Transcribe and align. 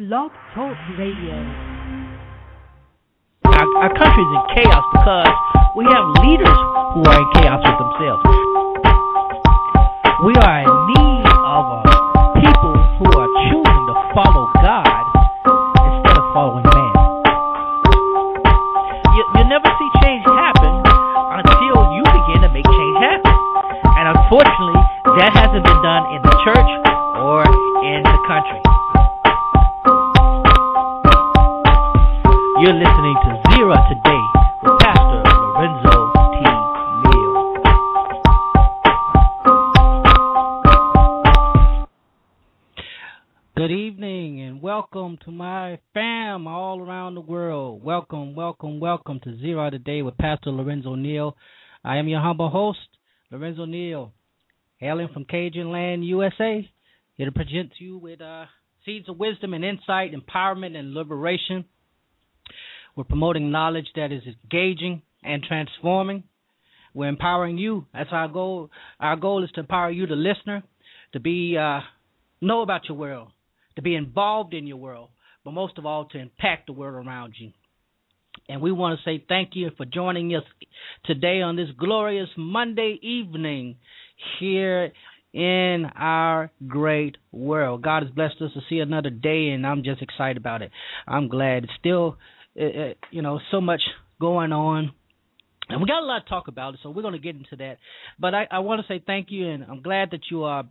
Blog 0.00 0.32
Talk 0.56 0.72
Radio. 0.96 1.36
Our, 3.44 3.68
our 3.84 3.92
country 3.92 4.24
is 4.24 4.32
in 4.32 4.44
chaos 4.56 4.80
because 4.96 5.28
we 5.76 5.84
have 5.92 6.04
leaders 6.24 6.56
who 6.96 7.04
are 7.04 7.20
in 7.20 7.28
chaos 7.36 7.60
with 7.60 7.76
themselves. 7.76 8.24
We 10.24 10.32
are 10.40 10.56
in 10.64 10.72
need 10.88 11.28
of 11.28 11.64
a 11.68 11.80
people 12.32 12.76
who 12.96 13.12
are 13.12 13.30
choosing 13.52 13.82
to 13.92 13.96
follow 14.16 14.48
God 14.64 14.88
instead 15.44 16.16
of 16.16 16.26
following 16.32 16.64
man. 16.64 16.92
You, 19.04 19.22
you 19.36 19.44
never 19.52 19.68
see 19.68 19.90
change 20.00 20.24
happen 20.24 20.80
until 21.44 21.76
you 21.92 22.02
begin 22.08 22.40
to 22.40 22.50
make 22.56 22.64
change 22.64 22.96
happen. 23.04 23.36
And 24.00 24.16
unfortunately, 24.16 24.80
that 25.20 25.36
hasn't 25.36 25.60
been 25.60 25.82
done 25.84 26.08
in 26.16 26.24
the 26.24 26.34
church 26.48 26.79
You're 32.60 32.74
listening 32.74 33.14
to 33.14 33.40
Zera 33.48 33.88
Today 33.88 34.20
with 34.62 34.78
Pastor 34.80 35.22
Lorenzo 35.32 36.12
T. 36.12 36.44
Neal. 37.08 37.32
Good 43.56 43.70
evening 43.70 44.42
and 44.42 44.60
welcome 44.60 45.16
to 45.24 45.30
my 45.30 45.78
fam 45.94 46.46
all 46.46 46.82
around 46.82 47.14
the 47.14 47.22
world. 47.22 47.82
Welcome, 47.82 48.34
welcome, 48.34 48.78
welcome 48.78 49.20
to 49.20 49.30
Zera 49.42 49.70
Today 49.70 50.02
with 50.02 50.18
Pastor 50.18 50.50
Lorenzo 50.50 50.96
Neal. 50.96 51.38
I 51.82 51.96
am 51.96 52.08
your 52.08 52.20
humble 52.20 52.50
host, 52.50 52.78
Lorenzo 53.30 53.64
Neal, 53.64 54.12
hailing 54.76 55.08
from 55.14 55.24
Cajun 55.24 55.72
Land, 55.72 56.04
USA, 56.04 56.70
here 57.14 57.26
to 57.26 57.32
present 57.32 57.72
to 57.78 57.84
you 57.84 57.96
with 57.96 58.20
uh, 58.20 58.44
seeds 58.84 59.08
of 59.08 59.18
wisdom 59.18 59.54
and 59.54 59.64
insight, 59.64 60.12
empowerment 60.12 60.76
and 60.76 60.92
liberation. 60.92 61.64
We're 63.00 63.04
promoting 63.04 63.50
knowledge 63.50 63.86
that 63.96 64.12
is 64.12 64.20
engaging 64.26 65.00
and 65.24 65.42
transforming. 65.42 66.22
We're 66.92 67.08
empowering 67.08 67.56
you. 67.56 67.86
That's 67.94 68.10
our 68.12 68.28
goal. 68.28 68.68
Our 69.00 69.16
goal 69.16 69.42
is 69.42 69.50
to 69.52 69.60
empower 69.60 69.90
you, 69.90 70.06
the 70.06 70.16
listener, 70.16 70.62
to 71.14 71.18
be 71.18 71.56
uh, 71.56 71.80
know 72.42 72.60
about 72.60 72.90
your 72.90 72.98
world, 72.98 73.28
to 73.76 73.80
be 73.80 73.94
involved 73.94 74.52
in 74.52 74.66
your 74.66 74.76
world, 74.76 75.08
but 75.46 75.52
most 75.52 75.78
of 75.78 75.86
all, 75.86 76.04
to 76.10 76.18
impact 76.18 76.66
the 76.66 76.74
world 76.74 77.06
around 77.06 77.36
you. 77.38 77.52
And 78.50 78.60
we 78.60 78.70
want 78.70 78.98
to 78.98 79.02
say 79.10 79.24
thank 79.26 79.52
you 79.54 79.70
for 79.78 79.86
joining 79.86 80.36
us 80.36 80.44
today 81.06 81.40
on 81.40 81.56
this 81.56 81.68
glorious 81.78 82.28
Monday 82.36 82.98
evening 83.00 83.76
here 84.38 84.92
in 85.32 85.86
our 85.96 86.50
great 86.66 87.16
world. 87.32 87.80
God 87.80 88.02
has 88.02 88.12
blessed 88.12 88.42
us 88.42 88.52
to 88.52 88.60
see 88.68 88.80
another 88.80 89.08
day, 89.08 89.48
and 89.48 89.66
I'm 89.66 89.84
just 89.84 90.02
excited 90.02 90.36
about 90.36 90.60
it. 90.60 90.70
I'm 91.08 91.28
glad. 91.28 91.64
It's 91.64 91.72
still, 91.78 92.18
uh, 92.60 92.64
uh, 92.64 92.94
you 93.10 93.22
know, 93.22 93.40
so 93.50 93.60
much 93.60 93.80
going 94.20 94.52
on. 94.52 94.92
And 95.68 95.80
we 95.80 95.86
got 95.86 96.02
a 96.02 96.06
lot 96.06 96.24
to 96.24 96.28
talk 96.28 96.48
about, 96.48 96.74
so 96.82 96.90
we're 96.90 97.02
going 97.02 97.14
to 97.14 97.20
get 97.20 97.36
into 97.36 97.56
that. 97.56 97.78
But 98.18 98.34
I, 98.34 98.48
I 98.50 98.58
want 98.58 98.80
to 98.80 98.92
say 98.92 99.02
thank 99.04 99.28
you, 99.30 99.48
and 99.48 99.64
I'm 99.64 99.82
glad 99.82 100.10
that 100.10 100.22
you 100.30 100.42
are 100.42 100.64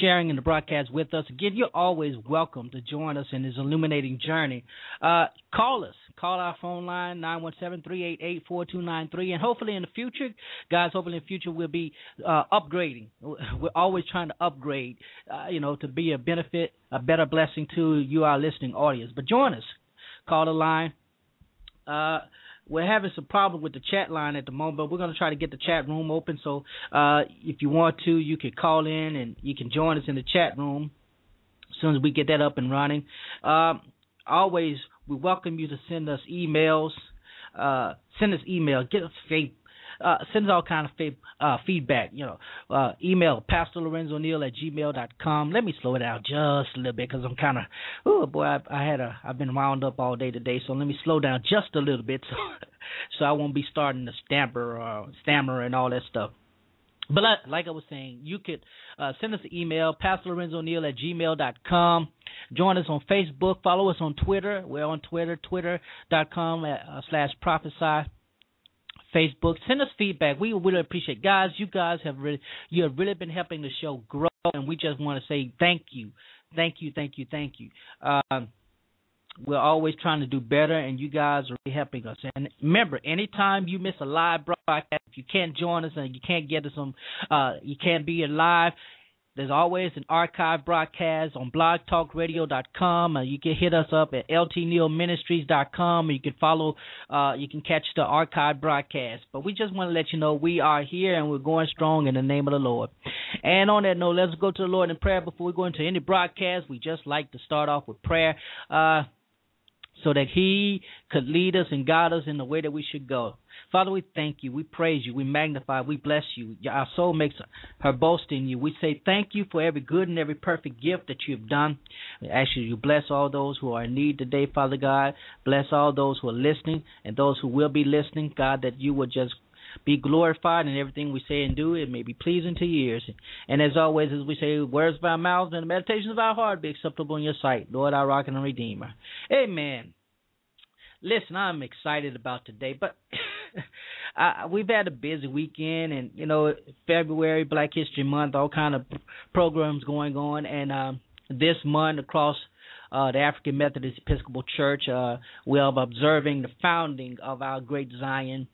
sharing 0.00 0.30
in 0.30 0.36
the 0.36 0.42
broadcast 0.42 0.92
with 0.92 1.12
us. 1.14 1.24
Again, 1.28 1.52
you're 1.54 1.70
always 1.74 2.14
welcome 2.28 2.70
to 2.70 2.80
join 2.80 3.16
us 3.16 3.26
in 3.32 3.42
this 3.42 3.54
illuminating 3.56 4.20
journey. 4.24 4.64
Uh, 5.00 5.26
call 5.54 5.84
us. 5.84 5.94
Call 6.18 6.38
our 6.38 6.56
phone 6.60 6.86
line, 6.86 7.20
917-388-4293. 7.20 9.32
And 9.32 9.40
hopefully 9.40 9.74
in 9.74 9.82
the 9.82 9.88
future, 9.94 10.28
guys, 10.70 10.90
hopefully 10.92 11.16
in 11.16 11.22
the 11.22 11.26
future 11.26 11.50
we'll 11.50 11.68
be 11.68 11.92
uh, 12.26 12.44
upgrading. 12.52 13.08
We're 13.22 13.70
always 13.74 14.04
trying 14.10 14.28
to 14.28 14.34
upgrade, 14.40 14.98
uh, 15.32 15.48
you 15.48 15.60
know, 15.60 15.76
to 15.76 15.88
be 15.88 16.12
a 16.12 16.18
benefit, 16.18 16.72
a 16.92 16.98
better 16.98 17.26
blessing 17.26 17.66
to 17.74 17.98
you, 17.98 18.24
our 18.24 18.38
listening 18.38 18.74
audience. 18.74 19.12
But 19.14 19.26
join 19.26 19.54
us. 19.54 19.64
Call 20.28 20.44
the 20.44 20.52
line. 20.52 20.92
Uh, 21.90 22.20
we're 22.68 22.86
having 22.86 23.10
some 23.16 23.24
problem 23.24 23.62
with 23.62 23.72
the 23.72 23.80
chat 23.90 24.12
line 24.12 24.36
at 24.36 24.46
the 24.46 24.52
moment, 24.52 24.76
but 24.76 24.90
we're 24.90 24.98
going 24.98 25.12
to 25.12 25.18
try 25.18 25.30
to 25.30 25.36
get 25.36 25.50
the 25.50 25.56
chat 25.56 25.88
room 25.88 26.10
open. 26.10 26.38
So 26.44 26.64
uh, 26.92 27.22
if 27.42 27.62
you 27.62 27.68
want 27.68 27.96
to, 28.04 28.16
you 28.16 28.36
can 28.36 28.52
call 28.52 28.86
in 28.86 29.16
and 29.16 29.34
you 29.42 29.56
can 29.56 29.70
join 29.72 29.98
us 29.98 30.04
in 30.06 30.14
the 30.14 30.22
chat 30.22 30.56
room 30.56 30.92
as 31.68 31.76
soon 31.80 31.96
as 31.96 32.02
we 32.02 32.12
get 32.12 32.28
that 32.28 32.40
up 32.40 32.58
and 32.58 32.70
running. 32.70 33.06
Um, 33.42 33.80
always, 34.24 34.76
we 35.08 35.16
welcome 35.16 35.58
you 35.58 35.66
to 35.68 35.80
send 35.88 36.08
us 36.08 36.20
emails. 36.30 36.90
Uh, 37.58 37.94
send 38.20 38.34
us 38.34 38.40
email. 38.48 38.84
Get 38.84 39.02
us. 39.02 39.10
Uh, 40.00 40.18
send 40.32 40.46
us 40.46 40.50
all 40.52 40.62
kind 40.62 40.88
of 40.88 41.14
uh, 41.40 41.58
feedback. 41.66 42.10
You 42.12 42.26
know, 42.26 42.38
uh, 42.74 42.92
email 43.02 43.44
Pastor 43.48 43.80
Lorenzo 43.80 44.18
Neal 44.18 44.42
at 44.44 44.52
gmail 44.54 44.94
dot 44.94 45.10
com. 45.22 45.52
Let 45.52 45.64
me 45.64 45.74
slow 45.82 45.94
it 45.94 46.00
down 46.00 46.20
just 46.20 46.76
a 46.76 46.78
little 46.78 46.92
bit 46.92 47.08
because 47.08 47.24
I'm 47.24 47.36
kind 47.36 47.58
of, 47.58 47.64
oh 48.06 48.26
boy, 48.26 48.44
I, 48.44 48.58
I 48.70 48.84
had 48.84 49.00
a, 49.00 49.16
I've 49.24 49.38
been 49.38 49.54
wound 49.54 49.84
up 49.84 49.98
all 49.98 50.16
day 50.16 50.30
today. 50.30 50.60
So 50.66 50.72
let 50.72 50.86
me 50.86 50.96
slow 51.04 51.20
down 51.20 51.42
just 51.42 51.74
a 51.74 51.80
little 51.80 52.02
bit 52.02 52.22
so, 52.30 52.36
so 53.18 53.24
I 53.24 53.32
won't 53.32 53.54
be 53.54 53.64
starting 53.70 54.06
to 54.06 54.12
stammer, 54.24 54.80
uh, 54.80 55.06
stammer 55.22 55.62
and 55.62 55.74
all 55.74 55.90
that 55.90 56.02
stuff. 56.08 56.30
But 57.12 57.24
like, 57.24 57.38
like 57.48 57.66
I 57.66 57.72
was 57.72 57.82
saying, 57.90 58.20
you 58.22 58.38
could 58.38 58.64
uh, 58.98 59.12
send 59.20 59.34
us 59.34 59.40
an 59.42 59.52
email, 59.52 59.94
Pastor 59.98 60.30
Lorenzo 60.30 60.60
Neal 60.60 60.86
at 60.86 60.94
gmail 60.96 61.36
dot 61.38 61.56
com. 61.68 62.08
Join 62.56 62.78
us 62.78 62.86
on 62.88 63.02
Facebook. 63.10 63.62
Follow 63.62 63.90
us 63.90 63.96
on 64.00 64.14
Twitter. 64.14 64.62
We're 64.64 64.84
on 64.84 65.00
Twitter, 65.00 65.36
twitter.com 65.36 66.64
uh, 66.64 67.00
slash 67.10 67.30
prophesy. 67.42 68.08
Facebook. 69.14 69.56
Send 69.66 69.82
us 69.82 69.88
feedback. 69.98 70.38
We 70.40 70.52
really 70.52 70.80
appreciate, 70.80 71.22
guys. 71.22 71.50
You 71.56 71.66
guys 71.66 71.98
have 72.04 72.18
really, 72.18 72.40
you 72.68 72.82
have 72.84 72.98
really 72.98 73.14
been 73.14 73.30
helping 73.30 73.62
the 73.62 73.70
show 73.80 74.02
grow, 74.08 74.28
and 74.54 74.66
we 74.66 74.76
just 74.76 75.00
want 75.00 75.22
to 75.22 75.26
say 75.32 75.52
thank 75.58 75.82
you, 75.90 76.10
thank 76.56 76.76
you, 76.80 76.92
thank 76.94 77.12
you, 77.16 77.26
thank 77.30 77.54
you. 77.58 77.70
Um, 78.02 78.48
we're 79.46 79.58
always 79.58 79.94
trying 80.02 80.20
to 80.20 80.26
do 80.26 80.40
better, 80.40 80.78
and 80.78 80.98
you 80.98 81.08
guys 81.08 81.44
are 81.50 81.56
really 81.64 81.76
helping 81.76 82.06
us. 82.06 82.16
And 82.34 82.48
remember, 82.62 83.00
anytime 83.04 83.68
you 83.68 83.78
miss 83.78 83.94
a 84.00 84.04
live 84.04 84.40
broadcast, 84.44 85.02
if 85.10 85.16
you 85.16 85.24
can't 85.30 85.56
join 85.56 85.84
us 85.84 85.92
and 85.96 86.14
you 86.14 86.20
can't 86.26 86.48
get 86.48 86.66
us 86.66 86.72
on, 86.76 86.94
uh, 87.30 87.54
you 87.62 87.76
can't 87.82 88.04
be 88.04 88.26
live. 88.26 88.72
There's 89.36 89.50
always 89.50 89.92
an 89.94 90.04
archive 90.08 90.64
broadcast 90.64 91.36
on 91.36 91.50
blogtalkradio.com. 91.50 93.16
Uh, 93.16 93.22
you 93.22 93.38
can 93.38 93.54
hit 93.54 93.72
us 93.72 93.86
up 93.92 94.12
at 94.12 94.28
ltnealministries.com. 94.28 96.10
You 96.10 96.20
can 96.20 96.34
follow, 96.40 96.74
uh, 97.08 97.34
you 97.38 97.48
can 97.48 97.60
catch 97.60 97.84
the 97.94 98.02
archive 98.02 98.60
broadcast. 98.60 99.24
But 99.32 99.44
we 99.44 99.52
just 99.52 99.72
want 99.72 99.88
to 99.88 99.92
let 99.92 100.12
you 100.12 100.18
know 100.18 100.34
we 100.34 100.60
are 100.60 100.82
here 100.82 101.14
and 101.14 101.30
we're 101.30 101.38
going 101.38 101.68
strong 101.70 102.08
in 102.08 102.14
the 102.14 102.22
name 102.22 102.48
of 102.48 102.52
the 102.52 102.58
Lord. 102.58 102.90
And 103.42 103.70
on 103.70 103.84
that 103.84 103.96
note, 103.96 104.16
let's 104.16 104.34
go 104.34 104.50
to 104.50 104.62
the 104.62 104.68
Lord 104.68 104.90
in 104.90 104.96
prayer 104.96 105.20
before 105.20 105.46
we 105.46 105.52
go 105.52 105.64
into 105.64 105.86
any 105.86 106.00
broadcast. 106.00 106.68
We 106.68 106.78
just 106.78 107.06
like 107.06 107.30
to 107.32 107.38
start 107.46 107.68
off 107.68 107.86
with 107.86 108.02
prayer. 108.02 108.36
Uh, 108.68 109.04
so 110.04 110.12
that 110.12 110.26
He 110.32 110.82
could 111.10 111.26
lead 111.26 111.56
us 111.56 111.66
and 111.70 111.86
guide 111.86 112.12
us 112.12 112.24
in 112.26 112.38
the 112.38 112.44
way 112.44 112.60
that 112.60 112.72
we 112.72 112.84
should 112.90 113.08
go. 113.08 113.36
Father, 113.72 113.90
we 113.90 114.02
thank 114.14 114.38
you, 114.40 114.52
we 114.52 114.64
praise 114.64 115.06
you, 115.06 115.14
we 115.14 115.22
magnify, 115.22 115.82
we 115.82 115.96
bless 115.96 116.24
you. 116.34 116.56
Our 116.68 116.88
soul 116.96 117.12
makes 117.12 117.36
her 117.80 117.92
boast 117.92 118.24
in 118.30 118.48
you. 118.48 118.58
We 118.58 118.74
say 118.80 119.00
thank 119.04 119.28
you 119.32 119.44
for 119.50 119.62
every 119.62 119.80
good 119.80 120.08
and 120.08 120.18
every 120.18 120.34
perfect 120.34 120.82
gift 120.82 121.06
that 121.06 121.18
you've 121.28 121.48
done. 121.48 121.78
We 122.20 122.28
ask 122.28 122.50
you 122.56 122.70
to 122.70 122.76
bless 122.76 123.04
all 123.10 123.30
those 123.30 123.58
who 123.60 123.72
are 123.74 123.84
in 123.84 123.94
need 123.94 124.18
today, 124.18 124.46
Father 124.52 124.76
God. 124.76 125.14
Bless 125.44 125.66
all 125.70 125.92
those 125.92 126.18
who 126.20 126.30
are 126.30 126.32
listening 126.32 126.82
and 127.04 127.16
those 127.16 127.38
who 127.40 127.48
will 127.48 127.68
be 127.68 127.84
listening, 127.84 128.32
God, 128.36 128.62
that 128.62 128.80
you 128.80 128.92
would 128.94 129.12
just 129.12 129.34
be 129.84 129.96
glorified 129.96 130.66
in 130.66 130.76
everything 130.76 131.12
we 131.12 131.22
say 131.28 131.42
and 131.42 131.56
do. 131.56 131.74
It 131.74 131.90
may 131.90 132.02
be 132.02 132.14
pleasing 132.14 132.54
to 132.56 132.64
your 132.64 132.94
ears. 132.94 133.10
And 133.48 133.62
as 133.62 133.76
always, 133.76 134.10
as 134.12 134.26
we 134.26 134.36
say, 134.40 134.60
words 134.60 134.98
of 134.98 135.04
our 135.04 135.18
mouths 135.18 135.52
and 135.54 135.62
the 135.62 135.66
meditations 135.66 136.10
of 136.10 136.18
our 136.18 136.34
heart 136.34 136.62
be 136.62 136.70
acceptable 136.70 137.16
in 137.16 137.22
your 137.22 137.34
sight, 137.40 137.68
Lord, 137.70 137.94
our 137.94 138.06
rock 138.06 138.28
and 138.28 138.42
redeemer. 138.42 138.92
Amen. 139.32 139.94
Listen, 141.02 141.36
I'm 141.36 141.62
excited 141.62 142.14
about 142.14 142.44
today, 142.44 142.76
but 142.78 142.96
we've 144.50 144.68
had 144.68 144.86
a 144.86 144.90
busy 144.90 145.26
weekend, 145.26 145.92
and 145.92 146.10
you 146.14 146.26
know, 146.26 146.54
February, 146.86 147.44
Black 147.44 147.70
History 147.72 148.02
Month, 148.02 148.34
all 148.34 148.50
kind 148.50 148.74
of 148.74 148.84
programs 149.32 149.82
going 149.84 150.16
on, 150.16 150.44
and 150.44 150.70
um, 150.70 151.00
this 151.30 151.56
month 151.64 152.00
across 152.00 152.36
uh, 152.92 153.12
the 153.12 153.18
African 153.18 153.56
Methodist 153.56 154.00
Episcopal 154.06 154.44
Church, 154.56 154.88
uh, 154.88 155.16
we 155.46 155.58
are 155.58 155.72
observing 155.76 156.42
the 156.42 156.48
founding 156.60 157.16
of 157.22 157.40
our 157.40 157.60
great 157.60 157.90
Zion, 157.98 158.48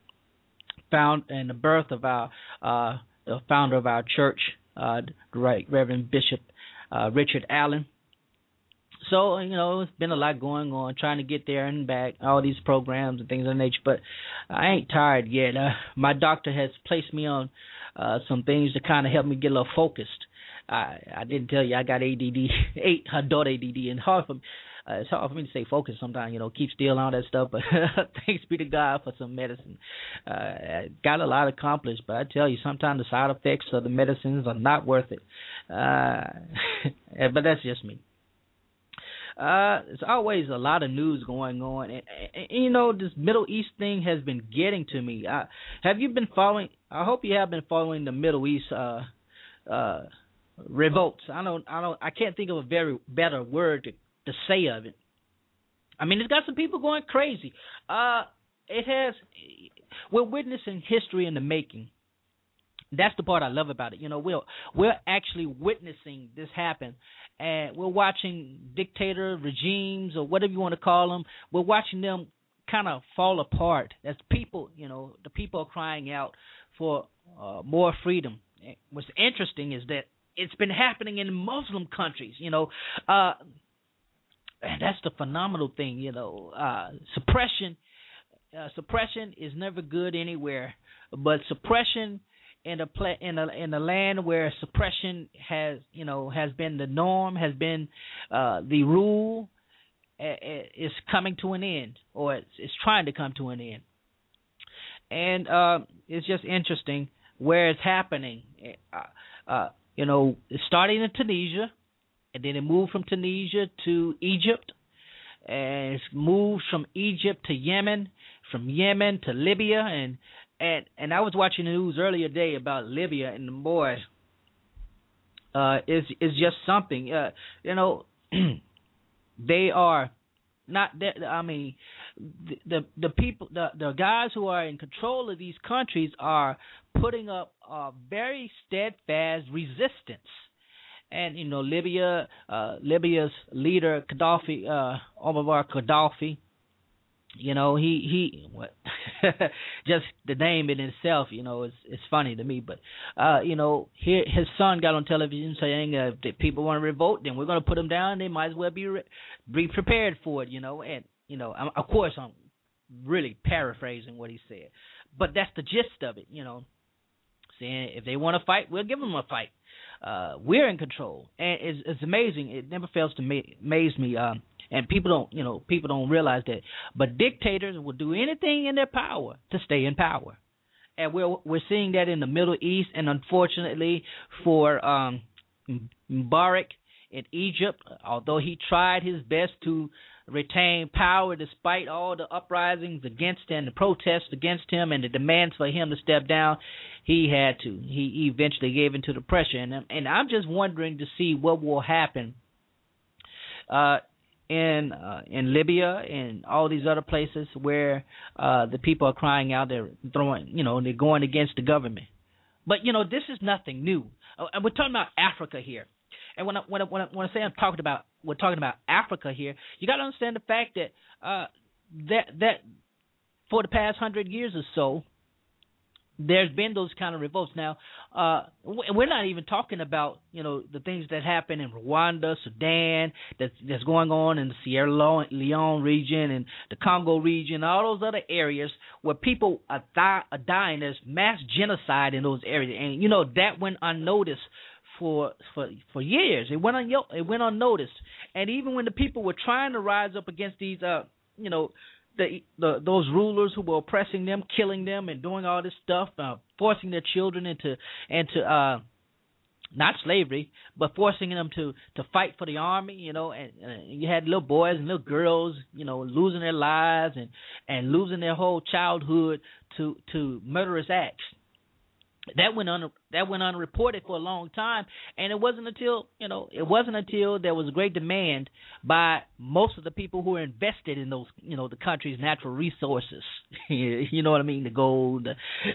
found 0.91 1.25
and 1.29 1.51
the 1.51 1.55
birth 1.55 1.91
of 1.91 2.05
our 2.05 2.31
uh, 2.63 2.99
the 3.27 3.41
founder 3.49 3.77
of 3.77 3.87
our 3.87 4.05
church, 4.05 4.41
uh, 4.77 5.03
right 5.35 5.67
Reverend 5.69 6.11
Bishop 6.11 6.41
uh, 6.91 7.11
Richard 7.13 7.47
Allen. 7.49 7.87
So 9.11 9.39
you 9.39 9.51
know, 9.51 9.83
it's 9.83 9.93
been 9.99 10.11
a 10.11 10.17
lot 10.17 10.41
going 10.41 10.73
on, 10.73 10.95
trying 10.99 11.19
to 11.19 11.25
get 11.25 11.47
there 11.47 11.67
and 11.67 11.87
back, 11.87 12.15
all 12.21 12.43
these 12.43 12.59
programs 12.65 13.21
and 13.21 13.29
things 13.29 13.47
of 13.47 13.53
that 13.53 13.55
nature. 13.55 13.79
But 13.85 14.01
I 14.51 14.69
ain't 14.69 14.89
tired 14.89 15.29
yet. 15.29 15.57
Uh, 15.57 15.71
my 15.97 16.13
doctor 16.13 16.53
has 16.53 16.71
placed 16.87 17.13
me 17.15 17.27
on 17.27 17.51
uh, 17.95 18.19
some 18.29 18.43
things 18.43 18.73
to 18.73 18.81
kind 18.81 19.07
of 19.07 19.13
help 19.13 19.27
me 19.27 19.37
get 19.37 19.51
a 19.51 19.55
little 19.55 19.69
focused. 19.77 20.27
I 20.69 20.99
I 21.17 21.25
didn't 21.25 21.49
tell 21.49 21.63
you 21.63 21.77
I 21.77 21.85
got 21.85 22.03
ADD, 22.03 22.37
eight 22.77 23.07
adult 23.13 23.47
ADD, 23.47 23.77
and 23.91 24.01
hard 24.01 24.27
for 24.27 24.35
me. 24.35 24.41
Uh, 24.89 24.95
it's 24.95 25.11
hard 25.11 25.31
for 25.31 25.35
me 25.35 25.43
to 25.43 25.51
stay 25.51 25.65
focused 25.69 25.99
sometimes, 25.99 26.33
you 26.33 26.39
know, 26.39 26.51
keep 26.51 26.71
still 26.71 26.93
and 26.93 27.01
all 27.01 27.11
that 27.11 27.25
stuff. 27.29 27.49
But 27.51 27.63
thanks 28.27 28.45
be 28.45 28.59
to 28.59 28.65
God 28.65 29.01
for 29.03 29.13
some 29.19 29.35
medicine. 29.35 29.79
Uh, 30.27 30.89
got 31.03 31.21
a 31.21 31.27
lot 31.27 31.49
accomplished, 31.49 32.03
but 32.07 32.17
I 32.17 32.25
tell 32.25 32.49
you, 32.49 32.59
sometimes 32.63 33.01
the 33.01 33.05
side 33.11 33.31
effects 33.31 33.67
of 33.73 33.83
the 33.83 33.91
medicines 33.91 34.47
are 34.47 34.55
not 34.55 34.87
worth 34.87 35.11
it. 35.11 35.21
Uh, 35.69 36.25
but 37.35 37.43
that's 37.43 37.63
just 37.63 37.85
me. 37.85 38.01
Uh, 39.37 39.83
there's 39.85 40.03
always 40.07 40.49
a 40.49 40.57
lot 40.57 40.83
of 40.83 40.91
news 40.91 41.23
going 41.25 41.61
on, 41.61 41.91
and, 41.91 42.03
and, 42.35 42.47
and 42.51 42.65
you 42.65 42.71
know 42.71 42.93
this 42.93 43.11
Middle 43.19 43.45
East 43.51 43.69
thing 43.79 44.03
has 44.03 44.23
been 44.23 44.41
getting 44.55 44.87
to 44.93 45.03
me. 45.03 45.27
Uh, 45.27 45.45
have 45.83 45.99
you 45.99 46.09
been 46.09 46.29
following? 46.35 46.71
I 46.91 47.05
hope 47.05 47.23
you 47.23 47.35
have 47.35 47.51
been 47.51 47.65
following 47.69 48.07
the 48.07 48.13
Middle 48.13 48.47
East 48.47 48.65
uh, 48.73 49.01
uh, 49.71 50.05
revolts. 50.67 51.23
I 51.31 51.45
don't, 51.45 51.65
I 51.69 51.83
don't, 51.83 51.99
I 52.01 52.09
can't 52.11 52.35
think 52.35 52.49
of 52.49 52.57
a 52.57 52.63
very 52.63 52.99
better 53.09 53.43
word 53.43 53.85
to, 53.85 53.93
to 54.27 54.33
say 54.49 54.67
of 54.67 54.87
it. 54.87 54.97
I 55.99 56.05
mean, 56.05 56.21
it's 56.21 56.29
got 56.29 56.43
some 56.47 56.55
people 56.55 56.79
going 56.79 57.03
crazy. 57.09 57.53
Uh, 57.89 58.25
it 58.69 58.87
has. 58.87 59.15
We're 60.11 60.25
witnessing 60.25 60.83
history 60.87 61.27
in 61.27 61.35
the 61.35 61.41
making. 61.41 61.89
That's 62.93 63.15
the 63.17 63.23
part 63.23 63.43
I 63.43 63.49
love 63.49 63.71
about 63.71 63.95
it. 63.95 64.01
You 64.01 64.09
know, 64.09 64.19
we're 64.19 64.41
we're 64.75 64.95
actually 65.07 65.47
witnessing 65.47 66.29
this 66.37 66.49
happen, 66.55 66.95
and 67.41 67.77
we're 67.77 67.89
watching 67.89 68.59
dictator 68.77 69.37
regimes 69.37 70.17
or 70.17 70.27
whatever 70.27 70.53
you 70.53 70.61
want 70.61 70.75
to 70.75 70.81
call 70.81 71.11
them. 71.11 71.25
We're 71.51 71.63
watching 71.63 72.01
them 72.01 72.29
kind 72.71 72.89
of 72.89 73.03
fall 73.15 73.41
apart 73.41 73.95
as 74.05 74.17
people. 74.31 74.71
You 74.77 74.89
know, 74.89 75.17
the 75.25 75.31
people 75.31 75.61
are 75.61 75.67
crying 75.67 76.13
out 76.13 76.35
for 76.79 77.09
uh, 77.41 77.63
more 77.65 77.93
freedom. 78.05 78.41
What's 78.91 79.09
interesting 79.17 79.73
is 79.73 79.83
that 79.89 80.05
it's 80.37 80.55
been 80.57 80.71
happening 80.71 81.19
in 81.19 81.33
Muslim 81.33 81.89
countries. 81.95 82.35
You 82.39 82.51
know, 82.51 82.69
uh, 83.09 83.35
and 84.69 84.83
that's 84.83 84.99
the 85.05 85.11
phenomenal 85.17 85.73
thing. 85.77 85.99
You 85.99 86.13
know, 86.13 86.53
uh, 86.57 86.91
suppression. 87.15 87.77
Uh, 88.57 88.69
suppression 88.75 89.35
is 89.37 89.53
never 89.57 89.83
good 89.83 90.15
anywhere, 90.15 90.75
but 91.13 91.41
suppression 91.49 92.21
in 92.65 92.81
a 92.81 92.87
pla- 92.87 93.17
in 93.21 93.39
a 93.39 93.47
in 93.49 93.75
a 93.75 93.81
land 93.81 94.25
where 94.25 94.53
suppression 94.61 95.29
has 95.49 95.79
you 95.93 96.05
know 96.05 96.31
has 96.31 96.53
been 96.53 96.79
the 96.79 96.87
norm, 96.87 97.37
has 97.37 97.55
been 97.55 97.89
uh, 98.31 98.61
the 98.67 98.83
rule, 98.85 99.49
is 100.19 100.93
coming 101.11 101.37
to 101.43 101.53
an 101.53 101.63
end, 101.63 101.99
or 102.15 102.37
it's, 102.37 102.47
it's 102.59 102.73
trying 102.83 103.07
to 103.07 103.13
come 103.13 103.35
to 103.37 103.51
an 103.51 103.61
end. 103.61 103.83
And 105.11 105.49
uh, 105.49 105.79
it's 106.09 106.27
just 106.27 106.45
interesting 106.45 107.09
where 107.39 107.71
it's 107.71 107.81
happening. 107.83 108.43
Uh, 108.93 109.51
uh, 109.51 109.69
you 109.95 110.07
know, 110.07 110.37
it's 110.51 110.63
starting 110.67 111.03
in 111.03 111.11
Tunisia, 111.15 111.71
and 112.37 112.45
then 112.45 112.55
it 112.55 112.61
moved 112.61 112.93
from 112.93 113.03
Tunisia 113.03 113.65
to 113.87 114.15
Egypt, 114.21 114.73
and 115.47 115.95
it's 115.95 116.05
moved 116.13 116.65
from 116.71 116.85
Egypt 116.95 117.47
to 117.47 117.55
Yemen, 117.55 118.11
from 118.53 118.69
Yemen 118.69 119.21
to 119.25 119.33
Libya, 119.33 119.81
and 119.81 120.19
and 120.61 120.85
and 120.99 121.15
I 121.15 121.21
was 121.21 121.33
watching 121.35 121.65
the 121.65 121.71
news 121.71 121.97
earlier 121.99 122.29
today 122.29 122.55
about 122.55 122.85
Libya 122.85 123.33
and 123.33 123.49
the 123.49 123.53
boys. 123.53 124.01
Uh, 125.55 125.79
is 125.89 126.05
is 126.21 126.33
just 126.33 126.57
something. 126.67 127.11
Uh, 127.11 127.31
you 127.63 127.75
know, 127.75 128.05
they 129.39 129.71
are 129.75 130.11
not 130.69 130.91
that. 130.99 131.25
I 131.27 131.41
mean, 131.41 131.75
the, 132.19 132.57
the 132.67 132.85
the 132.99 133.09
people, 133.09 133.49
the 133.51 133.69
the 133.79 133.93
guys 133.93 134.29
who 134.35 134.49
are 134.49 134.67
in 134.67 134.77
control 134.77 135.31
of 135.31 135.39
these 135.39 135.55
countries 135.67 136.11
are 136.19 136.59
putting 137.01 137.31
up 137.31 137.55
a 137.67 137.93
very 138.11 138.53
steadfast 138.67 139.47
resistance. 139.51 140.29
And 141.11 141.39
you 141.39 141.45
know, 141.45 141.61
Libya, 141.61 142.29
uh, 142.49 142.77
Libya's 142.83 143.31
leader 143.53 144.05
Gaddafi, 144.11 144.69
uh, 144.69 144.99
Muammar 145.25 145.65
Gaddafi, 145.69 146.39
you 147.39 147.55
know 147.55 147.77
he 147.77 148.07
he 148.11 148.49
what 148.53 148.75
just 149.87 150.05
the 150.27 150.35
name 150.35 150.71
in 150.71 150.81
itself 150.81 151.29
you 151.31 151.43
know 151.43 151.65
is 151.65 151.73
is 151.91 152.01
funny 152.11 152.37
to 152.37 152.45
me. 152.45 152.61
But 152.61 152.79
uh 153.17 153.41
you 153.41 153.57
know 153.57 153.89
here 153.95 154.25
his 154.27 154.47
son 154.59 154.81
got 154.81 154.95
on 154.95 155.05
television 155.05 155.57
saying 155.61 155.97
uh, 155.97 156.13
if 156.23 156.39
people 156.39 156.65
want 156.65 156.79
to 156.79 156.85
revolt 156.85 157.23
then 157.25 157.37
we're 157.37 157.47
going 157.47 157.61
to 157.61 157.67
put 157.67 157.77
them 157.77 157.89
down. 157.89 158.19
They 158.19 158.29
might 158.29 158.51
as 158.51 158.57
well 158.57 158.71
be 158.71 158.87
re- 158.87 159.03
be 159.51 159.69
prepared 159.69 160.19
for 160.25 160.43
it 160.43 160.49
you 160.49 160.61
know. 160.61 160.83
And 160.83 161.05
you 161.29 161.37
know 161.37 161.53
I'm, 161.53 161.71
of 161.77 161.89
course 161.89 162.13
I'm 162.17 162.33
really 163.05 163.37
paraphrasing 163.45 164.17
what 164.17 164.31
he 164.31 164.41
said. 164.49 164.71
But 165.19 165.31
that's 165.35 165.51
the 165.57 165.63
gist 165.63 166.03
of 166.03 166.19
it 166.19 166.27
you 166.31 166.45
know. 166.45 166.65
Saying 167.61 167.91
if 167.95 168.05
they 168.05 168.17
want 168.17 168.41
to 168.41 168.45
fight 168.45 168.71
we'll 168.71 168.85
give 168.85 169.01
them 169.01 169.15
a 169.15 169.23
fight 169.29 169.49
uh 170.03 170.35
we're 170.39 170.69
in 170.69 170.79
control. 170.79 171.29
And 171.39 171.59
it's 171.61 171.79
it's 171.87 172.03
amazing. 172.03 172.51
It 172.51 172.69
never 172.71 172.89
fails 172.93 173.15
to 173.15 173.23
ma- 173.23 173.41
amaze 173.63 173.97
me 173.99 174.17
um 174.17 174.43
and 174.71 174.89
people 174.89 175.11
don't 175.11 175.33
you 175.33 175.45
know 175.45 175.61
people 175.61 175.89
don't 175.89 176.09
realize 176.11 176.43
that. 176.47 176.61
But 176.95 177.19
dictators 177.19 177.79
will 177.79 177.93
do 177.93 178.15
anything 178.15 178.67
in 178.67 178.75
their 178.75 178.87
power 178.87 179.37
to 179.53 179.59
stay 179.65 179.85
in 179.85 179.95
power. 179.95 180.39
And 180.99 181.13
we're 181.13 181.37
we're 181.45 181.61
seeing 181.69 181.93
that 181.93 182.09
in 182.09 182.21
the 182.21 182.27
middle 182.27 182.57
east 182.61 182.91
and 182.95 183.09
unfortunately 183.09 184.05
for 184.45 184.85
um 184.85 185.23
Mubarak 186.11 186.67
in 187.11 187.25
Egypt 187.33 187.83
although 188.05 188.39
he 188.39 188.59
tried 188.69 189.03
his 189.03 189.23
best 189.23 189.53
to 189.65 189.91
retain 190.29 190.89
power 190.93 191.37
despite 191.37 191.89
all 191.89 192.17
the 192.17 192.27
uprisings 192.35 193.05
against 193.05 193.43
and 193.49 193.67
the 193.67 193.71
protests 193.71 194.33
against 194.33 194.65
him 194.71 194.91
and 194.91 195.05
the 195.05 195.09
demands 195.09 195.55
for 195.57 195.69
him 195.69 195.91
to 195.91 195.97
step 196.03 196.27
down 196.27 196.57
he 197.05 197.31
had 197.31 197.61
to 197.61 197.71
he 197.83 198.29
eventually 198.33 198.73
gave 198.73 198.95
into 198.95 199.13
the 199.13 199.21
pressure 199.21 199.59
and 199.59 199.73
and 199.89 200.09
I'm 200.09 200.29
just 200.29 200.49
wondering 200.49 200.99
to 200.99 201.05
see 201.17 201.35
what 201.35 201.63
will 201.63 201.81
happen 201.81 202.35
uh 203.71 203.99
in 204.49 204.93
uh, 204.93 205.23
in 205.27 205.53
Libya 205.53 206.03
and 206.09 206.45
all 206.45 206.69
these 206.69 206.87
other 206.89 207.03
places 207.03 207.49
where 207.61 208.05
uh, 208.37 208.67
the 208.67 208.79
people 208.79 209.09
are 209.09 209.13
crying 209.13 209.53
out, 209.53 209.69
they're 209.69 209.89
throwing, 210.13 210.49
you 210.49 210.63
know, 210.63 210.81
they're 210.81 210.93
going 210.93 211.23
against 211.23 211.57
the 211.57 211.63
government. 211.63 212.07
But 212.67 212.79
you 212.85 212.93
know, 212.93 213.05
this 213.05 213.23
is 213.29 213.39
nothing 213.43 213.85
new, 213.85 214.07
uh, 214.39 214.45
and 214.53 214.63
we're 214.63 214.71
talking 214.71 214.93
about 214.93 215.09
Africa 215.19 215.61
here. 215.61 215.87
And 216.37 216.47
when 216.47 216.57
I, 216.57 216.61
when 216.69 216.83
I, 216.83 216.85
when 216.85 217.03
I, 217.03 217.07
when 217.13 217.29
I 217.29 217.33
say 217.33 217.41
I'm 217.41 217.53
talking 217.53 217.81
about 217.81 218.05
we're 218.27 218.35
talking 218.35 218.59
about 218.59 218.75
Africa 218.89 219.33
here, 219.35 219.55
you 219.79 219.87
got 219.87 219.97
to 219.97 220.03
understand 220.03 220.37
the 220.37 220.41
fact 220.41 220.77
that 220.77 220.93
uh, 221.27 221.47
that 222.09 222.27
that 222.41 222.55
for 223.49 223.63
the 223.63 223.69
past 223.69 223.99
hundred 223.99 224.29
years 224.29 224.53
or 224.55 224.65
so, 224.75 225.05
there's 226.19 226.51
been 226.51 226.75
those 226.75 226.91
kind 226.99 227.15
of 227.15 227.21
revolts. 227.21 227.53
Now, 227.55 227.79
uh, 228.15 228.45
we're 228.65 229.07
not 229.07 229.27
even 229.27 229.45
talking 229.45 229.81
about 229.81 230.21
you 230.33 230.43
know 230.43 230.63
the 230.73 230.81
things 230.81 231.07
that 231.11 231.23
happen 231.23 231.61
in 231.61 231.71
Rwanda, 231.71 232.35
Sudan, 232.43 233.13
that's 233.39 233.53
that's 233.69 233.85
going 233.85 234.11
on 234.11 234.39
in 234.39 234.49
the 234.49 234.55
Sierra 234.65 234.91
Leone 235.31 235.83
region 235.83 236.31
and 236.31 236.47
the 236.71 236.77
Congo 236.77 237.19
region, 237.19 237.63
all 237.65 237.97
those 237.97 238.07
other 238.07 238.23
areas 238.29 238.71
where 239.03 239.15
people 239.15 239.63
are, 239.69 239.85
th- 239.95 240.25
are 240.33 240.39
dying. 240.47 240.81
There's 240.81 241.01
mass 241.07 241.39
genocide 241.57 242.15
in 242.15 242.23
those 242.23 242.41
areas, 242.47 242.77
and 242.79 243.03
you 243.03 243.09
know 243.09 243.25
that 243.25 243.61
went 243.61 243.77
unnoticed 243.83 244.41
for 244.99 245.33
for 245.55 245.69
for 245.93 246.03
years. 246.03 246.49
It 246.51 246.57
went 246.57 246.77
on 246.77 246.91
it 247.15 247.27
went 247.27 247.43
unnoticed, 247.43 247.93
and 248.35 248.51
even 248.51 248.75
when 248.75 248.85
the 248.85 248.91
people 248.91 249.23
were 249.23 249.37
trying 249.45 249.73
to 249.73 249.81
rise 249.81 250.17
up 250.17 250.29
against 250.29 250.59
these 250.59 250.83
uh 250.83 251.05
you 251.37 251.51
know 251.51 251.73
the, 252.17 252.43
the 252.59 252.81
those 252.85 253.07
rulers 253.13 253.53
who 253.55 253.63
were 253.63 253.79
oppressing 253.79 254.25
them, 254.25 254.43
killing 254.57 254.85
them, 254.85 255.09
and 255.09 255.23
doing 255.23 255.45
all 255.45 255.63
this 255.63 255.73
stuff, 255.85 256.09
uh, 256.19 256.37
forcing 256.59 256.91
their 256.91 257.03
children 257.15 257.47
into 257.47 257.77
into 258.09 258.41
uh, 258.41 258.81
not 259.75 259.95
slavery, 260.05 260.51
but 260.77 260.95
forcing 260.95 261.31
them 261.31 261.51
to 261.55 261.75
to 261.97 262.05
fight 262.13 262.35
for 262.39 262.47
the 262.47 262.57
army. 262.57 262.95
You 262.95 263.13
know, 263.13 263.33
and, 263.33 263.53
and 263.63 264.03
you 264.03 264.09
had 264.09 264.25
little 264.25 264.41
boys 264.41 264.77
and 264.77 264.87
little 264.87 264.99
girls, 264.99 265.57
you 265.75 265.85
know, 265.85 266.03
losing 266.03 266.41
their 266.41 266.53
lives 266.53 267.17
and 267.17 267.29
and 267.69 267.93
losing 267.93 268.21
their 268.21 268.35
whole 268.35 268.61
childhood 268.61 269.41
to 269.77 269.97
to 270.13 270.41
murderous 270.45 270.87
acts 270.91 271.25
that 272.35 272.55
went 272.55 272.69
un 272.69 272.91
that 273.13 273.29
went 273.29 273.43
unreported 273.43 274.03
for 274.07 274.17
a 274.17 274.21
long 274.21 274.51
time. 274.51 274.87
And 275.17 275.31
it 275.31 275.39
wasn't 275.39 275.69
until 275.69 276.09
you 276.19 276.29
know 276.29 276.49
it 276.53 276.67
wasn't 276.67 276.97
until 276.97 277.39
there 277.39 277.55
was 277.55 277.71
great 277.71 277.95
demand 277.95 278.51
by 278.83 279.21
most 279.39 279.79
of 279.79 279.85
the 279.85 279.91
people 279.91 280.23
who 280.23 280.31
were 280.31 280.43
invested 280.43 280.99
in 280.99 281.09
those 281.11 281.27
you 281.37 281.57
know 281.57 281.69
the 281.69 281.77
country's 281.77 282.19
natural 282.21 282.55
resources. 282.55 283.23
You 283.69 284.23
know 284.23 284.31
what 284.31 284.41
i 284.41 284.45
mean? 284.45 284.65
The 284.65 284.71
gold 284.71 285.25
the, 285.25 285.35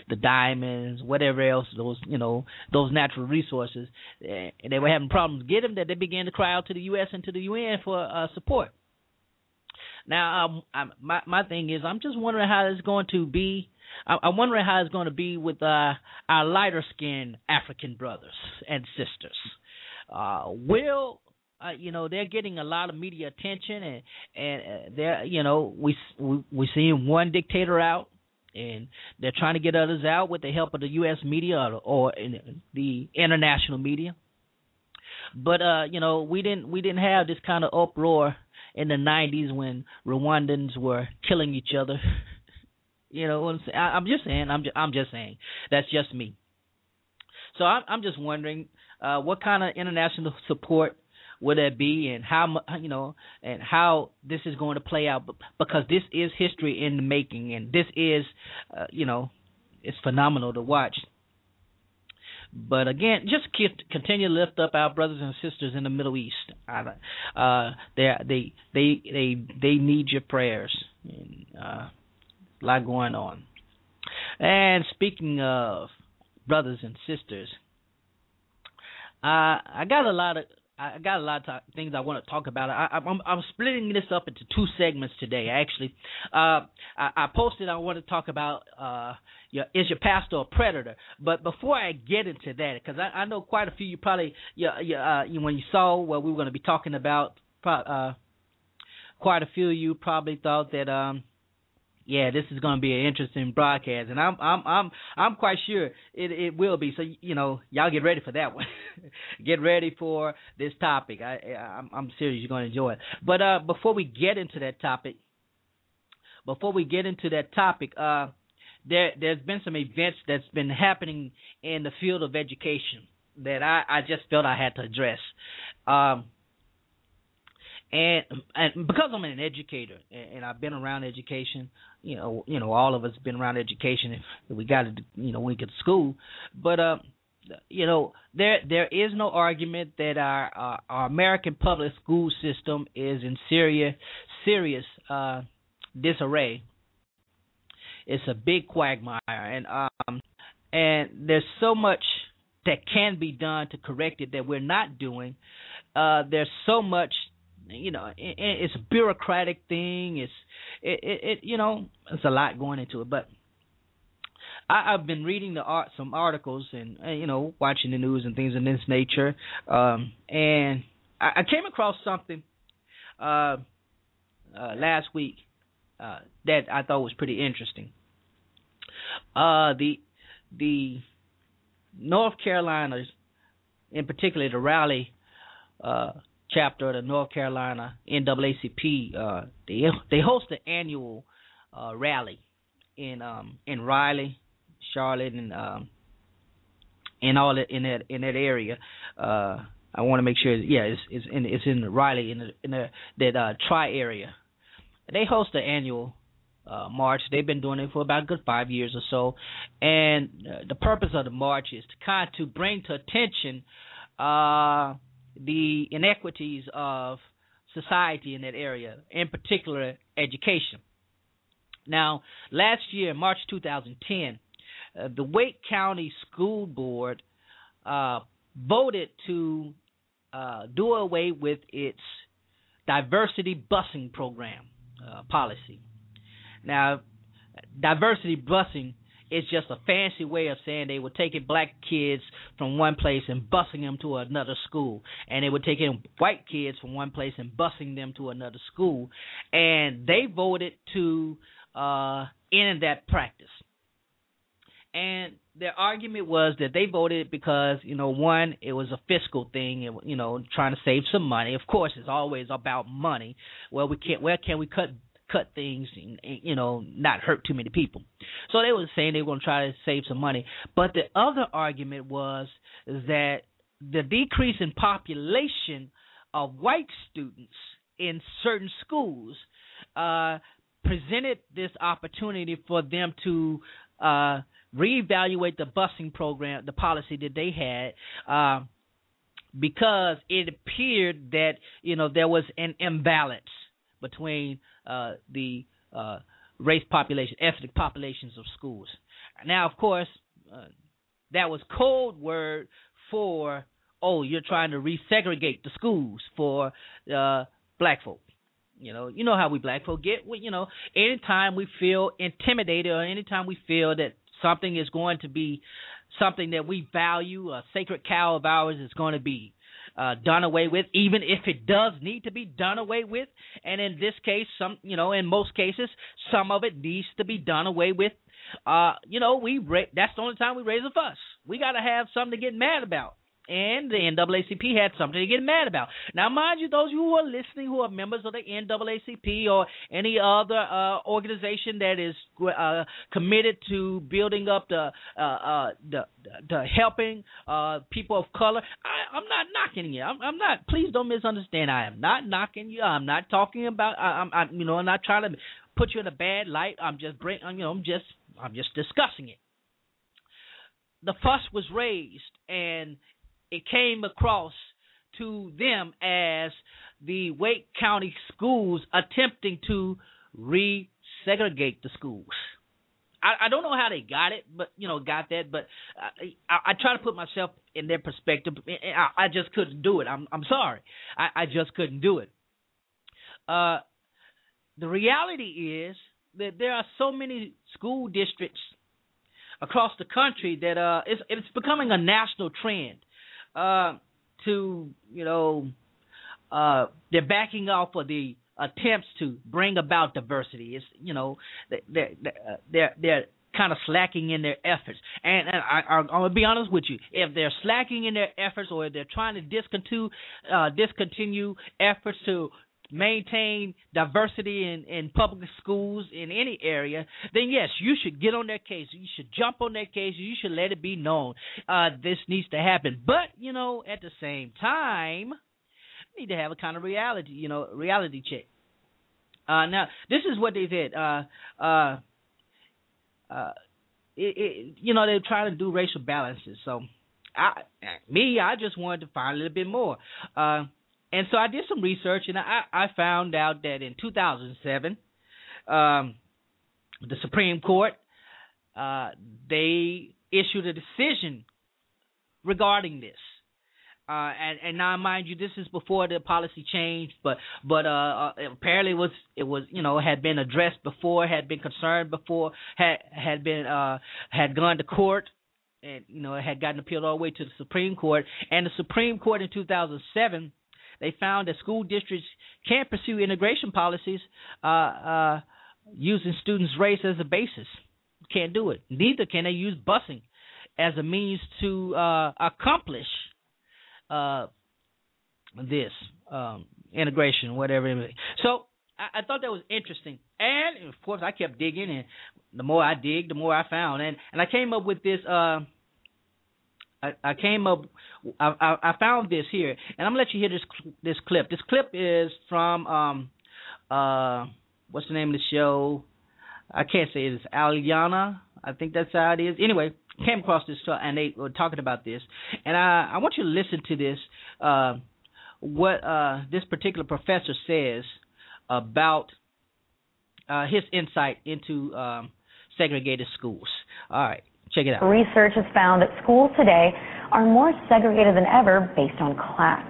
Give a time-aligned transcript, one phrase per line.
[0.10, 3.88] the diamonds whatever else those you know those natural resources.
[4.22, 5.44] And they were having problems.
[5.44, 7.80] Getting them that they began to cry out to the us and to the un
[7.84, 8.72] for uh, support
[10.08, 13.70] now um, I'm, my my thing is i'm just wondering how it's going to be
[14.08, 15.94] I, I'm wondering how it's going to be with uh,
[16.30, 18.34] our lighter skinned African brothers
[18.68, 19.38] and sisters.
[20.10, 21.22] Uh, will
[21.64, 24.04] uh, you know they're getting a lot of media attention and
[24.36, 28.10] and uh, they're you know we we we seeing one dictator out
[28.54, 28.88] and
[29.20, 31.18] they're trying to get others out with the help of the U.S.
[31.24, 32.14] media or, or
[32.74, 34.16] the international media.
[35.34, 38.36] But uh, you know, we didn't we didn't have this kind of uproar
[38.76, 42.00] in the '90s when Rwandans were killing each other
[43.12, 43.78] You know what I'm saying?
[43.78, 44.50] I, am just saying.
[44.50, 45.38] I'm just, I'm just saying.
[45.70, 46.36] That's just me.
[47.58, 48.70] So I'm, I'm just wondering
[49.02, 50.96] uh, what kind of international support
[51.42, 55.24] will that be, and how you know, and how this is going to play out?
[55.58, 58.24] Because this is history in the making, and this is,
[58.76, 59.30] uh, you know,
[59.84, 60.96] it's phenomenal to watch.
[62.54, 63.48] But again, just
[63.92, 66.36] continue to lift up our brothers and sisters in the Middle East.
[66.68, 70.76] Uh, they they they they they need your prayers.
[71.04, 71.90] And, uh,
[72.62, 73.44] a lot going on.
[74.40, 75.90] And speaking of
[76.48, 77.50] brothers and sisters,
[79.24, 80.46] uh, I got a lot of
[80.82, 82.70] I got a lot of things I want to talk about.
[82.70, 85.48] I, I'm, I'm splitting this up into two segments today.
[85.50, 85.94] Actually,
[86.34, 86.66] uh,
[86.98, 89.14] I, I posted I want to talk about uh,
[89.52, 90.96] your, is your pastor a predator?
[91.20, 94.34] But before I get into that, because I, I know quite a few you probably
[94.56, 97.40] you, you, uh, you when you saw what we were going to be talking about,
[97.64, 98.14] uh,
[99.20, 101.24] quite a few of you probably thought that um,
[102.06, 105.58] yeah, this is going to be an interesting broadcast, and I'm I'm I'm I'm quite
[105.68, 106.94] sure it it will be.
[106.96, 108.66] So you know, y'all get ready for that one.
[109.46, 111.22] get ready for this topic.
[111.22, 113.00] I I'm, I'm serious, you're going to enjoy it.
[113.26, 115.18] But uh, before we get into that topic,
[116.46, 118.28] before we get into that topic, uh,
[118.88, 121.32] there there's been some events that's been happening
[121.62, 123.08] in the field of education
[123.44, 125.20] that I I just felt I had to address.
[125.86, 126.26] Um,
[127.92, 128.24] and
[128.56, 131.70] and because I'm an educator and I've been around education,
[132.04, 134.14] you know, you know, all of us been around education.
[134.50, 136.16] If we got to, you know, we get to school,
[136.56, 136.98] but uh,
[137.70, 142.86] you know, there there is no argument that our our, our American public school system
[142.96, 143.96] is in serious
[144.46, 145.42] serious uh,
[146.00, 146.64] disarray.
[148.08, 150.22] It's a big quagmire, and um,
[150.74, 152.04] and there's so much
[152.66, 155.36] that can be done to correct it that we're not doing.
[155.96, 157.14] Uh, there's so much
[157.68, 160.18] you know, it, it's a bureaucratic thing.
[160.18, 160.32] It's
[160.82, 163.10] it, it, it you know, it's a lot going into it.
[163.10, 163.28] But
[164.70, 168.36] I, I've been reading the art some articles and, you know watching the news and
[168.36, 169.36] things of this nature.
[169.68, 170.84] Um, and
[171.20, 172.44] I, I came across something
[173.20, 173.58] uh,
[174.58, 175.36] uh, last week
[176.00, 177.92] uh, that I thought was pretty interesting.
[179.36, 180.00] Uh, the
[180.58, 181.00] the
[181.98, 183.08] North Carolina's,
[183.92, 185.14] in particular the Raleigh
[185.84, 186.12] uh,
[186.54, 191.26] chapter of the North Carolina NAACP, uh, they they host an annual
[191.74, 192.42] uh, rally
[192.98, 194.40] in um, in Raleigh,
[194.94, 195.90] Charlotte, and um,
[197.22, 198.78] in all that in that in that area.
[199.18, 199.58] Uh,
[199.94, 202.72] I want to make sure, yeah, it's it's in it's in Raleigh in the, in
[202.72, 202.86] the
[203.20, 204.34] that uh, tri area.
[205.12, 206.16] They host the annual
[206.66, 207.22] uh, march.
[207.32, 209.36] They've been doing it for about good five years or so,
[209.82, 213.64] and uh, the purpose of the march is to kind of to bring to attention.
[214.18, 214.96] Uh,
[215.40, 217.20] the inequities of
[217.74, 220.80] society in that area, in particular education.
[221.88, 224.40] Now, last year, March 2010,
[225.00, 227.22] uh, the Wake County School Board
[227.86, 228.20] uh,
[228.56, 229.74] voted to
[230.34, 232.00] uh, do away with its
[232.88, 234.66] diversity busing program
[235.06, 235.80] uh, policy.
[236.64, 237.02] Now,
[237.80, 238.94] diversity busing
[239.32, 242.22] it's just a fancy way of saying they were taking black kids
[242.58, 246.78] from one place and busing them to another school, and they were taking white kids
[246.80, 249.10] from one place and busing them to another school,
[249.54, 251.38] and they voted to
[251.74, 253.48] uh, end that practice.
[254.94, 259.50] And their argument was that they voted because you know one it was a fiscal
[259.54, 261.56] thing you know trying to save some money.
[261.56, 263.38] Of course it's always about money.
[263.72, 264.90] Well we can't where can we cut
[265.32, 268.04] cut things and, you know not hurt too many people.
[268.52, 270.46] So they were saying they were going to try to save some money.
[270.76, 272.48] But the other argument was
[272.88, 273.42] that
[273.80, 275.92] the decrease in population
[276.34, 277.54] of white students
[277.98, 279.36] in certain schools
[279.96, 280.40] uh,
[280.84, 283.60] presented this opportunity for them to
[284.00, 284.42] uh,
[284.76, 287.94] reevaluate the busing program, the policy that they had.
[288.34, 288.64] Uh,
[289.60, 293.44] because it appeared that you know there was an imbalance
[294.02, 295.66] between uh, the
[295.96, 296.20] uh,
[296.60, 298.88] race population, ethnic populations of schools.
[299.46, 300.08] Now, of course,
[300.54, 300.66] uh,
[301.32, 302.68] that was code word
[303.10, 303.66] for
[304.04, 306.72] oh, you're trying to resegregate the schools for
[307.16, 307.46] uh,
[307.78, 308.22] black folk.
[308.80, 310.28] You know, you know how we black folk get.
[310.28, 315.20] We, you know, anytime we feel intimidated or anytime we feel that something is going
[315.20, 315.62] to be
[316.18, 319.54] something that we value, a sacred cow of ours is going to be
[319.98, 323.28] uh, done away with, even if it does need to be done away with.
[323.64, 325.90] And in this case, some you know, in most cases,
[326.32, 328.14] some of it needs to be done away with.
[328.66, 331.18] Uh, you know, we ra- that's the only time we raise a fuss.
[331.46, 333.16] We got to have something to get mad about.
[333.52, 335.90] And the NAACP had something to get mad about.
[336.16, 340.18] Now, mind you, those who are listening who are members of the NAACP or any
[340.20, 342.16] other uh, organization that is
[342.48, 346.06] uh, committed to building up the uh, uh the,
[346.50, 350.02] the helping uh, people of color, I, am not knocking you.
[350.02, 350.68] I'm, I'm, not.
[350.68, 351.70] Please don't misunderstand.
[351.70, 352.82] I am not knocking you.
[352.82, 354.00] I'm not talking about.
[354.00, 355.38] I, I'm, I'm you know, I'm not trying to
[355.76, 356.76] put you in a bad light.
[356.82, 357.40] I'm just bring.
[357.44, 358.06] You know, I'm just
[358.42, 359.38] I'm just discussing it
[361.04, 362.98] the fuss was raised and
[363.52, 364.54] it came across
[365.18, 366.52] to them as
[367.06, 369.98] the Wake County schools attempting to
[370.40, 372.28] resegregate the schools.
[373.22, 375.52] I, I don't know how they got it, but you know, got that.
[375.52, 378.54] But I, I, I try to put myself in their perspective.
[378.68, 380.08] I, I just couldn't do it.
[380.08, 380.80] I'm, I'm sorry.
[381.18, 382.30] I, I just couldn't do it.
[383.48, 383.80] Uh,
[384.78, 385.96] the reality is
[386.38, 388.60] that there are so many school districts
[389.62, 392.98] across the country that uh it's it's becoming a national trend
[393.56, 393.98] uh
[394.46, 395.68] to you know
[396.52, 401.38] uh they're backing off of the attempts to bring about diversity it's you know
[401.70, 402.12] they're they're
[402.72, 405.00] they're, they're kind of slacking in their efforts.
[405.24, 408.70] And, and I, I'm gonna be honest with you, if they're slacking in their efforts
[408.72, 410.10] or if they're trying to discontinue
[410.54, 412.50] uh, discontinue efforts to
[412.92, 418.48] maintain diversity in, in public schools in any area, then yes, you should get on
[418.48, 418.88] their case.
[418.92, 420.14] You should jump on their case.
[420.18, 421.36] You should let it be known
[421.68, 423.02] uh, this needs to happen.
[423.06, 425.34] But you know, at the same time,
[426.18, 428.46] need to have a kind of reality, you know, reality check.
[429.48, 430.94] Uh, now, this is what they said.
[430.94, 431.24] Uh,
[431.62, 432.00] uh,
[433.30, 433.52] uh,
[434.16, 436.58] it, it, you know, they're trying to do racial balances.
[436.64, 436.82] So,
[437.36, 437.62] I,
[438.10, 439.98] me, I just wanted to find a little bit more.
[440.36, 440.66] Uh,
[441.12, 444.98] and so I did some research, and I, I found out that in 2007,
[445.68, 446.16] um,
[447.02, 447.94] the Supreme Court
[448.76, 449.10] uh,
[449.50, 451.46] they issued a decision
[452.44, 453.18] regarding this.
[454.10, 457.90] Uh, and, and now, mind you, this is before the policy changed, but but uh,
[457.90, 462.10] uh, apparently it was it was you know had been addressed before, had been concerned
[462.10, 464.00] before, had had been uh,
[464.30, 465.30] had gone to court,
[465.82, 468.72] and you know had gotten appealed all the way to the Supreme Court, and the
[468.76, 470.52] Supreme Court in 2007
[471.02, 472.26] they found that school districts
[472.68, 474.20] can't pursue integration policies
[474.64, 475.42] uh, uh,
[475.94, 477.68] using students' race as a basis.
[478.32, 478.82] Can't do it.
[478.90, 480.22] Neither can they use busing
[480.80, 483.08] as a means to uh, accomplish
[484.10, 484.48] uh,
[485.56, 485.92] this
[486.32, 488.16] um, integration, whatever it is.
[488.44, 488.66] So
[488.98, 492.06] I, I thought that was interesting, and of course I kept digging, and
[492.54, 495.20] the more I dig, the more I found, and and I came up with this.
[497.04, 497.86] Uh, I, I came up,
[498.40, 500.62] I, I, I found this here, and I'm gonna let you hear this
[501.04, 501.50] this clip.
[501.50, 503.30] This clip is from um,
[503.90, 504.46] uh,
[504.92, 506.04] what's the name of the show?
[506.74, 508.40] I can't say it is Alyona.
[508.64, 509.56] I think that's how it is.
[509.62, 509.92] Anyway,
[510.26, 512.22] came across this and they were talking about this,
[512.66, 514.18] and I I want you to listen to this.
[514.60, 514.96] Uh,
[515.60, 518.04] what uh, this particular professor says
[518.70, 519.28] about
[520.50, 522.32] uh, his insight into um,
[522.78, 523.68] segregated schools.
[524.10, 524.44] All right.
[524.74, 525.04] Check it out.
[525.04, 526.96] Research has found that schools today
[527.32, 529.84] are more segregated than ever based on class.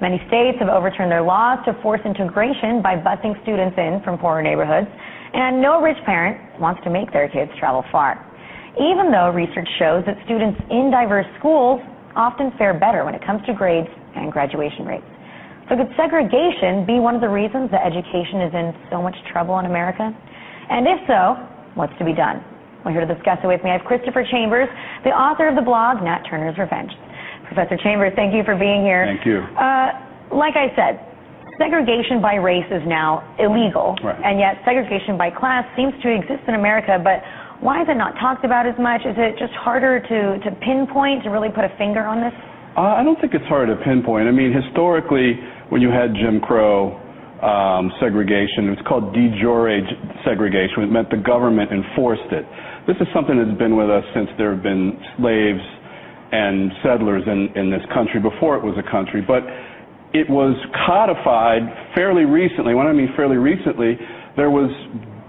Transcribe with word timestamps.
Many 0.00 0.20
states 0.28 0.58
have 0.60 0.68
overturned 0.68 1.10
their 1.10 1.22
laws 1.22 1.58
to 1.66 1.74
force 1.82 2.00
integration 2.04 2.82
by 2.82 2.94
busing 2.94 3.40
students 3.42 3.74
in 3.76 4.00
from 4.04 4.18
poorer 4.18 4.42
neighborhoods, 4.42 4.86
and 5.32 5.60
no 5.60 5.80
rich 5.80 5.96
parent 6.04 6.38
wants 6.60 6.80
to 6.84 6.90
make 6.90 7.12
their 7.12 7.28
kids 7.28 7.50
travel 7.58 7.84
far. 7.90 8.20
Even 8.78 9.10
though 9.10 9.30
research 9.30 9.68
shows 9.78 10.04
that 10.06 10.14
students 10.24 10.60
in 10.70 10.90
diverse 10.92 11.26
schools 11.38 11.80
often 12.14 12.52
fare 12.58 12.74
better 12.74 13.04
when 13.04 13.14
it 13.14 13.24
comes 13.24 13.44
to 13.46 13.52
grades 13.52 13.88
and 14.14 14.30
graduation 14.30 14.86
rates. 14.86 15.08
So 15.68 15.76
could 15.76 15.90
segregation 15.96 16.86
be 16.86 17.00
one 17.00 17.14
of 17.14 17.20
the 17.20 17.28
reasons 17.28 17.70
that 17.72 17.84
education 17.84 18.40
is 18.40 18.52
in 18.54 18.72
so 18.90 19.02
much 19.02 19.16
trouble 19.32 19.58
in 19.58 19.66
America? 19.66 20.14
And 20.70 20.86
if 20.86 21.00
so, 21.08 21.36
what's 21.74 21.96
to 21.98 22.04
be 22.04 22.14
done? 22.14 22.44
Well, 22.84 22.94
here 22.94 23.04
to 23.04 23.10
discuss 23.12 23.38
it 23.42 23.46
with 23.46 23.62
me, 23.64 23.70
I 23.70 23.78
have 23.78 23.86
Christopher 23.86 24.24
Chambers, 24.30 24.68
the 25.04 25.10
author 25.10 25.48
of 25.48 25.56
the 25.56 25.62
blog 25.62 26.02
Nat 26.02 26.22
Turner's 26.30 26.56
Revenge. 26.58 26.90
Professor 27.46 27.76
Chambers, 27.82 28.12
thank 28.14 28.34
you 28.34 28.44
for 28.44 28.54
being 28.54 28.84
here. 28.84 29.08
Thank 29.08 29.26
you. 29.26 29.40
Uh, 29.56 30.36
like 30.36 30.54
I 30.54 30.68
said, 30.76 31.00
segregation 31.58 32.22
by 32.22 32.36
race 32.36 32.68
is 32.70 32.82
now 32.86 33.24
illegal, 33.40 33.98
right. 34.04 34.20
and 34.22 34.38
yet 34.38 34.62
segregation 34.64 35.18
by 35.18 35.30
class 35.30 35.66
seems 35.74 35.92
to 36.02 36.08
exist 36.12 36.46
in 36.46 36.54
America, 36.54 37.00
but 37.02 37.24
why 37.60 37.82
is 37.82 37.88
it 37.90 37.98
not 37.98 38.14
talked 38.22 38.44
about 38.44 38.66
as 38.66 38.78
much? 38.78 39.02
Is 39.02 39.18
it 39.18 39.34
just 39.38 39.52
harder 39.58 39.98
to, 39.98 40.38
to 40.38 40.50
pinpoint, 40.62 41.24
to 41.24 41.30
really 41.30 41.50
put 41.50 41.64
a 41.64 41.72
finger 41.76 42.06
on 42.06 42.22
this? 42.22 42.32
Uh, 42.78 42.94
I 42.94 43.02
don't 43.02 43.18
think 43.20 43.34
it's 43.34 43.46
hard 43.50 43.66
to 43.68 43.76
pinpoint. 43.82 44.28
I 44.28 44.30
mean, 44.30 44.54
historically, 44.54 45.34
when 45.68 45.82
you 45.82 45.90
had 45.90 46.14
Jim 46.14 46.38
Crow, 46.38 46.94
Um, 47.38 47.94
segregation. 48.02 48.66
It 48.66 48.82
was 48.82 48.82
called 48.82 49.14
de 49.14 49.30
jure 49.38 49.70
segregation. 50.26 50.82
It 50.82 50.90
meant 50.90 51.06
the 51.06 51.22
government 51.22 51.70
enforced 51.70 52.26
it. 52.34 52.42
This 52.90 52.98
is 52.98 53.06
something 53.14 53.38
that's 53.38 53.54
been 53.62 53.78
with 53.78 53.86
us 53.86 54.02
since 54.10 54.26
there 54.42 54.50
have 54.50 54.62
been 54.66 54.98
slaves 55.14 55.62
and 56.34 56.72
settlers 56.82 57.22
in, 57.30 57.54
in 57.54 57.70
this 57.70 57.86
country 57.94 58.18
before 58.18 58.58
it 58.58 58.64
was 58.66 58.74
a 58.74 58.82
country. 58.90 59.22
But 59.22 59.46
it 60.10 60.26
was 60.28 60.58
codified 60.82 61.62
fairly 61.94 62.24
recently. 62.24 62.74
When 62.74 62.90
I 62.90 62.92
mean 62.92 63.14
fairly 63.14 63.36
recently, 63.36 63.94
there 64.34 64.50
was 64.50 64.74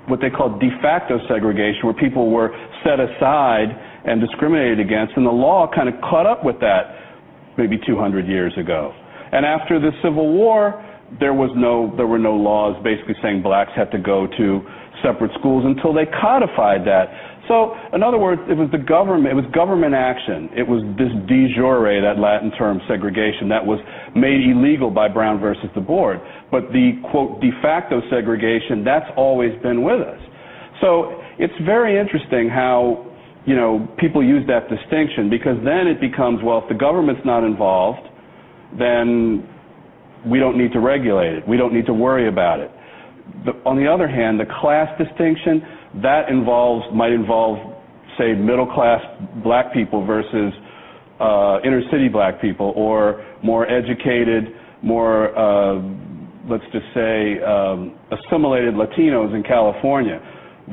what 0.08 0.18
they 0.18 0.34
called 0.34 0.60
de 0.60 0.74
facto 0.82 1.20
segregation, 1.30 1.86
where 1.86 1.94
people 1.94 2.32
were 2.32 2.50
set 2.82 2.98
aside 2.98 3.70
and 4.06 4.18
discriminated 4.20 4.80
against, 4.80 5.14
and 5.16 5.26
the 5.26 5.32
law 5.32 5.70
kind 5.70 5.88
of 5.88 5.96
caught 6.02 6.26
up 6.26 6.44
with 6.44 6.60
that 6.62 7.54
maybe 7.58 7.78
200 7.86 8.26
years 8.26 8.54
ago. 8.58 8.96
And 9.32 9.46
after 9.46 9.80
the 9.80 9.92
Civil 10.02 10.34
War, 10.34 10.82
there 11.20 11.34
was 11.34 11.50
no 11.56 11.96
there 11.98 12.08
were 12.08 12.20
no 12.20 12.36
laws 12.36 12.78
basically 12.84 13.16
saying 13.22 13.42
blacks 13.42 13.72
had 13.76 13.90
to 13.92 13.98
go 13.98 14.28
to 14.38 14.62
separate 15.02 15.32
schools 15.40 15.64
until 15.66 15.94
they 15.94 16.06
codified 16.06 16.86
that. 16.86 17.08
So, 17.48 17.74
in 17.94 18.04
other 18.04 18.20
words, 18.20 18.42
it 18.46 18.54
was 18.54 18.70
the 18.70 18.78
government, 18.78 19.34
it 19.34 19.34
was 19.34 19.48
government 19.56 19.96
action. 19.96 20.54
It 20.54 20.68
was 20.68 20.86
this 21.02 21.10
de 21.26 21.50
jure, 21.56 21.98
that 22.04 22.22
Latin 22.22 22.52
term, 22.60 22.80
segregation, 22.86 23.50
that 23.50 23.66
was 23.66 23.80
made 24.14 24.46
illegal 24.46 24.92
by 24.92 25.08
Brown 25.08 25.40
versus 25.40 25.66
the 25.74 25.82
board. 25.82 26.22
But 26.52 26.70
the, 26.70 27.02
quote, 27.10 27.42
de 27.42 27.50
facto 27.64 28.02
segregation, 28.12 28.84
that's 28.84 29.10
always 29.18 29.50
been 29.64 29.82
with 29.82 30.00
us. 30.00 30.22
So, 30.80 31.24
it's 31.40 31.58
very 31.66 31.98
interesting 31.98 32.50
how 32.50 33.10
you 33.46 33.56
know, 33.56 33.88
people 33.98 34.24
use 34.24 34.46
that 34.46 34.70
distinction 34.70 35.30
because 35.30 35.58
then 35.64 35.88
it 35.88 36.00
becomes, 36.00 36.40
well, 36.44 36.62
if 36.62 36.70
the 36.70 36.78
government's 36.78 37.26
not 37.26 37.44
involved, 37.44 38.06
then 38.78 39.48
we 40.26 40.40
don't 40.40 40.58
need 40.58 40.72
to 40.74 40.80
regulate 40.80 41.34
it. 41.34 41.48
We 41.48 41.58
don't 41.58 41.74
need 41.74 41.86
to 41.86 41.94
worry 41.94 42.28
about 42.28 42.60
it. 42.60 42.72
On 43.66 43.78
the 43.78 43.88
other 43.88 44.08
hand, 44.08 44.40
the 44.40 44.46
class 44.60 44.90
distinction, 44.98 45.62
that 46.02 46.30
involves, 46.30 46.86
might 46.94 47.12
involve, 47.12 47.58
say, 48.18 48.34
middle 48.34 48.66
class 48.66 49.02
black 49.44 49.74
people 49.74 50.06
versus 50.06 50.54
uh, 51.20 51.60
inner 51.64 51.82
city 51.92 52.10
black 52.10 52.42
people 52.42 52.74
or 52.76 53.26
more 53.44 53.70
educated, 53.70 54.56
more, 54.82 55.38
uh, 55.38 55.82
let's 56.50 56.64
just 56.72 56.86
say, 56.94 57.42
um, 57.42 57.96
assimilated 58.12 58.74
Latinos 58.74 59.34
in 59.36 59.44
California 59.44 60.20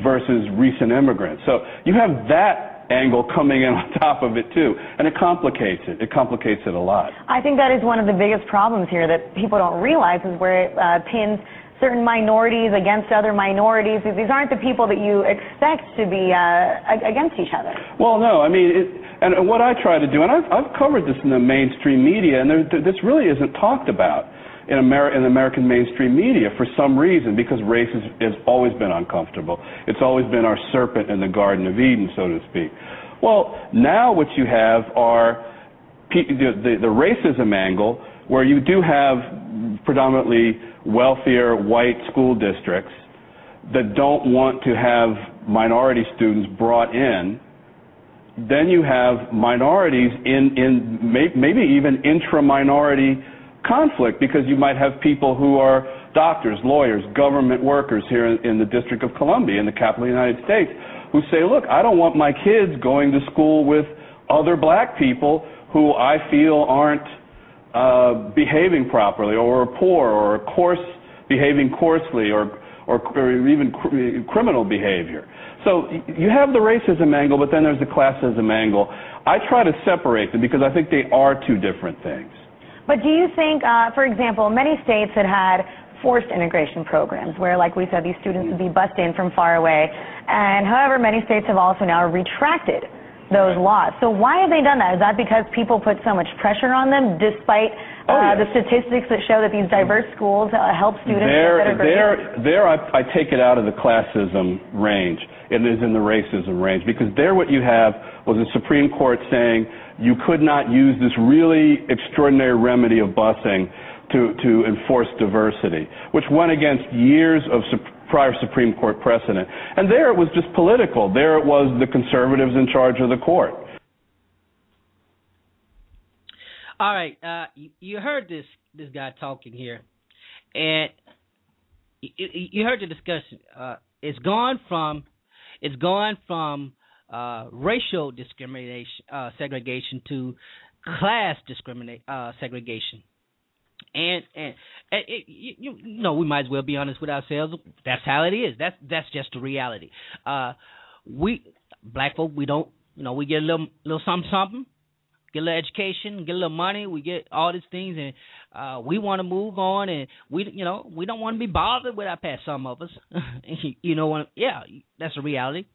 versus 0.02 0.48
recent 0.54 0.92
immigrants. 0.92 1.42
So 1.46 1.64
you 1.84 1.94
have 1.94 2.28
that 2.28 2.65
angle 2.90 3.24
coming 3.34 3.62
in 3.62 3.74
on 3.78 3.90
top 3.98 4.22
of 4.22 4.36
it 4.36 4.46
too, 4.54 4.74
and 4.98 5.06
it 5.06 5.14
complicates 5.18 5.82
it. 5.86 6.00
It 6.00 6.10
complicates 6.10 6.62
it 6.66 6.74
a 6.74 6.80
lot. 6.80 7.12
I 7.28 7.40
think 7.40 7.56
that 7.58 7.70
is 7.70 7.82
one 7.82 7.98
of 7.98 8.06
the 8.06 8.16
biggest 8.16 8.46
problems 8.46 8.88
here 8.90 9.06
that 9.06 9.34
people 9.34 9.58
don't 9.58 9.80
realize 9.82 10.20
is 10.24 10.38
where 10.40 10.66
it 10.66 10.78
uh, 10.78 11.00
pins 11.10 11.40
certain 11.80 12.04
minorities 12.04 12.72
against 12.72 13.12
other 13.12 13.32
minorities. 13.32 14.00
These 14.04 14.32
aren't 14.32 14.48
the 14.48 14.56
people 14.56 14.88
that 14.88 14.96
you 14.96 15.28
expect 15.28 15.84
to 16.00 16.08
be 16.08 16.32
uh, 16.32 17.04
against 17.04 17.36
each 17.36 17.52
other. 17.52 17.74
Well, 18.00 18.18
no, 18.18 18.40
I 18.40 18.48
mean, 18.48 18.72
it, 18.72 18.88
and 19.20 19.48
what 19.48 19.60
I 19.60 19.72
try 19.82 19.98
to 19.98 20.06
do, 20.06 20.22
and 20.22 20.32
I've, 20.32 20.48
I've 20.52 20.72
covered 20.78 21.04
this 21.04 21.16
in 21.24 21.30
the 21.30 21.38
mainstream 21.38 22.04
media, 22.04 22.40
and 22.40 22.48
there, 22.48 22.64
this 22.64 22.96
really 23.04 23.28
isn't 23.28 23.52
talked 23.54 23.88
about 23.88 24.28
in, 24.68 24.78
in 24.78 25.24
American 25.24 25.66
mainstream 25.66 26.16
media 26.16 26.48
for 26.56 26.66
some 26.76 26.98
reason 26.98 27.36
because 27.36 27.58
race 27.64 27.88
has 28.20 28.32
always 28.46 28.72
been 28.74 28.90
uncomfortable. 28.90 29.58
It's 29.86 30.00
always 30.02 30.26
been 30.30 30.44
our 30.44 30.58
serpent 30.72 31.10
in 31.10 31.20
the 31.20 31.28
Garden 31.28 31.66
of 31.66 31.74
Eden, 31.74 32.10
so 32.16 32.28
to 32.28 32.38
speak. 32.50 32.70
Well, 33.22 33.54
now 33.72 34.12
what 34.12 34.26
you 34.36 34.44
have 34.46 34.84
are 34.96 35.52
the, 36.10 36.52
the, 36.62 36.76
the 36.80 36.86
racism 36.86 37.54
angle 37.54 38.04
where 38.28 38.44
you 38.44 38.60
do 38.60 38.82
have 38.82 39.18
predominantly 39.84 40.58
wealthier 40.84 41.56
white 41.56 41.96
school 42.10 42.34
districts 42.34 42.92
that 43.72 43.94
don't 43.94 44.32
want 44.32 44.62
to 44.62 44.76
have 44.76 45.48
minority 45.48 46.02
students 46.16 46.48
brought 46.58 46.94
in. 46.94 47.40
Then 48.36 48.68
you 48.68 48.82
have 48.82 49.32
minorities 49.32 50.10
in, 50.24 50.54
in 50.56 50.98
maybe 51.34 51.60
even 51.60 52.02
intra-minority 52.04 53.16
conflict 53.66 54.20
because 54.20 54.42
you 54.46 54.56
might 54.56 54.76
have 54.76 55.00
people 55.00 55.34
who 55.34 55.58
are 55.58 55.86
doctors, 56.14 56.58
lawyers, 56.64 57.02
government 57.14 57.62
workers 57.62 58.02
here 58.08 58.26
in 58.26 58.58
the 58.58 58.64
District 58.64 59.02
of 59.02 59.10
Columbia, 59.16 59.60
in 59.60 59.66
the 59.66 59.72
capital 59.72 60.04
of 60.04 60.08
the 60.08 60.14
United 60.14 60.44
States, 60.44 60.70
who 61.12 61.20
say, 61.30 61.44
look, 61.44 61.64
I 61.70 61.82
don't 61.82 61.98
want 61.98 62.16
my 62.16 62.32
kids 62.32 62.80
going 62.82 63.12
to 63.12 63.20
school 63.30 63.64
with 63.64 63.84
other 64.30 64.56
black 64.56 64.98
people 64.98 65.46
who 65.72 65.92
I 65.92 66.16
feel 66.30 66.64
aren't 66.68 67.06
uh, 67.74 68.30
behaving 68.34 68.88
properly 68.88 69.36
or 69.36 69.62
are 69.62 69.78
poor 69.78 70.08
or 70.08 70.38
coarse, 70.54 70.78
behaving 71.28 71.74
coarsely 71.78 72.30
or, 72.30 72.58
or, 72.86 73.00
or 73.16 73.48
even 73.48 73.70
cr- 73.72 74.32
criminal 74.32 74.64
behavior. 74.64 75.28
So 75.64 75.90
you 76.16 76.30
have 76.30 76.52
the 76.52 76.62
racism 76.62 77.14
angle, 77.14 77.38
but 77.38 77.50
then 77.50 77.64
there's 77.64 77.80
the 77.80 77.86
classism 77.86 78.50
angle. 78.50 78.88
I 79.26 79.38
try 79.48 79.64
to 79.64 79.72
separate 79.84 80.32
them 80.32 80.40
because 80.40 80.60
I 80.62 80.72
think 80.72 80.90
they 80.90 81.10
are 81.12 81.34
two 81.46 81.56
different 81.56 82.00
things. 82.02 82.30
But 82.86 83.02
do 83.02 83.08
you 83.08 83.26
think, 83.34 83.62
uh, 83.64 83.90
for 83.92 84.04
example, 84.06 84.48
many 84.48 84.78
states 84.84 85.12
had 85.14 85.26
had 85.26 85.66
forced 86.02 86.30
integration 86.30 86.84
programs 86.84 87.38
where, 87.38 87.56
like 87.56 87.74
we 87.74 87.86
said, 87.90 88.04
these 88.04 88.14
students 88.20 88.48
would 88.48 88.58
be 88.58 88.68
bused 88.68 88.98
in 88.98 89.12
from 89.14 89.32
far 89.32 89.56
away. 89.56 89.90
And 90.28 90.66
however, 90.66 90.98
many 90.98 91.24
states 91.24 91.46
have 91.46 91.56
also 91.56 91.84
now 91.84 92.06
retracted 92.06 92.84
those 93.30 93.58
laws. 93.58 93.90
So 93.98 94.06
why 94.10 94.38
have 94.38 94.50
they 94.50 94.62
done 94.62 94.78
that? 94.78 94.94
Is 94.94 95.00
that 95.02 95.18
because 95.18 95.42
people 95.50 95.80
put 95.82 95.98
so 96.06 96.14
much 96.14 96.30
pressure 96.38 96.70
on 96.70 96.94
them, 96.94 97.18
despite 97.18 97.74
uh, 98.06 98.14
oh, 98.14 98.22
yes. 98.22 98.38
the 98.38 98.46
statistics 98.54 99.10
that 99.10 99.18
show 99.26 99.42
that 99.42 99.50
these 99.50 99.66
diverse 99.66 100.06
schools 100.14 100.54
uh, 100.54 100.70
help 100.70 100.94
students 101.02 101.26
there, 101.26 101.58
get 101.58 101.74
better 101.74 102.22
grades? 102.22 102.46
There, 102.46 102.62
there 102.62 102.64
I, 102.70 102.78
I 102.94 103.02
take 103.10 103.34
it 103.34 103.42
out 103.42 103.58
of 103.58 103.66
the 103.66 103.74
classism 103.74 104.62
range. 104.70 105.18
It 105.50 105.66
is 105.66 105.82
in 105.82 105.90
the 105.90 106.02
racism 106.02 106.62
range 106.62 106.86
because 106.86 107.10
there, 107.18 107.34
what 107.34 107.50
you 107.50 107.62
have 107.66 107.98
was 108.30 108.38
the 108.38 108.46
Supreme 108.54 108.94
Court 108.94 109.18
saying 109.26 109.66
you 109.98 110.14
could 110.26 110.40
not 110.42 110.70
use 110.70 110.96
this 111.00 111.12
really 111.18 111.78
extraordinary 111.88 112.56
remedy 112.56 112.98
of 112.98 113.10
busing 113.10 113.70
to, 114.12 114.64
enforce 114.66 115.08
diversity, 115.18 115.88
which 116.12 116.24
went 116.30 116.52
against 116.52 116.84
years 116.92 117.42
of 117.52 117.62
prior 118.08 118.32
Supreme 118.40 118.74
Court 118.74 119.00
precedent. 119.00 119.48
And 119.76 119.90
there 119.90 120.10
it 120.10 120.16
was 120.16 120.28
just 120.34 120.52
political. 120.54 121.12
There 121.12 121.38
it 121.38 121.44
was 121.44 121.74
the 121.80 121.86
conservatives 121.86 122.52
in 122.54 122.68
charge 122.72 122.96
of 123.00 123.10
the 123.10 123.16
court. 123.16 123.54
All 126.78 126.94
right, 126.94 127.16
uh, 127.22 127.46
you, 127.54 127.70
you 127.80 127.98
heard 127.98 128.28
this 128.28 128.44
this 128.74 128.90
guy 128.92 129.14
talking 129.18 129.54
here, 129.54 129.80
and 130.54 130.90
you, 132.02 132.10
you 132.18 132.64
heard 132.64 132.80
the 132.80 132.86
discussion. 132.86 133.38
Uh, 133.58 133.76
it's 134.02 134.18
gone 134.18 134.60
from 134.68 135.04
it's 135.62 135.76
gone 135.76 136.18
from 136.26 136.74
uh, 137.10 137.46
racial 137.52 138.10
discrimination, 138.10 139.04
uh, 139.12 139.30
segregation 139.38 140.02
to 140.08 140.34
class 140.98 141.36
discriminate 141.46 142.02
uh, 142.08 142.32
segregation. 142.40 143.02
And 143.94 144.22
and, 144.34 144.54
and 144.92 145.02
it, 145.08 145.24
you, 145.26 145.54
you 145.58 146.02
know 146.02 146.14
we 146.14 146.26
might 146.26 146.46
as 146.46 146.50
well 146.50 146.62
be 146.62 146.76
honest 146.76 147.00
with 147.00 147.10
ourselves. 147.10 147.54
That's 147.84 148.02
how 148.04 148.24
it 148.24 148.34
is. 148.34 148.54
That's 148.58 148.76
that's 148.88 149.06
just 149.12 149.30
the 149.32 149.40
reality. 149.40 149.90
Uh, 150.24 150.54
we 151.06 151.44
black 151.82 152.16
folk 152.16 152.32
we 152.34 152.46
don't 152.46 152.68
you 152.94 153.04
know 153.04 153.12
we 153.12 153.26
get 153.26 153.36
a 153.36 153.46
little 153.46 153.66
little 153.84 154.00
something 154.04 154.28
something, 154.30 154.66
get 155.32 155.40
a 155.40 155.44
little 155.44 155.58
education, 155.58 156.24
get 156.24 156.32
a 156.32 156.34
little 156.34 156.50
money, 156.50 156.86
we 156.86 157.02
get 157.02 157.28
all 157.30 157.52
these 157.52 157.62
things, 157.70 157.96
and 157.98 158.12
uh, 158.54 158.80
we 158.80 158.98
want 158.98 159.20
to 159.20 159.24
move 159.24 159.58
on, 159.58 159.88
and 159.88 160.08
we 160.30 160.50
you 160.52 160.64
know 160.64 160.90
we 160.94 161.06
don't 161.06 161.20
want 161.20 161.36
to 161.36 161.38
be 161.38 161.46
bothered 161.46 161.96
with 161.96 162.06
our 162.06 162.16
past. 162.16 162.42
Some 162.44 162.66
of 162.66 162.82
us, 162.82 162.90
you 163.82 163.94
know, 163.94 164.24
yeah, 164.34 164.60
that's 164.98 165.16
a 165.16 165.22
reality. 165.22 165.66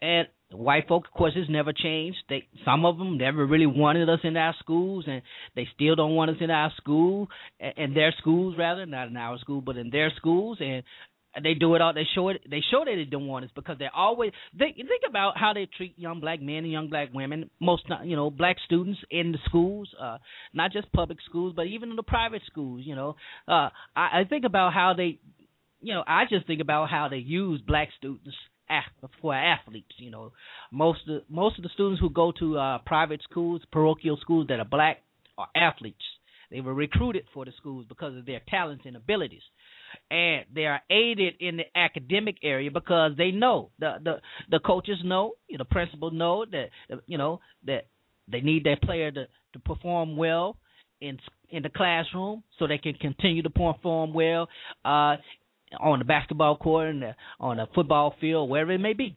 And 0.00 0.28
white 0.52 0.88
folk, 0.88 1.06
of 1.06 1.12
course, 1.12 1.34
has 1.34 1.48
never 1.48 1.72
changed. 1.72 2.18
They 2.28 2.48
some 2.64 2.84
of 2.84 2.98
them 2.98 3.18
never 3.18 3.46
really 3.46 3.66
wanted 3.66 4.08
us 4.08 4.20
in 4.24 4.36
our 4.36 4.54
schools, 4.60 5.04
and 5.06 5.22
they 5.54 5.68
still 5.74 5.94
don't 5.96 6.14
want 6.14 6.30
us 6.30 6.36
in 6.40 6.50
our 6.50 6.72
school, 6.76 7.28
in 7.76 7.94
their 7.94 8.14
schools 8.18 8.54
rather, 8.58 8.86
not 8.86 9.08
in 9.08 9.16
our 9.16 9.38
school, 9.38 9.60
but 9.60 9.76
in 9.76 9.90
their 9.90 10.12
schools, 10.16 10.58
and 10.60 10.82
they 11.42 11.54
do 11.54 11.74
it 11.74 11.80
all. 11.80 11.94
They 11.94 12.06
show 12.14 12.28
it. 12.28 12.42
They 12.48 12.62
show 12.70 12.84
that 12.84 12.94
they 12.94 13.04
don't 13.04 13.26
want 13.26 13.46
us 13.46 13.50
because 13.54 13.76
they're 13.78 13.94
always. 13.94 14.32
They 14.52 14.72
think 14.76 15.02
about 15.08 15.38
how 15.38 15.52
they 15.54 15.66
treat 15.76 15.98
young 15.98 16.20
black 16.20 16.42
men 16.42 16.56
and 16.56 16.70
young 16.70 16.90
black 16.90 17.08
women. 17.14 17.48
Most, 17.58 17.84
you 18.04 18.16
know, 18.16 18.30
black 18.30 18.56
students 18.66 19.00
in 19.10 19.32
the 19.32 19.38
schools, 19.46 19.88
uh, 20.00 20.18
not 20.52 20.72
just 20.72 20.92
public 20.92 21.18
schools, 21.24 21.54
but 21.56 21.66
even 21.66 21.90
in 21.90 21.96
the 21.96 22.02
private 22.02 22.42
schools. 22.46 22.82
You 22.84 22.96
know, 22.96 23.16
uh, 23.48 23.70
I, 23.96 24.20
I 24.20 24.24
think 24.28 24.44
about 24.44 24.74
how 24.74 24.94
they. 24.96 25.18
You 25.84 25.94
know, 25.94 26.04
I 26.06 26.24
just 26.30 26.46
think 26.46 26.60
about 26.60 26.90
how 26.90 27.08
they 27.08 27.16
use 27.16 27.60
black 27.66 27.88
students 27.98 28.36
for 29.20 29.34
athletes. 29.34 29.92
You 29.98 30.10
know, 30.10 30.32
most 30.70 31.00
of 31.08 31.22
most 31.28 31.58
of 31.58 31.62
the 31.62 31.70
students 31.74 32.00
who 32.00 32.10
go 32.10 32.32
to 32.38 32.58
uh, 32.58 32.78
private 32.86 33.22
schools, 33.22 33.62
parochial 33.72 34.18
schools 34.20 34.46
that 34.48 34.60
are 34.60 34.64
black, 34.64 35.02
are 35.38 35.48
athletes. 35.56 36.04
They 36.50 36.60
were 36.60 36.74
recruited 36.74 37.24
for 37.32 37.46
the 37.46 37.52
schools 37.56 37.86
because 37.88 38.16
of 38.16 38.26
their 38.26 38.40
talents 38.48 38.84
and 38.86 38.94
abilities, 38.94 39.42
and 40.10 40.44
they 40.54 40.66
are 40.66 40.80
aided 40.90 41.34
in 41.40 41.56
the 41.56 41.64
academic 41.74 42.36
area 42.42 42.70
because 42.70 43.12
they 43.16 43.30
know 43.30 43.70
the 43.78 43.94
the 44.02 44.20
the 44.50 44.58
coaches 44.60 44.98
know, 45.02 45.32
you 45.48 45.56
know, 45.56 45.64
the 45.64 45.74
principal 45.74 46.10
know 46.10 46.44
that 46.44 46.68
you 47.06 47.16
know 47.16 47.40
that 47.66 47.86
they 48.28 48.40
need 48.40 48.64
their 48.64 48.76
player 48.76 49.10
to 49.10 49.26
to 49.54 49.58
perform 49.60 50.16
well 50.16 50.56
in 51.00 51.18
in 51.50 51.62
the 51.62 51.68
classroom 51.68 52.42
so 52.58 52.66
they 52.66 52.78
can 52.78 52.94
continue 52.94 53.42
to 53.42 53.50
perform 53.50 54.14
well 54.14 54.48
uh, 54.84 55.16
on 55.80 55.98
the 55.98 56.04
basketball 56.04 56.56
court 56.56 56.88
and 56.88 57.02
the, 57.02 57.14
on 57.40 57.58
a 57.58 57.66
football 57.74 58.14
field, 58.20 58.48
wherever 58.48 58.72
it 58.72 58.78
may 58.78 58.92
be. 58.92 59.16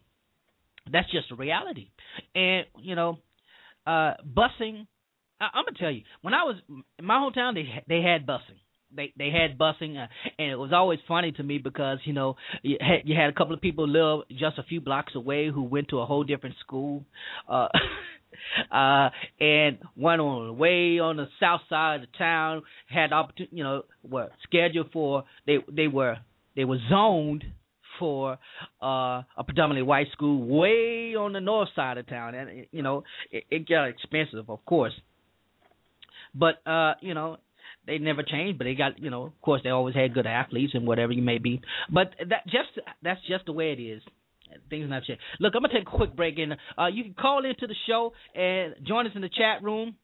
That's 0.92 1.10
just 1.12 1.32
a 1.32 1.36
reality. 1.36 1.90
And 2.36 2.66
you 2.80 2.96
know, 2.96 3.20
uh, 3.88 4.14
busing. 4.26 4.88
I, 5.42 5.48
I'm 5.54 5.66
gonna 5.66 5.78
tell 5.80 5.92
you, 5.92 6.04
when 6.22 6.34
I 6.34 6.44
was 6.44 6.56
in 6.70 7.06
my 7.06 7.16
hometown, 7.16 7.56
they 7.56 7.84
they 7.88 8.02
had 8.02 8.26
busing. 8.26 8.60
They 8.96 9.14
they 9.18 9.30
had 9.30 9.58
busing, 9.58 9.98
uh, 10.02 10.08
and 10.38 10.52
it 10.52 10.56
was 10.56 10.72
always 10.74 11.00
funny 11.08 11.32
to 11.34 11.44
me 11.44 11.58
because 11.58 12.00
you 12.06 12.14
know 12.14 12.36
you 12.62 12.78
had 12.80 13.02
you 13.06 13.16
had 13.16 13.30
a 13.30 13.34
couple 13.34 13.54
of 13.54 13.62
people 13.62 13.88
live 13.88 14.28
just 14.30 14.58
a 14.58 14.64
few 14.64 14.80
blocks 14.80 15.16
away 15.16 15.50
who 15.50 15.64
went 15.64 15.90
to 15.90 16.00
a 16.00 16.06
whole 16.06 16.24
different 16.24 16.56
school. 16.60 17.04
Uh, 17.50 17.68
uh 18.72 19.10
and 19.40 19.80
one 19.96 20.20
on 20.20 20.48
the 20.48 20.54
way 20.54 21.00
on 21.00 21.18
the 21.18 21.28
south 21.40 21.62
side 21.70 21.96
of 21.96 22.02
the 22.02 22.18
town 22.18 22.62
had 22.90 23.14
opportunity 23.14 23.56
you 23.56 23.64
know 23.64 23.84
were 24.04 24.30
scheduled 24.44 24.92
for 24.92 25.24
they 25.48 25.58
they 25.72 25.88
were 25.88 26.18
they 26.56 26.66
were 26.66 26.80
zoned 26.90 27.44
for 28.00 28.34
uh, 28.84 29.24
a 29.38 29.44
predominantly 29.46 29.84
white 29.84 30.08
school 30.12 30.46
way 30.46 31.16
on 31.16 31.34
the 31.34 31.40
north 31.40 31.70
side 31.76 31.98
of 31.98 32.08
town, 32.08 32.36
and 32.36 32.66
you 32.72 32.82
know 32.82 33.04
it, 33.32 33.46
it 33.50 33.70
got 33.70 33.86
expensive, 33.86 34.50
of 34.50 34.66
course. 34.66 34.94
But 36.34 36.56
uh, 36.70 36.96
you 37.02 37.14
know 37.14 37.38
they 37.88 37.98
never 38.00 38.24
changed, 38.24 38.58
but 38.58 38.66
they 38.66 38.76
got 38.76 39.00
you 39.00 39.10
know 39.10 39.24
of 39.24 39.42
course 39.42 39.62
they 39.64 39.70
always 39.70 39.96
had 39.96 40.14
good 40.14 40.28
athletes 40.28 40.74
and 40.74 40.86
whatever 40.88 41.14
you 41.14 41.22
may 41.22 41.38
be. 41.38 41.62
But 41.92 42.12
that 42.30 42.46
just 42.46 42.86
that's 43.02 43.22
just 43.28 43.46
the 43.46 43.54
way 43.54 43.72
it 43.72 43.82
is. 43.82 44.02
things 44.70 44.90
not 44.90 45.04
changed. 45.04 45.22
Look, 45.40 45.54
I'm 45.56 45.62
gonna 45.62 45.74
take 45.74 45.88
a 45.88 45.98
quick 45.98 46.16
break, 46.16 46.38
and 46.38 46.54
uh, 46.78 46.88
you 46.88 47.04
can 47.04 47.14
call 47.14 47.46
into 47.46 47.68
the 47.68 47.76
show 47.88 48.14
and 48.34 48.76
join 48.86 49.08
us 49.08 49.14
in 49.16 49.22
the 49.22 49.30
chat 49.30 49.64
room. 49.64 49.96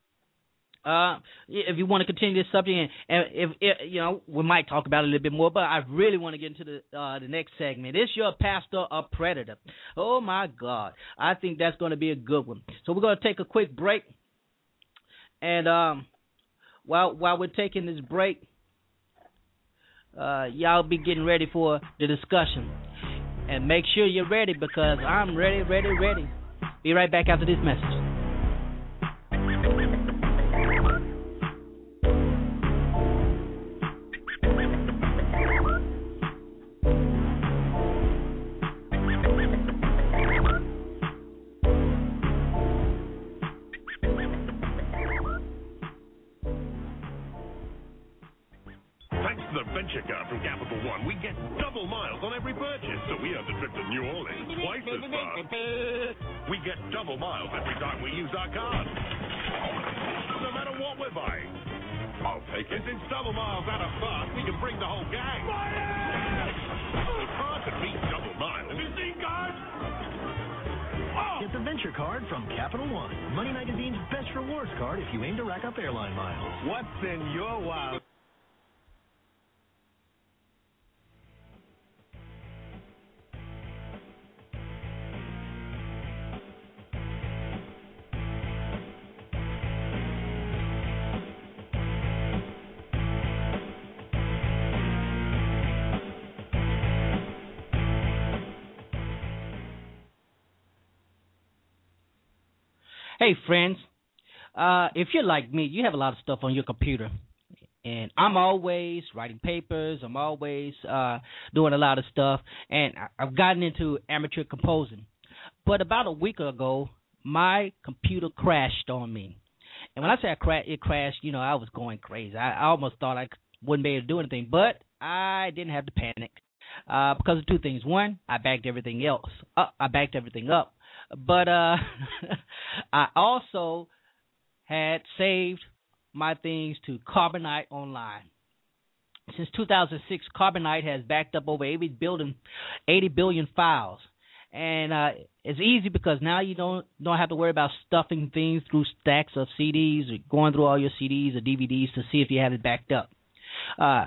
Uh, 0.84 1.20
if 1.48 1.78
you 1.78 1.86
want 1.86 2.02
to 2.02 2.06
continue 2.08 2.42
this 2.42 2.52
subject, 2.52 2.76
and, 2.76 2.90
and 3.08 3.26
if, 3.34 3.50
if, 3.62 3.78
you 3.92 4.00
know, 4.00 4.22
we 4.28 4.42
might 4.42 4.68
talk 4.68 4.88
about 4.88 5.04
it 5.04 5.08
a 5.08 5.12
little 5.12 5.22
bit 5.22 5.32
more. 5.32 5.52
But 5.52 5.62
I 5.62 5.82
really 5.88 6.18
want 6.18 6.34
to 6.34 6.40
get 6.40 6.58
into 6.58 6.64
the 6.64 6.98
uh, 6.98 7.20
the 7.20 7.28
next 7.28 7.52
segment. 7.60 7.96
Is 7.96 8.10
your 8.16 8.34
pastor 8.40 8.86
a 8.90 9.04
predator? 9.04 9.58
Oh 9.96 10.22
my 10.22 10.48
God, 10.48 10.94
I 11.20 11.36
think 11.36 11.60
that's 11.60 11.78
going 11.78 11.92
to 11.92 11.98
be 11.98 12.10
a 12.10 12.16
good 12.16 12.48
one. 12.48 12.64
So 12.86 12.94
we're 12.94 13.02
going 13.02 13.16
to 13.16 13.24
take 13.24 13.40
a 13.40 13.46
quick 13.46 13.76
break, 13.76 14.04
and 15.40 15.68
um, 15.68 16.08
while 16.84 17.16
while 17.16 17.38
we're 17.38 17.48
taking 17.48 17.86
this 17.86 18.00
break, 18.00 18.42
uh, 20.20 20.46
y'all 20.52 20.82
be 20.82 20.98
getting 20.98 21.26
ready 21.26 21.48
for 21.54 21.80
the 22.00 22.08
discussion, 22.08 22.72
and 23.48 23.68
make 23.68 23.86
sure 23.94 24.08
you're 24.08 24.28
ready 24.28 24.54
because 24.54 24.98
I'm 25.06 25.38
ready, 25.38 25.62
ready, 25.62 25.90
ready. 26.00 26.28
Be 26.84 26.94
right 26.94 27.12
back 27.12 27.30
after 27.30 27.46
this 27.46 27.58
message. 27.64 28.11
Hey, 103.22 103.36
friends. 103.46 103.78
Uh, 104.56 104.88
if 104.96 105.10
you're 105.14 105.22
like 105.22 105.54
me, 105.54 105.66
you 105.66 105.86
have 105.86 105.94
a 105.94 105.98
lot 105.98 106.14
of 106.14 106.20
stuff 106.24 106.40
on 106.42 106.56
your 106.56 106.64
computer. 106.64 107.12
And 107.86 108.10
I'm 108.18 108.36
always 108.36 109.04
writing 109.14 109.40
papers. 109.44 110.00
I'm 110.04 110.18
always 110.18 110.74
uh, 110.90 111.20
doing 111.54 111.74
a 111.74 111.78
lot 111.78 112.00
of 112.00 112.06
stuff. 112.10 112.42
And 112.72 112.96
I've 113.20 113.38
gotten 113.38 113.62
into 113.62 114.00
amateur 114.10 114.44
composing. 114.44 115.06
But 115.68 115.82
about 115.82 116.08
a 116.08 116.12
week 116.12 116.40
ago, 116.40 116.90
my 117.24 117.74
computer 117.86 118.30
crashed 118.36 118.90
on 118.90 119.14
me. 119.14 119.38
And 119.96 120.02
when 120.02 120.10
I 120.10 120.20
say 120.20 120.30
I 120.30 120.34
cra- 120.34 120.64
it 120.66 120.82
crashed, 120.82 121.20
you 121.22 121.32
know, 121.32 121.42
I 121.42 121.54
was 121.54 121.70
going 121.76 122.00
crazy. 122.00 122.36
I, 122.36 122.54
I 122.54 122.64
almost 122.70 122.96
thought 123.00 123.18
I 123.18 123.30
wouldn't 123.64 123.84
be 123.84 123.98
able 123.98 124.02
to 124.02 124.08
do 124.08 124.20
anything. 124.20 124.48
But 124.50 124.82
I 125.00 125.52
didn't 125.56 125.74
have 125.74 125.86
to 125.86 125.92
panic 125.92 126.32
uh, 126.90 127.14
because 127.14 127.38
of 127.38 127.46
two 127.46 127.60
things. 127.60 127.86
One, 127.86 128.18
I 128.28 128.40
backed 128.40 128.66
everything 128.66 129.06
else. 129.06 129.30
Up. 129.56 129.76
I 129.80 129.90
backed 129.90 130.16
everything 130.16 130.50
up. 130.50 130.74
But 131.18 131.48
uh, 131.48 131.78
I 132.94 133.08
also 133.16 133.88
had 134.66 135.02
saved 135.18 135.62
my 136.14 136.36
things 136.36 136.78
to 136.86 137.00
Carbonite 137.00 137.66
Online. 137.70 138.24
Since 139.38 139.50
2006, 139.56 140.26
Carbonite 140.36 140.84
has 140.84 141.04
backed 141.04 141.36
up 141.36 141.44
over 141.48 141.64
80 141.64 141.88
billion, 141.90 142.36
80 142.88 143.08
billion 143.10 143.48
files, 143.56 144.00
and 144.52 144.92
uh, 144.92 145.10
it's 145.46 145.60
easy 145.60 145.90
because 145.90 146.18
now 146.22 146.42
you 146.42 146.56
don't 146.56 146.86
don't 147.02 147.18
have 147.18 147.30
to 147.30 147.36
worry 147.36 147.50
about 147.50 147.70
stuffing 147.88 148.32
things 148.34 148.62
through 148.70 148.84
stacks 149.00 149.32
of 149.38 149.48
CDs 149.60 150.12
or 150.12 150.18
going 150.30 150.54
through 150.54 150.66
all 150.66 150.78
your 150.78 150.90
CDs 151.02 151.38
or 151.38 151.40
DVDs 151.40 151.94
to 151.94 152.02
see 152.12 152.22
if 152.22 152.30
you 152.30 152.40
have 152.40 152.52
it 152.52 152.62
backed 152.62 152.92
up. 152.92 153.10
Uh, 153.80 154.06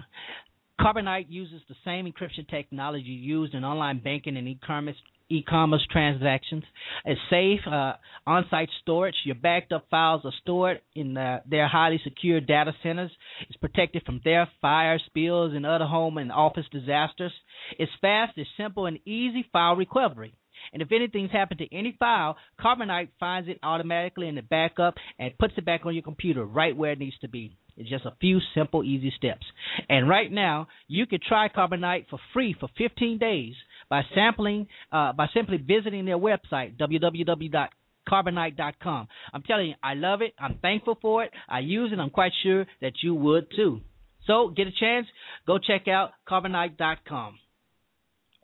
Carbonite 0.78 1.26
uses 1.28 1.62
the 1.68 1.76
same 1.84 2.04
encryption 2.04 2.48
technology 2.48 3.04
used 3.04 3.54
in 3.54 3.64
online 3.64 4.00
banking 4.00 4.36
and 4.36 4.48
e-commerce 4.48 4.96
e-commerce 5.30 5.87
transactions. 5.90 6.64
It's 7.04 7.20
safe 7.30 7.60
uh, 7.66 7.94
on-site 8.26 8.68
storage. 8.82 9.14
Your 9.24 9.34
backed 9.34 9.72
up 9.72 9.87
files 9.90 10.22
are 10.24 10.32
stored 10.42 10.80
in 10.94 11.16
uh, 11.16 11.40
their 11.48 11.68
highly 11.68 12.00
secure 12.04 12.40
data 12.40 12.72
centers. 12.82 13.10
It's 13.48 13.56
protected 13.56 14.04
from 14.04 14.20
theft, 14.20 14.52
fire, 14.60 14.98
spills, 15.06 15.54
and 15.54 15.66
other 15.66 15.87
home 15.87 16.18
and 16.18 16.30
office 16.30 16.66
disasters. 16.70 17.32
It's 17.78 17.92
fast, 18.00 18.32
it's 18.37 18.50
simple, 18.56 18.87
and 18.87 18.98
easy 19.06 19.46
file 19.52 19.76
recovery. 19.76 20.34
And 20.72 20.82
if 20.82 20.92
anything's 20.92 21.30
happened 21.30 21.58
to 21.58 21.74
any 21.74 21.94
file, 21.98 22.37
Carbonite 22.60 23.08
finds 23.20 23.48
it 23.48 23.58
automatically 23.62 24.28
in 24.28 24.34
the 24.34 24.42
backup 24.42 24.94
and 25.18 25.37
puts 25.38 25.54
it 25.56 25.64
back 25.64 25.84
on 25.84 25.94
your 25.94 26.02
computer 26.02 26.44
right 26.44 26.76
where 26.76 26.92
it 26.92 26.98
needs 26.98 27.18
to 27.20 27.28
be. 27.28 27.56
It's 27.76 27.90
just 27.90 28.06
a 28.06 28.14
few 28.20 28.38
simple, 28.54 28.84
easy 28.84 29.12
steps. 29.16 29.44
And 29.88 30.08
right 30.08 30.30
now, 30.30 30.68
you 30.87 31.06
can 31.06 31.18
try 31.26 31.48
Carbonite 31.48 32.08
for 32.08 32.18
free 32.32 32.54
for 32.58 32.68
15 32.78 33.18
days 33.18 33.54
by 33.88 34.02
sampling 34.14 34.66
uh, 34.92 35.12
by 35.12 35.26
simply 35.34 35.56
visiting 35.56 36.04
their 36.04 36.18
website 36.18 36.76
www 36.78 37.68
www.carbonite.com. 38.10 39.08
I'm 39.32 39.42
telling 39.42 39.68
you, 39.68 39.74
I 39.82 39.94
love 39.94 40.22
it. 40.22 40.34
I'm 40.38 40.58
thankful 40.60 40.98
for 41.00 41.24
it. 41.24 41.30
I 41.48 41.60
use 41.60 41.92
it. 41.92 41.98
I'm 41.98 42.10
quite 42.10 42.32
sure 42.42 42.66
that 42.80 42.92
you 43.02 43.14
would 43.14 43.46
too. 43.54 43.80
So, 44.26 44.48
get 44.48 44.66
a 44.66 44.72
chance, 44.72 45.06
go 45.46 45.58
check 45.58 45.86
out 45.86 46.10
carbonite.com 46.28 47.38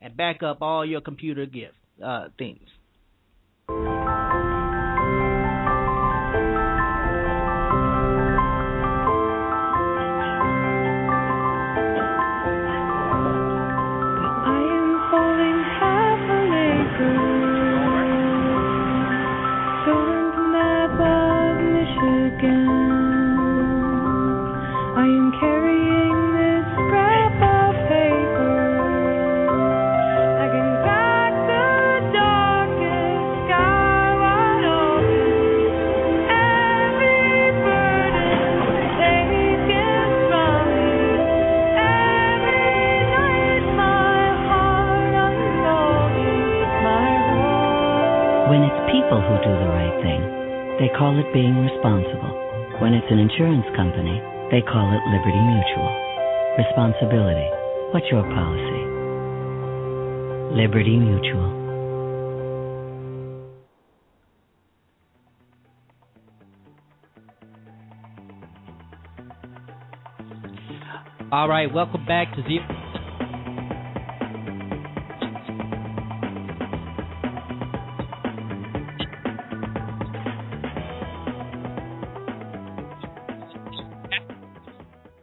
and 0.01 0.17
back 0.17 0.43
up 0.43 0.61
all 0.61 0.85
your 0.85 1.01
computer 1.01 1.47
gift 1.47 1.75
uh, 2.05 2.29
things. 2.39 2.61
Responsibility. 57.01 57.49
What's 57.93 58.07
your 58.11 58.23
policy? 58.25 58.85
Liberty 60.55 60.99
Mutual. 60.99 61.59
All 71.33 71.49
right, 71.49 71.73
welcome 71.73 72.05
back 72.05 72.35
to 72.35 72.43
Zera 72.43 72.81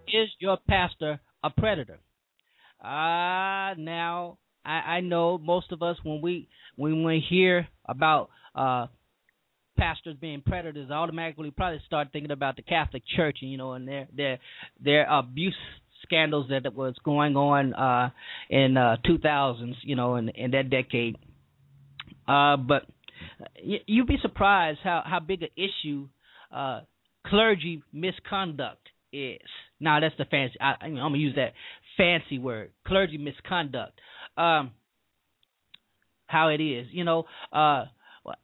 is 0.07 0.29
your 0.39 0.57
pastor 0.67 1.19
a 1.47 1.61
predator? 1.61 1.99
Ah, 2.83 3.71
uh, 3.71 3.73
now 3.77 4.37
I, 4.63 4.97
I 4.97 5.01
know 5.01 5.37
most 5.37 5.71
of 5.71 5.81
us 5.81 5.97
when 6.03 6.21
we 6.21 6.47
when 6.75 7.03
we 7.03 7.23
hear 7.27 7.67
about 7.85 8.29
uh 8.55 8.87
pastors 9.77 10.15
being 10.19 10.41
predators, 10.41 10.89
automatically 10.89 11.51
probably 11.51 11.79
start 11.85 12.09
thinking 12.11 12.31
about 12.31 12.55
the 12.55 12.63
Catholic 12.63 13.03
Church, 13.15 13.37
you 13.41 13.57
know, 13.57 13.73
and 13.73 13.87
their 13.87 14.07
their 14.15 14.39
their 14.83 15.07
abuse 15.09 15.55
scandals 16.03 16.47
that 16.49 16.73
was 16.73 16.95
going 17.03 17.35
on 17.35 17.73
uh 17.73 18.09
in 18.49 18.77
uh 18.77 18.97
2000s, 19.05 19.73
you 19.83 19.95
know, 19.95 20.15
in 20.15 20.29
in 20.29 20.51
that 20.51 20.69
decade. 20.69 21.17
Uh, 22.27 22.57
but 22.57 22.83
you'd 23.63 24.07
be 24.07 24.17
surprised 24.21 24.79
how 24.83 25.01
how 25.05 25.19
big 25.19 25.41
an 25.43 25.49
issue 25.55 26.07
uh 26.51 26.81
clergy 27.25 27.81
misconduct 27.93 28.87
is. 29.11 29.39
Now 29.79 29.99
that's 29.99 30.15
the 30.17 30.25
fancy. 30.25 30.55
I, 30.59 30.75
I'm 30.81 30.95
gonna 30.95 31.17
use 31.17 31.35
that 31.35 31.53
fancy 31.97 32.39
word, 32.39 32.71
clergy 32.85 33.17
misconduct. 33.17 33.99
Um, 34.37 34.71
how 36.27 36.49
it 36.49 36.61
is, 36.61 36.87
you 36.91 37.03
know. 37.03 37.25
Uh, 37.51 37.85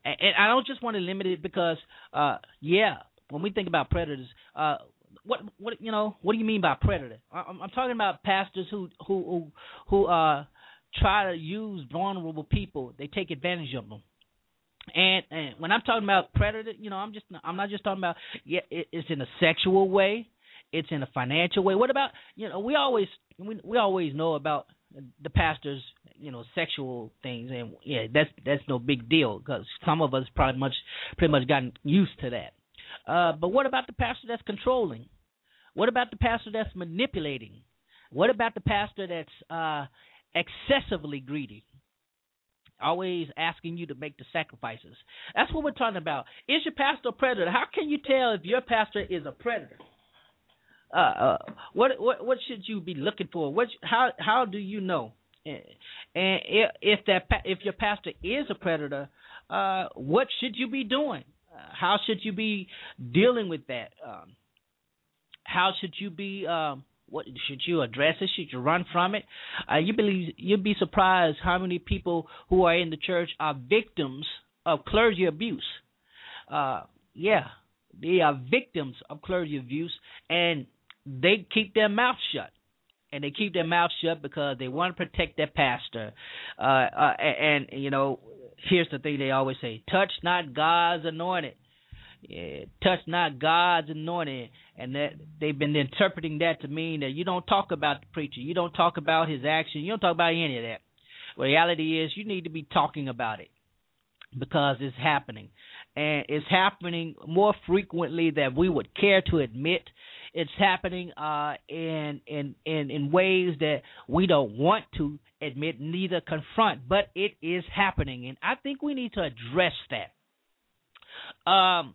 and 0.05 0.35
I 0.39 0.47
don't 0.47 0.65
just 0.65 0.81
want 0.81 0.95
to 0.95 1.01
limit 1.01 1.27
it 1.27 1.43
because, 1.43 1.77
uh, 2.13 2.37
yeah, 2.61 2.95
when 3.29 3.41
we 3.41 3.51
think 3.51 3.67
about 3.67 3.89
predators, 3.89 4.27
uh, 4.55 4.77
what 5.25 5.41
what 5.57 5.81
you 5.81 5.91
know, 5.91 6.17
what 6.21 6.33
do 6.33 6.39
you 6.39 6.45
mean 6.45 6.61
by 6.61 6.75
predator? 6.79 7.19
I'm, 7.31 7.61
I'm 7.61 7.69
talking 7.69 7.91
about 7.91 8.23
pastors 8.23 8.67
who 8.71 8.89
who 9.05 9.23
who 9.23 9.51
who 9.89 10.05
uh 10.05 10.45
try 10.95 11.31
to 11.31 11.37
use 11.37 11.85
vulnerable 11.91 12.43
people. 12.43 12.93
They 12.97 13.07
take 13.07 13.31
advantage 13.31 13.73
of 13.75 13.87
them. 13.87 14.01
And 14.93 15.23
and 15.31 15.55
when 15.59 15.71
I'm 15.71 15.81
talking 15.81 16.03
about 16.03 16.33
predator, 16.33 16.71
you 16.77 16.89
know, 16.89 16.97
I'm 16.97 17.13
just 17.13 17.25
I'm 17.43 17.55
not 17.55 17.69
just 17.69 17.83
talking 17.83 17.99
about 17.99 18.15
yeah, 18.45 18.61
it, 18.69 18.87
it's 18.91 19.07
in 19.09 19.21
a 19.21 19.27
sexual 19.39 19.89
way, 19.89 20.27
it's 20.73 20.89
in 20.91 21.03
a 21.03 21.09
financial 21.13 21.63
way. 21.63 21.75
What 21.75 21.89
about 21.89 22.09
you 22.35 22.49
know, 22.49 22.59
we 22.59 22.75
always 22.75 23.07
we 23.37 23.61
we 23.63 23.77
always 23.77 24.13
know 24.13 24.33
about 24.33 24.65
the 25.21 25.29
pastors, 25.29 25.81
you 26.19 26.31
know, 26.31 26.43
sexual 26.53 27.13
things, 27.23 27.49
and 27.51 27.73
yeah, 27.85 28.07
that's 28.13 28.29
that's 28.45 28.63
no 28.67 28.79
big 28.79 29.07
deal 29.07 29.39
because 29.39 29.65
some 29.85 30.01
of 30.01 30.13
us 30.13 30.25
probably 30.35 30.59
much 30.59 30.73
pretty 31.17 31.31
much 31.31 31.47
gotten 31.47 31.73
used 31.83 32.19
to 32.21 32.31
that. 32.31 32.53
Uh, 33.11 33.33
but 33.33 33.49
what 33.49 33.65
about 33.65 33.87
the 33.87 33.93
pastor 33.93 34.27
that's 34.27 34.41
controlling? 34.43 35.05
What 35.73 35.89
about 35.89 36.11
the 36.11 36.17
pastor 36.17 36.51
that's 36.51 36.75
manipulating? 36.75 37.61
What 38.11 38.29
about 38.29 38.53
the 38.53 38.61
pastor 38.61 39.07
that's 39.07 39.49
uh, 39.49 39.85
excessively 40.35 41.19
greedy? 41.19 41.65
Always 42.81 43.27
asking 43.37 43.77
you 43.77 43.87
to 43.87 43.95
make 43.95 44.17
the 44.17 44.25
sacrifices. 44.33 44.95
That's 45.35 45.51
what 45.53 45.63
we're 45.63 45.71
talking 45.71 45.97
about. 45.97 46.25
Is 46.47 46.61
your 46.65 46.73
pastor 46.73 47.09
a 47.09 47.11
predator? 47.11 47.49
How 47.49 47.63
can 47.73 47.89
you 47.89 47.97
tell 48.05 48.33
if 48.33 48.43
your 48.43 48.61
pastor 48.61 49.01
is 49.01 49.25
a 49.25 49.31
predator? 49.31 49.77
Uh, 50.93 50.97
uh, 50.97 51.37
what 51.73 51.91
what 51.99 52.25
what 52.25 52.37
should 52.47 52.63
you 52.67 52.79
be 52.79 52.93
looking 52.93 53.27
for? 53.33 53.51
What 53.51 53.67
how 53.81 54.11
how 54.19 54.45
do 54.45 54.59
you 54.59 54.79
know? 54.79 55.13
And 55.45 55.59
if, 56.15 56.99
that 57.07 57.23
if 57.43 57.59
your 57.63 57.73
pastor 57.73 58.11
is 58.23 58.45
a 58.49 58.55
predator, 58.55 59.09
uh, 59.49 59.87
what 59.95 60.27
should 60.39 60.55
you 60.55 60.69
be 60.69 60.83
doing? 60.83 61.23
How 61.51 61.97
should 62.05 62.19
you 62.21 62.31
be 62.31 62.67
dealing 63.11 63.49
with 63.49 63.67
that? 63.67 63.89
Um, 64.05 64.35
how 65.43 65.71
should 65.81 65.95
you 65.99 66.09
be? 66.09 66.45
Um, 66.47 66.83
what 67.09 67.25
should 67.47 67.61
you 67.65 67.81
address 67.81 68.15
it? 68.21 68.29
Should 68.35 68.53
you 68.53 68.59
run 68.59 68.85
from 68.91 69.15
it? 69.15 69.23
Uh, 69.69 69.77
you 69.77 69.93
believe 69.93 70.33
you'd 70.37 70.63
be 70.63 70.75
surprised 70.79 71.37
how 71.43 71.57
many 71.57 71.79
people 71.79 72.27
who 72.49 72.63
are 72.63 72.77
in 72.77 72.89
the 72.89 72.97
church 72.97 73.29
are 73.39 73.53
victims 73.53 74.25
of 74.65 74.85
clergy 74.85 75.25
abuse. 75.25 75.65
Yeah, 77.15 77.47
they 77.99 78.21
are 78.21 78.39
victims 78.49 78.95
of 79.09 79.21
clergy 79.21 79.57
abuse, 79.57 79.93
and 80.29 80.65
they 81.05 81.45
keep 81.53 81.73
their 81.73 81.89
mouth 81.89 82.17
shut. 82.33 82.49
And 83.11 83.23
they 83.23 83.29
keep 83.29 83.53
their 83.53 83.67
mouth 83.67 83.91
shut 84.03 84.23
because 84.23 84.57
they 84.57 84.67
want 84.67 84.97
to 84.97 85.05
protect 85.05 85.37
their 85.37 85.47
pastor. 85.47 86.13
Uh, 86.57 86.63
uh, 86.63 87.13
and, 87.19 87.67
and, 87.71 87.83
you 87.83 87.91
know, 87.91 88.19
here's 88.69 88.87
the 88.91 88.99
thing 88.99 89.19
they 89.19 89.31
always 89.31 89.57
say 89.61 89.83
touch 89.91 90.11
not 90.23 90.53
God's 90.53 91.05
anointed. 91.05 91.55
Yeah, 92.27 92.65
touch 92.81 92.99
not 93.05 93.37
God's 93.37 93.89
anointed, 93.89 94.49
and 94.77 94.95
that 94.95 95.09
they've 95.41 95.57
been 95.57 95.75
interpreting 95.75 96.37
that 96.39 96.61
to 96.61 96.69
mean 96.69 97.01
that 97.01 97.09
you 97.09 97.25
don't 97.25 97.45
talk 97.45 97.71
about 97.71 97.99
the 97.99 98.07
preacher, 98.13 98.39
you 98.39 98.53
don't 98.53 98.71
talk 98.71 98.95
about 98.95 99.27
his 99.27 99.41
action, 99.45 99.81
you 99.81 99.91
don't 99.91 99.99
talk 99.99 100.13
about 100.13 100.29
any 100.29 100.57
of 100.57 100.63
that. 100.63 100.79
reality 101.37 102.01
is, 102.01 102.11
you 102.15 102.23
need 102.23 102.45
to 102.45 102.49
be 102.49 102.63
talking 102.63 103.09
about 103.09 103.41
it 103.41 103.49
because 104.39 104.77
it's 104.79 104.95
happening, 104.97 105.49
and 105.97 106.23
it's 106.29 106.45
happening 106.49 107.15
more 107.27 107.53
frequently 107.67 108.31
than 108.31 108.55
we 108.55 108.69
would 108.69 108.95
care 108.95 109.21
to 109.29 109.39
admit. 109.39 109.81
It's 110.33 110.51
happening 110.57 111.11
uh, 111.11 111.55
in 111.69 112.21
in 112.25 112.55
in 112.65 112.89
in 112.89 113.11
ways 113.11 113.55
that 113.59 113.81
we 114.07 114.25
don't 114.25 114.57
want 114.57 114.85
to 114.97 115.19
admit, 115.41 115.79
neither 115.79 116.21
confront, 116.21 116.87
but 116.87 117.09
it 117.15 117.33
is 117.41 117.63
happening, 117.73 118.27
and 118.27 118.37
I 118.41 118.55
think 118.55 118.81
we 118.81 118.93
need 118.93 119.13
to 119.13 119.21
address 119.21 119.73
that. 119.91 121.49
Um, 121.49 121.93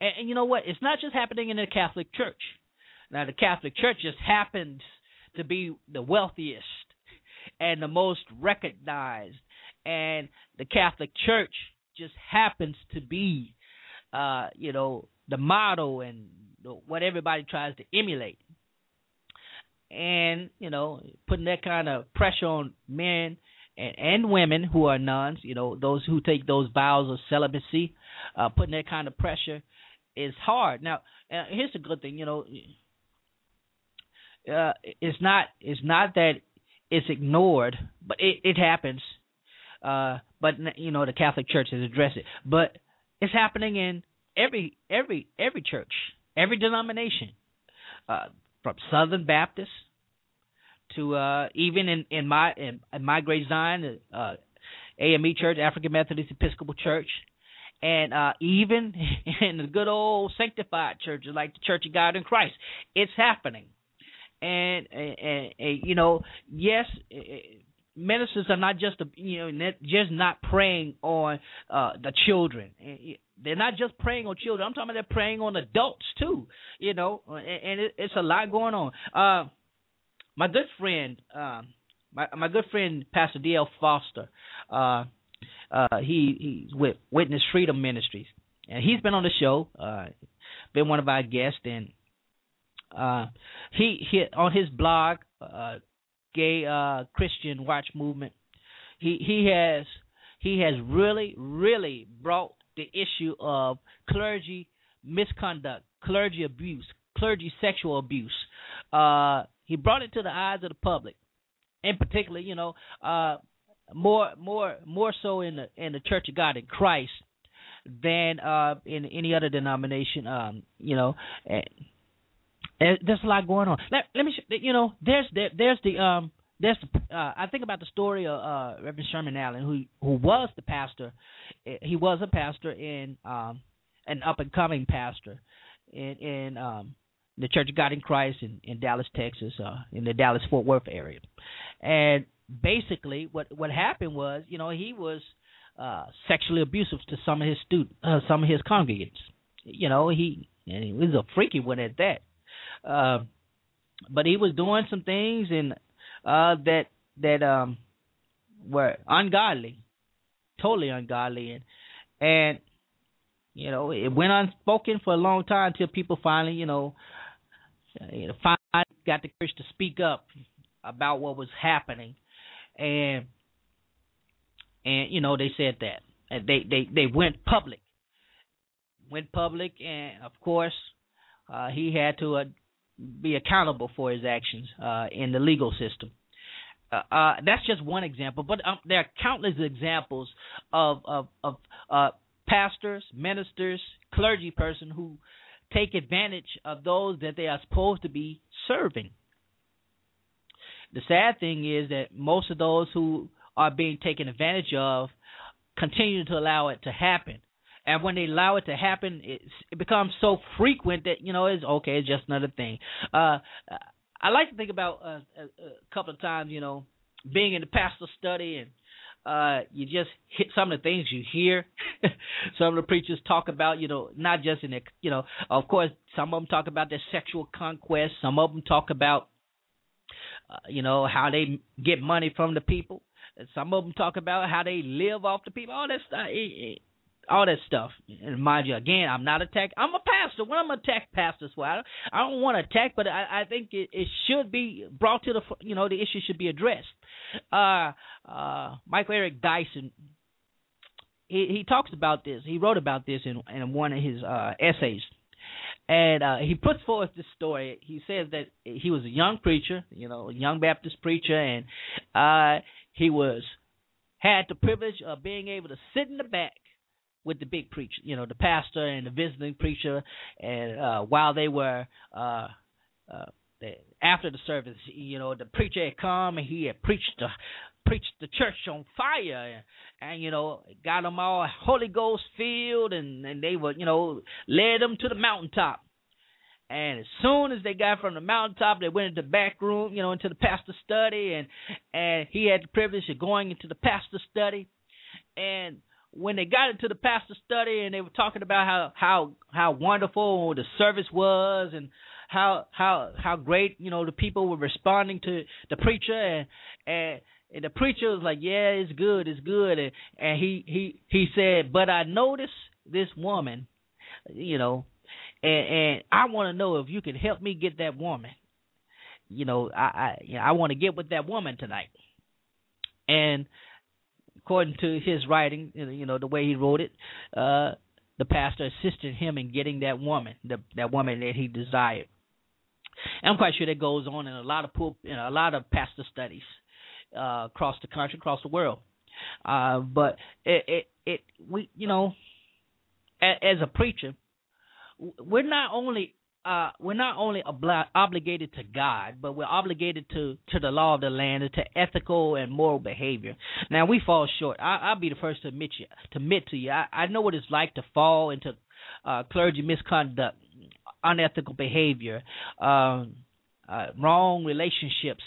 and, 0.00 0.12
and 0.20 0.28
you 0.28 0.34
know 0.34 0.46
what? 0.46 0.62
It's 0.66 0.80
not 0.80 1.00
just 1.00 1.12
happening 1.12 1.50
in 1.50 1.56
the 1.56 1.66
Catholic 1.66 2.12
Church. 2.14 2.40
Now, 3.10 3.26
the 3.26 3.32
Catholic 3.32 3.76
Church 3.76 3.98
just 4.00 4.18
happens 4.18 4.80
to 5.36 5.44
be 5.44 5.76
the 5.92 6.02
wealthiest 6.02 6.64
and 7.60 7.82
the 7.82 7.88
most 7.88 8.20
recognized, 8.40 9.36
and 9.84 10.28
the 10.58 10.64
Catholic 10.64 11.10
Church 11.26 11.52
just 11.96 12.14
happens 12.30 12.76
to 12.94 13.00
be, 13.00 13.54
uh, 14.12 14.48
you 14.54 14.72
know, 14.72 15.08
the 15.28 15.36
model 15.36 16.00
and 16.00 16.26
what 16.86 17.02
everybody 17.02 17.44
tries 17.48 17.76
to 17.76 17.84
emulate. 17.92 18.38
And, 19.90 20.50
you 20.58 20.70
know, 20.70 21.00
putting 21.28 21.44
that 21.44 21.62
kind 21.62 21.88
of 21.88 22.12
pressure 22.14 22.46
on 22.46 22.72
men 22.88 23.36
and, 23.76 23.98
and 23.98 24.30
women 24.30 24.64
who 24.64 24.86
are 24.86 24.98
nuns, 24.98 25.38
you 25.42 25.54
know, 25.54 25.76
those 25.76 26.04
who 26.06 26.20
take 26.20 26.46
those 26.46 26.68
vows 26.72 27.10
of 27.10 27.18
celibacy, 27.28 27.94
uh, 28.36 28.48
putting 28.48 28.72
that 28.72 28.88
kind 28.88 29.06
of 29.06 29.16
pressure 29.16 29.62
is 30.16 30.34
hard. 30.44 30.82
Now, 30.82 31.02
uh, 31.30 31.44
here's 31.50 31.72
the 31.72 31.78
good 31.78 32.02
thing, 32.02 32.18
you 32.18 32.26
know, 32.26 32.44
uh, 34.52 34.72
it's 35.00 35.20
not 35.22 35.46
it's 35.60 35.80
not 35.82 36.14
that 36.16 36.32
it's 36.90 37.06
ignored, 37.08 37.76
but 38.06 38.18
it, 38.20 38.40
it 38.44 38.58
happens. 38.58 39.00
Uh, 39.82 40.18
but 40.40 40.54
you 40.76 40.90
know, 40.90 41.06
the 41.06 41.12
Catholic 41.12 41.48
Church 41.48 41.68
has 41.72 41.82
addressed 41.82 42.16
it, 42.16 42.24
but 42.44 42.76
it's 43.20 43.32
happening 43.32 43.76
in 43.76 44.02
every 44.36 44.76
every 44.90 45.28
every 45.38 45.62
church 45.62 45.92
every 46.36 46.58
denomination, 46.58 47.30
uh, 48.08 48.26
from 48.62 48.76
Southern 48.90 49.26
Baptist 49.26 49.70
to 50.96 51.16
uh, 51.16 51.48
even 51.54 51.88
in 51.88 52.06
in 52.10 52.28
my 52.28 52.52
in, 52.56 52.80
in 52.92 53.04
my 53.04 53.20
great 53.20 53.48
Zion, 53.48 54.00
uh, 54.12 54.34
AME 54.98 55.34
Church, 55.38 55.58
African 55.58 55.92
Methodist 55.92 56.30
Episcopal 56.30 56.74
Church, 56.74 57.08
and 57.82 58.14
uh, 58.14 58.32
even 58.40 58.94
in 59.40 59.58
the 59.58 59.66
good 59.66 59.88
old 59.88 60.32
sanctified 60.36 61.00
churches 61.00 61.32
like 61.34 61.52
the 61.54 61.60
Church 61.64 61.84
of 61.86 61.92
God 61.92 62.16
in 62.16 62.24
Christ, 62.24 62.54
it's 62.94 63.12
happening. 63.16 63.66
And, 64.42 64.86
and, 64.92 65.54
and 65.58 65.80
you 65.84 65.94
know, 65.94 66.22
yes, 66.52 66.84
ministers 67.96 68.46
are 68.48 68.56
not 68.56 68.78
just 68.78 69.00
you 69.14 69.52
know 69.52 69.70
just 69.82 70.10
not 70.10 70.42
preying 70.42 70.94
on 71.02 71.38
uh 71.70 71.92
the 72.02 72.12
children 72.26 72.70
they're 73.42 73.56
not 73.56 73.76
just 73.76 73.96
preying 73.98 74.26
on 74.26 74.36
children. 74.36 74.66
I'm 74.66 74.74
talking 74.74 74.90
about 74.90 74.94
they're 75.08 75.16
preying 75.16 75.40
on 75.40 75.56
adults 75.56 76.04
too. 76.18 76.46
You 76.78 76.94
know, 76.94 77.22
and, 77.26 77.38
and 77.38 77.80
it, 77.80 77.94
it's 77.98 78.14
a 78.16 78.22
lot 78.22 78.50
going 78.50 78.74
on. 78.74 78.92
Uh, 79.12 79.48
my 80.36 80.48
good 80.48 80.66
friend, 80.78 81.20
uh, 81.34 81.62
my 82.12 82.26
my 82.36 82.48
good 82.48 82.64
friend 82.70 83.04
Pastor 83.12 83.38
D.L. 83.38 83.68
Foster, 83.80 84.28
uh, 84.70 85.04
uh, 85.70 85.98
he 86.00 86.66
he's 86.68 86.74
with 86.74 86.96
Witness 87.10 87.42
Freedom 87.52 87.80
Ministries, 87.80 88.26
and 88.68 88.82
he's 88.82 89.00
been 89.00 89.14
on 89.14 89.22
the 89.22 89.30
show, 89.40 89.68
uh, 89.78 90.06
been 90.72 90.88
one 90.88 90.98
of 90.98 91.08
our 91.08 91.22
guests, 91.22 91.60
and 91.64 91.90
uh, 92.96 93.26
he 93.72 94.06
he 94.10 94.24
on 94.36 94.52
his 94.52 94.68
blog, 94.68 95.18
uh, 95.40 95.76
Gay 96.34 96.64
uh, 96.66 97.04
Christian 97.14 97.64
Watch 97.64 97.86
Movement, 97.94 98.32
he 98.98 99.18
he 99.24 99.50
has 99.52 99.86
he 100.40 100.60
has 100.60 100.74
really 100.84 101.34
really 101.36 102.06
brought 102.22 102.54
the 102.76 102.90
issue 102.92 103.34
of 103.40 103.78
clergy 104.10 104.68
misconduct, 105.04 105.84
clergy 106.02 106.44
abuse, 106.44 106.86
clergy 107.16 107.52
sexual 107.60 107.98
abuse. 107.98 108.34
Uh, 108.92 109.44
he 109.66 109.76
brought 109.76 110.02
it 110.02 110.12
to 110.12 110.22
the 110.22 110.30
eyes 110.30 110.60
of 110.62 110.70
the 110.70 110.76
public, 110.82 111.16
in 111.82 111.96
particular, 111.96 112.40
you 112.40 112.54
know, 112.54 112.74
uh, 113.02 113.36
more 113.92 114.30
more 114.38 114.76
more 114.84 115.12
so 115.22 115.40
in 115.40 115.56
the 115.56 115.68
in 115.76 115.92
the 115.92 116.00
Church 116.00 116.28
of 116.28 116.34
God 116.34 116.56
in 116.56 116.66
Christ 116.66 117.12
than 118.02 118.40
uh, 118.40 118.76
in 118.86 119.04
any 119.04 119.34
other 119.34 119.48
denomination. 119.48 120.26
Um, 120.26 120.62
you 120.78 120.96
know, 120.96 121.14
there's 122.78 123.20
a 123.22 123.26
lot 123.26 123.46
going 123.46 123.68
on. 123.68 123.78
Let, 123.90 124.04
let 124.14 124.24
me, 124.24 124.32
you 124.48 124.72
know, 124.72 124.92
there's 125.00 125.26
there, 125.32 125.50
there's 125.56 125.78
the 125.84 125.98
um 125.98 126.30
there's 126.60 126.76
uh, 126.94 127.14
I 127.36 127.46
think 127.50 127.62
about 127.62 127.80
the 127.80 127.86
story 127.86 128.26
of 128.26 128.40
uh, 128.40 128.82
Reverend 128.82 129.08
Sherman 129.10 129.36
Allen, 129.36 129.62
who 129.62 130.06
who 130.06 130.14
was 130.16 130.48
the 130.56 130.62
pastor. 130.62 131.12
He 131.64 131.96
was 131.96 132.20
a 132.22 132.26
pastor 132.26 132.72
in 132.72 133.16
um, 133.24 133.60
an 134.06 134.22
up 134.22 134.38
and 134.38 134.52
coming 134.52 134.86
pastor 134.86 135.40
in 135.92 136.16
in 136.16 136.56
um, 136.56 136.94
the 137.38 137.48
Church 137.48 137.68
of 137.68 137.76
God 137.76 137.92
in 137.92 138.00
Christ 138.00 138.38
in, 138.42 138.60
in 138.62 138.80
Dallas, 138.80 139.06
Texas, 139.16 139.52
uh, 139.64 139.76
in 139.92 140.04
the 140.04 140.12
Dallas 140.12 140.42
Fort 140.48 140.64
Worth 140.64 140.88
area, 140.88 141.20
and 141.80 142.24
basically 142.62 143.28
what 143.32 143.46
what 143.56 143.70
happened 143.70 144.14
was, 144.14 144.44
you 144.48 144.58
know, 144.58 144.70
he 144.70 144.94
was 144.96 145.20
uh, 145.78 146.06
sexually 146.28 146.62
abusive 146.62 146.98
to 147.08 147.16
some 147.24 147.42
of 147.42 147.48
his 147.48 147.58
student, 147.66 147.96
uh, 148.02 148.20
some 148.28 148.42
of 148.42 148.48
his 148.48 148.60
congregants. 148.62 149.18
You 149.64 149.88
know, 149.88 150.08
he 150.08 150.48
and 150.66 150.84
he 150.84 150.92
was 150.92 151.14
a 151.14 151.24
freaky 151.34 151.60
one 151.60 151.78
at 151.78 151.96
that. 151.98 152.18
Uh, 152.84 153.18
but 154.10 154.26
he 154.26 154.36
was 154.36 154.54
doing 154.54 154.84
some 154.90 155.02
things 155.02 155.48
and 155.50 155.72
uh, 156.24 156.56
that 156.64 156.84
that 157.20 157.42
um, 157.42 157.78
were 158.68 158.96
ungodly, 159.06 159.78
totally 160.60 160.88
ungodly, 160.88 161.52
and 161.52 161.64
and 162.20 162.58
you 163.54 163.70
know 163.70 163.90
it 163.90 164.08
went 164.08 164.32
unspoken 164.32 165.00
for 165.04 165.14
a 165.14 165.18
long 165.18 165.44
time 165.44 165.72
until 165.72 165.86
people 165.86 166.18
finally, 166.22 166.54
you 166.54 166.66
know, 166.66 166.94
finally 167.98 168.84
got 169.06 169.22
the 169.22 169.30
courage 169.38 169.54
to 169.56 169.64
speak 169.70 170.00
up 170.00 170.26
about 170.82 171.20
what 171.20 171.36
was 171.36 171.48
happening, 171.60 172.14
and 172.78 173.26
and 174.84 175.12
you 175.12 175.20
know 175.20 175.36
they 175.36 175.50
said 175.56 175.76
that. 175.80 176.02
And 176.30 176.46
they 176.46 176.64
they 176.68 176.88
they 176.92 177.06
went 177.06 177.44
public, 177.44 177.80
went 179.10 179.30
public, 179.30 179.74
and 179.80 180.22
of 180.24 180.32
course 180.40 180.72
uh, 181.52 181.68
he 181.68 181.94
had 181.94 182.18
to 182.18 182.36
uh, 182.36 182.44
be 183.20 183.36
accountable 183.36 183.90
for 183.96 184.10
his 184.10 184.24
actions 184.24 184.68
uh, 184.82 185.06
in 185.10 185.32
the 185.32 185.38
legal 185.38 185.72
system. 185.72 186.10
Uh, 186.92 187.02
uh, 187.14 187.34
that's 187.44 187.66
just 187.66 187.82
one 187.84 188.04
example, 188.04 188.42
but 188.42 188.60
um, 188.66 188.78
there 188.86 188.98
are 188.98 189.06
countless 189.20 189.54
examples 189.58 190.28
of 190.72 191.02
of, 191.04 191.28
of 191.42 191.56
uh, 191.90 192.10
pastors, 192.48 193.04
ministers, 193.14 193.80
clergy 194.12 194.50
person 194.50 194.90
who 194.90 195.16
take 195.72 195.94
advantage 195.94 196.58
of 196.64 196.84
those 196.84 197.18
that 197.20 197.34
they 197.36 197.46
are 197.46 197.58
supposed 197.68 198.02
to 198.02 198.08
be 198.08 198.40
serving. 198.68 199.10
The 200.92 201.00
sad 201.08 201.40
thing 201.40 201.68
is 201.68 201.88
that 201.88 202.08
most 202.14 202.50
of 202.50 202.58
those 202.58 202.86
who 202.94 203.28
are 203.56 203.70
being 203.70 203.98
taken 204.02 204.28
advantage 204.28 204.72
of 204.76 205.08
continue 205.76 206.24
to 206.26 206.34
allow 206.34 206.68
it 206.68 206.80
to 206.84 206.92
happen. 206.92 207.38
And 207.86 208.02
when 208.02 208.14
they 208.14 208.24
allow 208.24 208.56
it 208.56 208.66
to 208.66 208.76
happen, 208.76 209.20
it 209.24 209.78
becomes 209.78 210.12
so 210.20 210.38
frequent 210.56 211.04
that 211.04 211.20
you 211.20 211.32
know 211.32 211.46
it's 211.46 211.64
okay. 211.64 211.98
It's 211.98 212.08
just 212.08 212.24
another 212.28 212.52
thing. 212.56 212.78
Uh, 213.12 213.38
I 214.20 214.30
like 214.30 214.50
to 214.50 214.56
think 214.56 214.70
about 214.70 215.00
uh, 215.04 215.20
a, 215.36 215.44
a 215.44 215.94
couple 215.94 216.14
of 216.14 216.20
times, 216.20 216.50
you 216.50 216.60
know, 216.60 216.86
being 217.30 217.54
in 217.54 217.60
the 217.60 217.66
pastor 217.66 218.06
study 218.18 218.56
and 218.56 218.70
uh 219.26 219.64
you 219.72 219.86
just 219.86 220.10
hit 220.36 220.48
some 220.54 220.70
of 220.70 220.78
the 220.78 220.82
things 220.82 221.06
you 221.10 221.22
hear 221.32 221.64
some 222.58 222.68
of 222.68 222.74
the 222.74 222.82
preachers 222.82 223.18
talk 223.26 223.48
about 223.48 223.80
you 223.80 223.88
know 223.88 224.10
not 224.18 224.42
just 224.42 224.62
in 224.62 224.72
the 224.72 224.82
you 225.00 225.10
know 225.10 225.22
of 225.48 225.66
course 225.66 225.90
some 226.14 226.34
of 226.34 226.42
them 226.42 226.46
talk 226.46 226.66
about 226.66 226.90
their 226.90 227.00
sexual 227.10 227.48
conquest 227.56 228.12
some 228.20 228.38
of 228.38 228.52
them 228.52 228.60
talk 228.60 228.90
about 228.90 229.28
uh, 230.50 230.56
you 230.68 230.82
know 230.82 231.06
how 231.06 231.30
they 231.30 231.58
get 231.82 232.02
money 232.02 232.34
from 232.36 232.52
the 232.52 232.60
people 232.60 233.00
some 233.54 233.74
of 233.74 233.84
them 233.84 233.92
talk 233.92 234.16
about 234.16 234.48
how 234.48 234.62
they 234.62 234.82
live 234.84 235.24
off 235.24 235.44
the 235.44 235.50
people. 235.50 235.74
All 235.74 235.88
that 235.88 236.00
stuff. 236.06 236.28
All 237.28 237.46
that 237.46 237.58
stuff. 237.66 237.90
And 238.22 238.42
mind 238.42 238.66
you, 238.66 238.74
again, 238.74 239.08
I'm 239.08 239.24
not 239.24 239.42
attack. 239.42 239.70
I'm 239.76 239.94
a 239.94 239.98
pastor. 239.98 240.44
What 240.44 240.58
I'm 240.58 240.68
gonna 240.68 240.80
attack 240.82 241.12
pastors 241.12 241.50
for? 241.54 241.64
I 241.64 241.76
don't, 241.76 241.86
I 242.12 242.18
don't 242.18 242.40
want 242.40 242.56
to 242.56 242.64
attack, 242.64 242.94
but 242.96 243.06
I, 243.06 243.42
I 243.42 243.44
think 243.44 243.68
it, 243.72 243.90
it 243.92 244.08
should 244.26 244.50
be 244.50 244.86
brought 244.90 245.24
to 245.24 245.32
the. 245.32 245.40
You 245.60 245.74
know, 245.74 245.88
the 245.88 245.96
issue 245.96 246.20
should 246.26 246.38
be 246.38 246.48
addressed. 246.48 246.86
Uh, 247.52 247.92
uh, 248.28 248.76
Michael 248.86 249.14
Eric 249.14 249.40
Dyson. 249.40 249.90
He, 251.28 251.46
he 251.48 251.64
talks 251.66 251.90
about 251.92 252.24
this. 252.24 252.42
He 252.44 252.58
wrote 252.58 252.76
about 252.76 253.06
this 253.06 253.22
in, 253.24 253.42
in 253.54 253.72
one 253.72 253.92
of 253.92 254.02
his 254.02 254.22
uh, 254.22 254.52
essays 254.60 255.00
and 255.88 256.22
uh, 256.22 256.36
he 256.38 256.54
puts 256.54 256.80
forth 256.84 257.10
this 257.16 257.26
story. 257.36 257.78
He 257.82 258.00
says 258.06 258.28
that 258.30 258.46
he 258.64 258.90
was 258.90 259.04
a 259.04 259.08
young 259.08 259.38
preacher, 259.42 259.84
you 259.90 260.08
know, 260.08 260.30
a 260.30 260.34
young 260.34 260.60
Baptist 260.60 261.00
preacher, 261.02 261.38
and 261.38 261.64
uh, 262.14 262.64
he 262.92 263.10
was 263.10 263.42
had 264.18 264.46
the 264.48 264.54
privilege 264.54 265.02
of 265.06 265.22
being 265.22 265.48
able 265.48 265.68
to 265.68 265.76
sit 265.92 266.08
in 266.08 266.16
the 266.16 266.24
back 266.24 266.52
with 267.24 267.40
the 267.40 267.46
big 267.46 267.70
preacher, 267.70 268.00
you 268.02 268.16
know, 268.16 268.26
the 268.26 268.34
pastor 268.34 268.86
and 268.86 269.06
the 269.06 269.10
visiting 269.10 269.54
preacher, 269.54 270.02
and 270.40 270.80
uh, 270.80 271.00
while 271.02 271.34
they 271.34 271.48
were 271.48 271.86
uh, 272.16 272.48
uh, 273.12 273.26
after 274.02 274.30
the 274.30 274.38
service, 274.46 274.76
you 274.86 275.18
know, 275.18 275.34
the 275.34 275.46
preacher 275.46 275.84
had 275.84 275.96
come 275.96 276.38
and 276.38 276.46
he 276.46 276.64
had 276.64 276.82
preached 276.82 277.12
the 277.18 277.28
preached 277.86 278.12
the 278.20 278.26
church 278.28 278.54
on 278.70 278.84
fire, 278.96 279.54
and, 279.54 279.62
and 280.00 280.22
you 280.22 280.30
know, 280.30 280.62
got 280.84 281.02
them 281.02 281.18
all 281.18 281.46
Holy 281.62 281.88
Ghost 281.88 282.22
filled, 282.36 282.92
and 282.92 283.24
and 283.24 283.42
they 283.42 283.56
were, 283.56 283.72
you 283.72 283.86
know, 283.86 284.20
led 284.48 284.80
them 284.80 284.96
to 285.00 285.08
the 285.08 285.14
mountaintop. 285.14 285.80
And 286.70 287.00
as 287.00 287.06
soon 287.20 287.52
as 287.52 287.62
they 287.62 287.74
got 287.74 288.00
from 288.00 288.14
the 288.14 288.22
mountaintop, 288.22 288.80
they 288.80 288.88
went 288.88 289.08
into 289.08 289.22
the 289.22 289.28
back 289.28 289.60
room, 289.60 289.94
you 289.94 290.02
know, 290.02 290.12
into 290.12 290.28
the 290.28 290.34
pastor's 290.34 290.76
study, 290.84 291.34
and 291.34 291.46
and 291.92 292.26
he 292.30 292.46
had 292.46 292.62
the 292.62 292.68
privilege 292.68 293.08
of 293.10 293.18
going 293.18 293.50
into 293.50 293.68
the 293.68 293.74
pastor's 293.74 294.22
study. 294.30 294.66
And 295.36 295.78
when 296.16 296.36
they 296.36 296.44
got 296.44 296.70
into 296.70 296.88
the 296.88 296.94
pastor's 296.94 297.38
study, 297.44 297.80
and 297.80 297.94
they 297.94 298.00
were 298.00 298.10
talking 298.10 298.42
about 298.42 298.66
how 298.66 298.92
how 298.94 299.32
how 299.52 299.72
wonderful 299.72 300.54
the 300.54 300.62
service 300.78 301.06
was, 301.12 301.72
and 301.74 301.90
how 302.28 302.66
how 302.70 303.12
how 303.16 303.36
great 303.36 303.76
you 303.78 303.90
know 303.90 304.04
the 304.04 304.12
people 304.12 304.48
were 304.48 304.56
responding 304.56 305.20
to 305.20 305.42
the 305.70 305.76
preacher, 305.76 306.12
and 306.12 306.46
and 306.86 307.20
and 307.54 307.64
the 307.64 307.70
preacher 307.70 308.10
was 308.10 308.22
like, 308.22 308.38
"Yeah, 308.40 308.70
it's 308.70 308.92
good, 308.92 309.28
it's 309.28 309.40
good," 309.40 309.78
and, 309.78 309.92
and 310.18 310.40
he 310.40 310.64
he 310.66 311.00
he 311.08 311.26
said, 311.34 311.72
"But 311.72 311.90
I 311.90 312.04
noticed 312.04 312.52
this 312.90 313.08
woman, 313.16 313.66
you 314.32 314.58
know, 314.58 314.84
and 315.42 315.68
and 315.68 316.04
I 316.10 316.26
want 316.26 316.52
to 316.52 316.58
know 316.58 316.76
if 316.78 316.88
you 316.88 317.02
can 317.02 317.16
help 317.16 317.40
me 317.42 317.54
get 317.54 317.78
that 317.78 317.96
woman. 317.96 318.30
You 319.28 319.44
know, 319.44 319.70
I 319.70 319.82
I 319.82 320.18
you 320.24 320.34
know, 320.34 320.40
I 320.40 320.52
want 320.52 320.70
to 320.70 320.76
get 320.76 320.96
with 320.96 321.10
that 321.10 321.26
woman 321.28 321.56
tonight. 321.56 321.88
And 323.08 323.46
according 324.44 324.74
to 324.80 325.00
his 325.00 325.26
writing, 325.28 325.72
you 325.74 326.06
know, 326.06 326.18
the 326.18 326.26
way 326.26 326.44
he 326.44 326.54
wrote 326.54 326.80
it, 326.80 326.92
uh, 327.36 327.72
the 328.18 328.24
pastor 328.24 328.68
assisted 328.68 329.14
him 329.14 329.38
in 329.38 329.52
getting 329.52 329.80
that 329.80 329.98
woman, 329.98 330.34
the, 330.44 330.60
that 330.76 330.92
woman 330.92 331.20
that 331.20 331.32
he 331.34 331.48
desired. 331.48 332.06
And 333.22 333.32
I'm 333.32 333.38
quite 333.38 333.54
sure 333.56 333.66
that 333.66 333.78
goes 333.78 334.06
on 334.06 334.26
in 334.26 334.34
a 334.34 334.42
lot 334.42 334.64
of 334.64 334.74
poop, 334.74 334.96
in 335.02 335.18
a 335.18 335.30
lot 335.30 335.54
of 335.54 335.68
pastor 335.70 336.04
studies 336.12 336.42
uh, 337.16 337.46
across 337.46 337.76
the 337.80 337.88
country, 337.88 338.18
across 338.18 338.40
the 338.42 338.48
world. 338.48 338.78
Uh, 339.44 339.80
but 339.80 340.16
it, 340.44 340.64
it, 340.68 340.86
it, 341.06 341.20
we, 341.48 341.70
you 341.74 341.88
know, 341.88 342.12
as, 343.22 343.36
as 343.42 343.56
a 343.62 343.66
preacher, 343.66 344.14
we're 344.98 345.42
not 345.42 345.70
only 345.72 346.14
uh, 346.44 346.70
we're 346.78 346.94
not 346.94 347.16
only 347.16 347.42
obli- 347.46 347.86
obligated 347.94 348.52
to 348.54 348.62
God, 348.62 349.14
but 349.20 349.34
we're 349.34 349.46
obligated 349.46 350.06
to, 350.10 350.36
to 350.50 350.60
the 350.60 350.70
law 350.70 350.94
of 350.94 351.00
the 351.00 351.10
land 351.10 351.42
and 351.42 351.52
to 351.54 351.62
ethical 351.76 352.36
and 352.36 352.52
moral 352.52 352.78
behavior. 352.78 353.34
Now 353.70 353.86
we 353.86 354.00
fall 354.04 354.28
short. 354.38 354.58
I, 354.60 354.92
will 354.92 355.00
be 355.00 355.08
the 355.08 355.14
first 355.20 355.42
to 355.42 355.48
admit 355.48 355.70
you 355.78 355.86
to 356.12 356.18
admit 356.18 356.48
to 356.48 356.56
you. 356.56 356.70
I, 356.70 356.86
I 356.92 357.06
know 357.06 357.22
what 357.22 357.34
it's 357.34 357.46
like 357.50 357.74
to 357.74 357.82
fall 357.94 358.30
into 358.30 358.52
uh, 359.04 359.22
clergy 359.32 359.62
misconduct, 359.62 360.36
unethical 361.02 361.54
behavior, 361.54 362.22
um, 362.60 363.16
uh, 363.66 363.86
wrong 363.98 364.44
relationships 364.44 365.22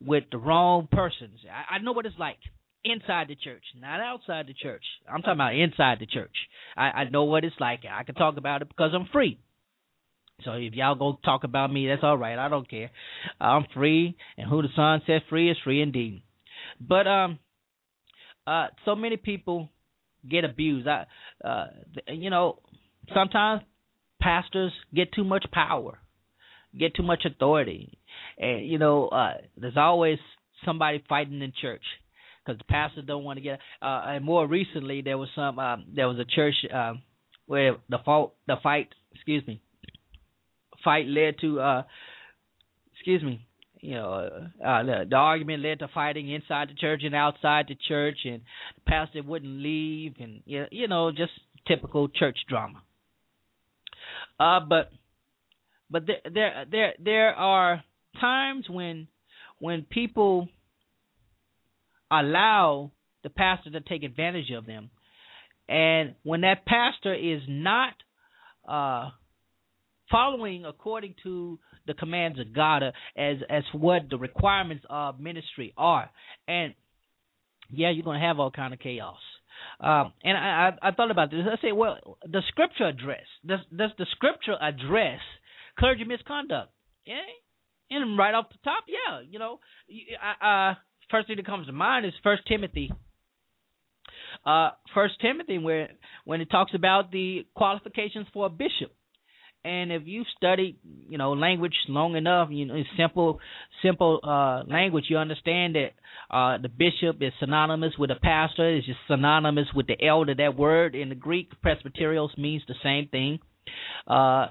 with 0.00 0.24
the 0.32 0.38
wrong 0.38 0.88
persons. 0.90 1.38
I, 1.50 1.76
I 1.76 1.78
know 1.80 1.92
what 1.92 2.06
it's 2.06 2.18
like 2.18 2.38
inside 2.84 3.28
the 3.28 3.36
church, 3.36 3.62
not 3.78 4.00
outside 4.00 4.46
the 4.46 4.54
church. 4.54 4.84
I'm 5.06 5.20
talking 5.20 5.34
about 5.34 5.54
inside 5.54 5.98
the 6.00 6.06
church. 6.06 6.34
I, 6.76 6.84
I 6.84 7.08
know 7.10 7.24
what 7.24 7.44
it's 7.44 7.56
like. 7.60 7.80
I 7.90 8.04
can 8.04 8.14
talk 8.14 8.38
about 8.38 8.62
it 8.62 8.68
because 8.68 8.92
I'm 8.94 9.08
free. 9.12 9.38
So 10.44 10.52
if 10.52 10.74
y'all 10.74 10.94
go 10.94 11.18
talk 11.24 11.44
about 11.44 11.72
me, 11.72 11.86
that's 11.86 12.02
all 12.02 12.18
right. 12.18 12.38
I 12.38 12.48
don't 12.48 12.68
care. 12.68 12.90
I'm 13.40 13.64
free, 13.74 14.16
and 14.36 14.48
who 14.48 14.62
the 14.62 14.68
Son 14.74 15.02
set 15.06 15.22
free 15.28 15.50
is 15.50 15.56
free 15.62 15.82
indeed. 15.82 16.22
But 16.80 17.06
um, 17.06 17.38
uh, 18.46 18.68
so 18.84 18.94
many 18.94 19.16
people 19.16 19.68
get 20.28 20.44
abused. 20.44 20.88
I, 20.88 21.06
uh, 21.44 21.66
you 22.08 22.30
know, 22.30 22.58
sometimes 23.14 23.62
pastors 24.20 24.72
get 24.94 25.12
too 25.12 25.24
much 25.24 25.44
power, 25.52 25.98
get 26.78 26.94
too 26.94 27.02
much 27.02 27.24
authority, 27.24 27.98
and 28.38 28.66
you 28.66 28.78
know, 28.78 29.08
uh, 29.08 29.34
there's 29.56 29.76
always 29.76 30.18
somebody 30.64 31.02
fighting 31.08 31.40
in 31.42 31.52
church 31.60 31.82
because 32.44 32.58
the 32.58 32.64
pastors 32.64 33.04
don't 33.06 33.24
want 33.24 33.36
to 33.36 33.42
get. 33.42 33.60
Uh, 33.80 34.02
and 34.06 34.24
more 34.24 34.46
recently, 34.46 35.02
there 35.02 35.18
was 35.18 35.28
some. 35.34 35.58
Um, 35.58 35.84
there 35.94 36.08
was 36.08 36.18
a 36.18 36.24
church 36.24 36.54
uh, 36.74 36.94
where 37.46 37.76
the 37.88 37.98
fault, 38.04 38.34
the 38.46 38.56
fight, 38.62 38.88
excuse 39.14 39.46
me, 39.46 39.62
fight 40.84 41.06
led 41.06 41.38
to. 41.40 41.60
Uh, 41.60 41.82
excuse 42.94 43.22
me. 43.22 43.46
You 43.80 43.94
know, 43.94 44.12
uh, 44.64 44.82
the, 44.84 45.06
the 45.10 45.16
argument 45.16 45.64
led 45.64 45.80
to 45.80 45.88
fighting 45.92 46.30
inside 46.30 46.68
the 46.68 46.74
church 46.74 47.02
and 47.04 47.16
outside 47.16 47.66
the 47.68 47.76
church, 47.88 48.18
and 48.24 48.40
the 48.76 48.80
pastor 48.86 49.22
wouldn't 49.24 49.60
leave, 49.60 50.14
and 50.20 50.42
you 50.46 50.86
know, 50.86 51.10
just 51.10 51.32
typical 51.66 52.08
church 52.08 52.38
drama. 52.48 52.80
Uh, 54.38 54.60
but 54.68 54.90
but 55.90 56.06
there 56.06 56.20
there 56.32 56.64
there 56.70 56.92
there 57.02 57.34
are 57.34 57.82
times 58.20 58.66
when 58.68 59.08
when 59.58 59.82
people 59.82 60.48
allow 62.10 62.92
the 63.22 63.30
pastor 63.30 63.70
to 63.70 63.80
take 63.80 64.02
advantage 64.02 64.50
of 64.50 64.66
them. 64.66 64.90
And 65.68 66.14
when 66.22 66.42
that 66.42 66.66
pastor 66.66 67.14
is 67.14 67.42
not 67.48 67.94
uh, 68.68 69.10
following 70.12 70.64
according 70.64 71.14
to 71.24 71.58
the 71.86 71.94
commands 71.94 72.38
of 72.38 72.54
God 72.54 72.84
uh, 72.84 72.92
as 73.16 73.38
as 73.50 73.64
what 73.72 74.02
the 74.10 74.18
requirements 74.18 74.84
of 74.88 75.18
ministry 75.18 75.72
are. 75.76 76.08
And 76.46 76.74
yeah, 77.70 77.90
you're 77.90 78.04
to 78.20 78.26
have 78.26 78.38
all 78.38 78.50
kind 78.50 78.72
of 78.72 78.78
chaos. 78.78 79.18
Um, 79.80 80.12
and 80.22 80.36
I, 80.36 80.70
I, 80.82 80.88
I 80.88 80.90
thought 80.92 81.10
about 81.10 81.30
this. 81.30 81.40
I 81.50 81.60
say, 81.60 81.72
well, 81.72 82.18
the 82.24 82.42
scripture 82.48 82.86
address 82.86 83.26
does 83.44 83.60
does 83.76 83.90
the 83.98 84.06
scripture 84.12 84.56
address 84.60 85.20
clergy 85.78 86.04
misconduct? 86.04 86.70
Yeah, 87.06 87.16
and 87.90 88.18
right 88.18 88.34
off 88.34 88.46
the 88.50 88.58
top, 88.64 88.84
yeah, 88.86 89.20
you 89.28 89.38
know, 89.38 89.58
uh, 90.40 90.74
first 91.10 91.26
thing 91.26 91.36
that 91.36 91.46
comes 91.46 91.66
to 91.66 91.72
mind 91.72 92.06
is 92.06 92.12
First 92.22 92.42
Timothy. 92.46 92.92
Uh, 94.46 94.70
First 94.94 95.14
Timothy, 95.20 95.58
where 95.58 95.90
when 96.24 96.40
it 96.40 96.50
talks 96.50 96.72
about 96.74 97.12
the 97.12 97.46
qualifications 97.54 98.26
for 98.32 98.46
a 98.46 98.50
bishop, 98.50 98.92
and 99.64 99.92
if 99.92 100.02
you 100.06 100.24
study, 100.36 100.76
you 101.08 101.18
know, 101.18 101.32
language 101.32 101.74
long 101.88 102.16
enough, 102.16 102.48
you 102.50 102.66
know, 102.66 102.82
simple, 102.96 103.38
simple 103.82 104.20
uh, 104.22 104.64
language, 104.70 105.04
you 105.08 105.18
understand 105.18 105.76
that 105.76 105.90
uh, 106.30 106.58
the 106.58 106.68
bishop 106.68 107.22
is 107.22 107.32
synonymous 107.38 107.92
with 107.98 108.10
a 108.10 108.16
pastor. 108.16 108.76
It's 108.76 108.86
just 108.86 108.98
synonymous 109.06 109.68
with 109.74 109.86
the 109.86 110.04
elder. 110.04 110.34
That 110.34 110.56
word 110.56 110.94
in 110.94 111.10
the 111.10 111.14
Greek, 111.14 111.50
presbyterios, 111.64 112.36
means 112.36 112.62
the 112.66 112.74
same 112.82 113.08
thing. 113.08 113.38
Uh, 114.06 114.46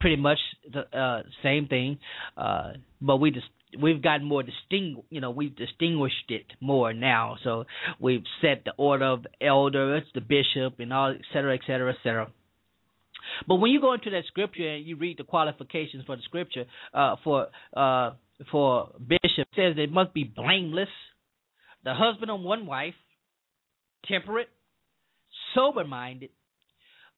pretty 0.00 0.16
much 0.16 0.38
the 0.72 0.98
uh, 0.98 1.22
same 1.42 1.66
thing, 1.66 1.98
uh, 2.36 2.72
but 3.00 3.16
we 3.16 3.30
just 3.30 3.46
we've 3.82 4.02
gotten 4.02 4.26
more 4.26 4.42
distinct. 4.42 5.02
You 5.10 5.20
know, 5.20 5.30
we've 5.30 5.54
distinguished 5.54 6.30
it 6.30 6.46
more 6.60 6.92
now. 6.92 7.36
So 7.44 7.64
we've 8.00 8.24
set 8.40 8.64
the 8.64 8.72
order 8.78 9.06
of 9.06 9.24
the 9.24 9.46
elder, 9.46 10.00
the 10.14 10.20
bishop, 10.20 10.80
and 10.80 10.92
all, 10.92 11.10
et 11.10 11.20
cetera, 11.32 11.54
et 11.54 11.60
cetera, 11.66 11.92
et 11.92 11.98
cetera. 12.02 12.28
But 13.46 13.56
when 13.56 13.70
you 13.70 13.80
go 13.80 13.92
into 13.92 14.10
that 14.10 14.24
scripture 14.28 14.68
and 14.68 14.84
you 14.86 14.96
read 14.96 15.18
the 15.18 15.24
qualifications 15.24 16.04
for 16.06 16.16
the 16.16 16.22
scripture 16.22 16.64
uh, 16.94 17.16
for 17.22 17.48
uh, 17.76 18.12
for 18.50 18.90
bishop, 19.06 19.48
says 19.54 19.76
they 19.76 19.86
must 19.86 20.12
be 20.12 20.24
blameless, 20.24 20.88
the 21.84 21.94
husband 21.94 22.30
of 22.30 22.40
one 22.40 22.66
wife, 22.66 22.94
temperate, 24.06 24.48
sober 25.54 25.84
minded, 25.84 26.30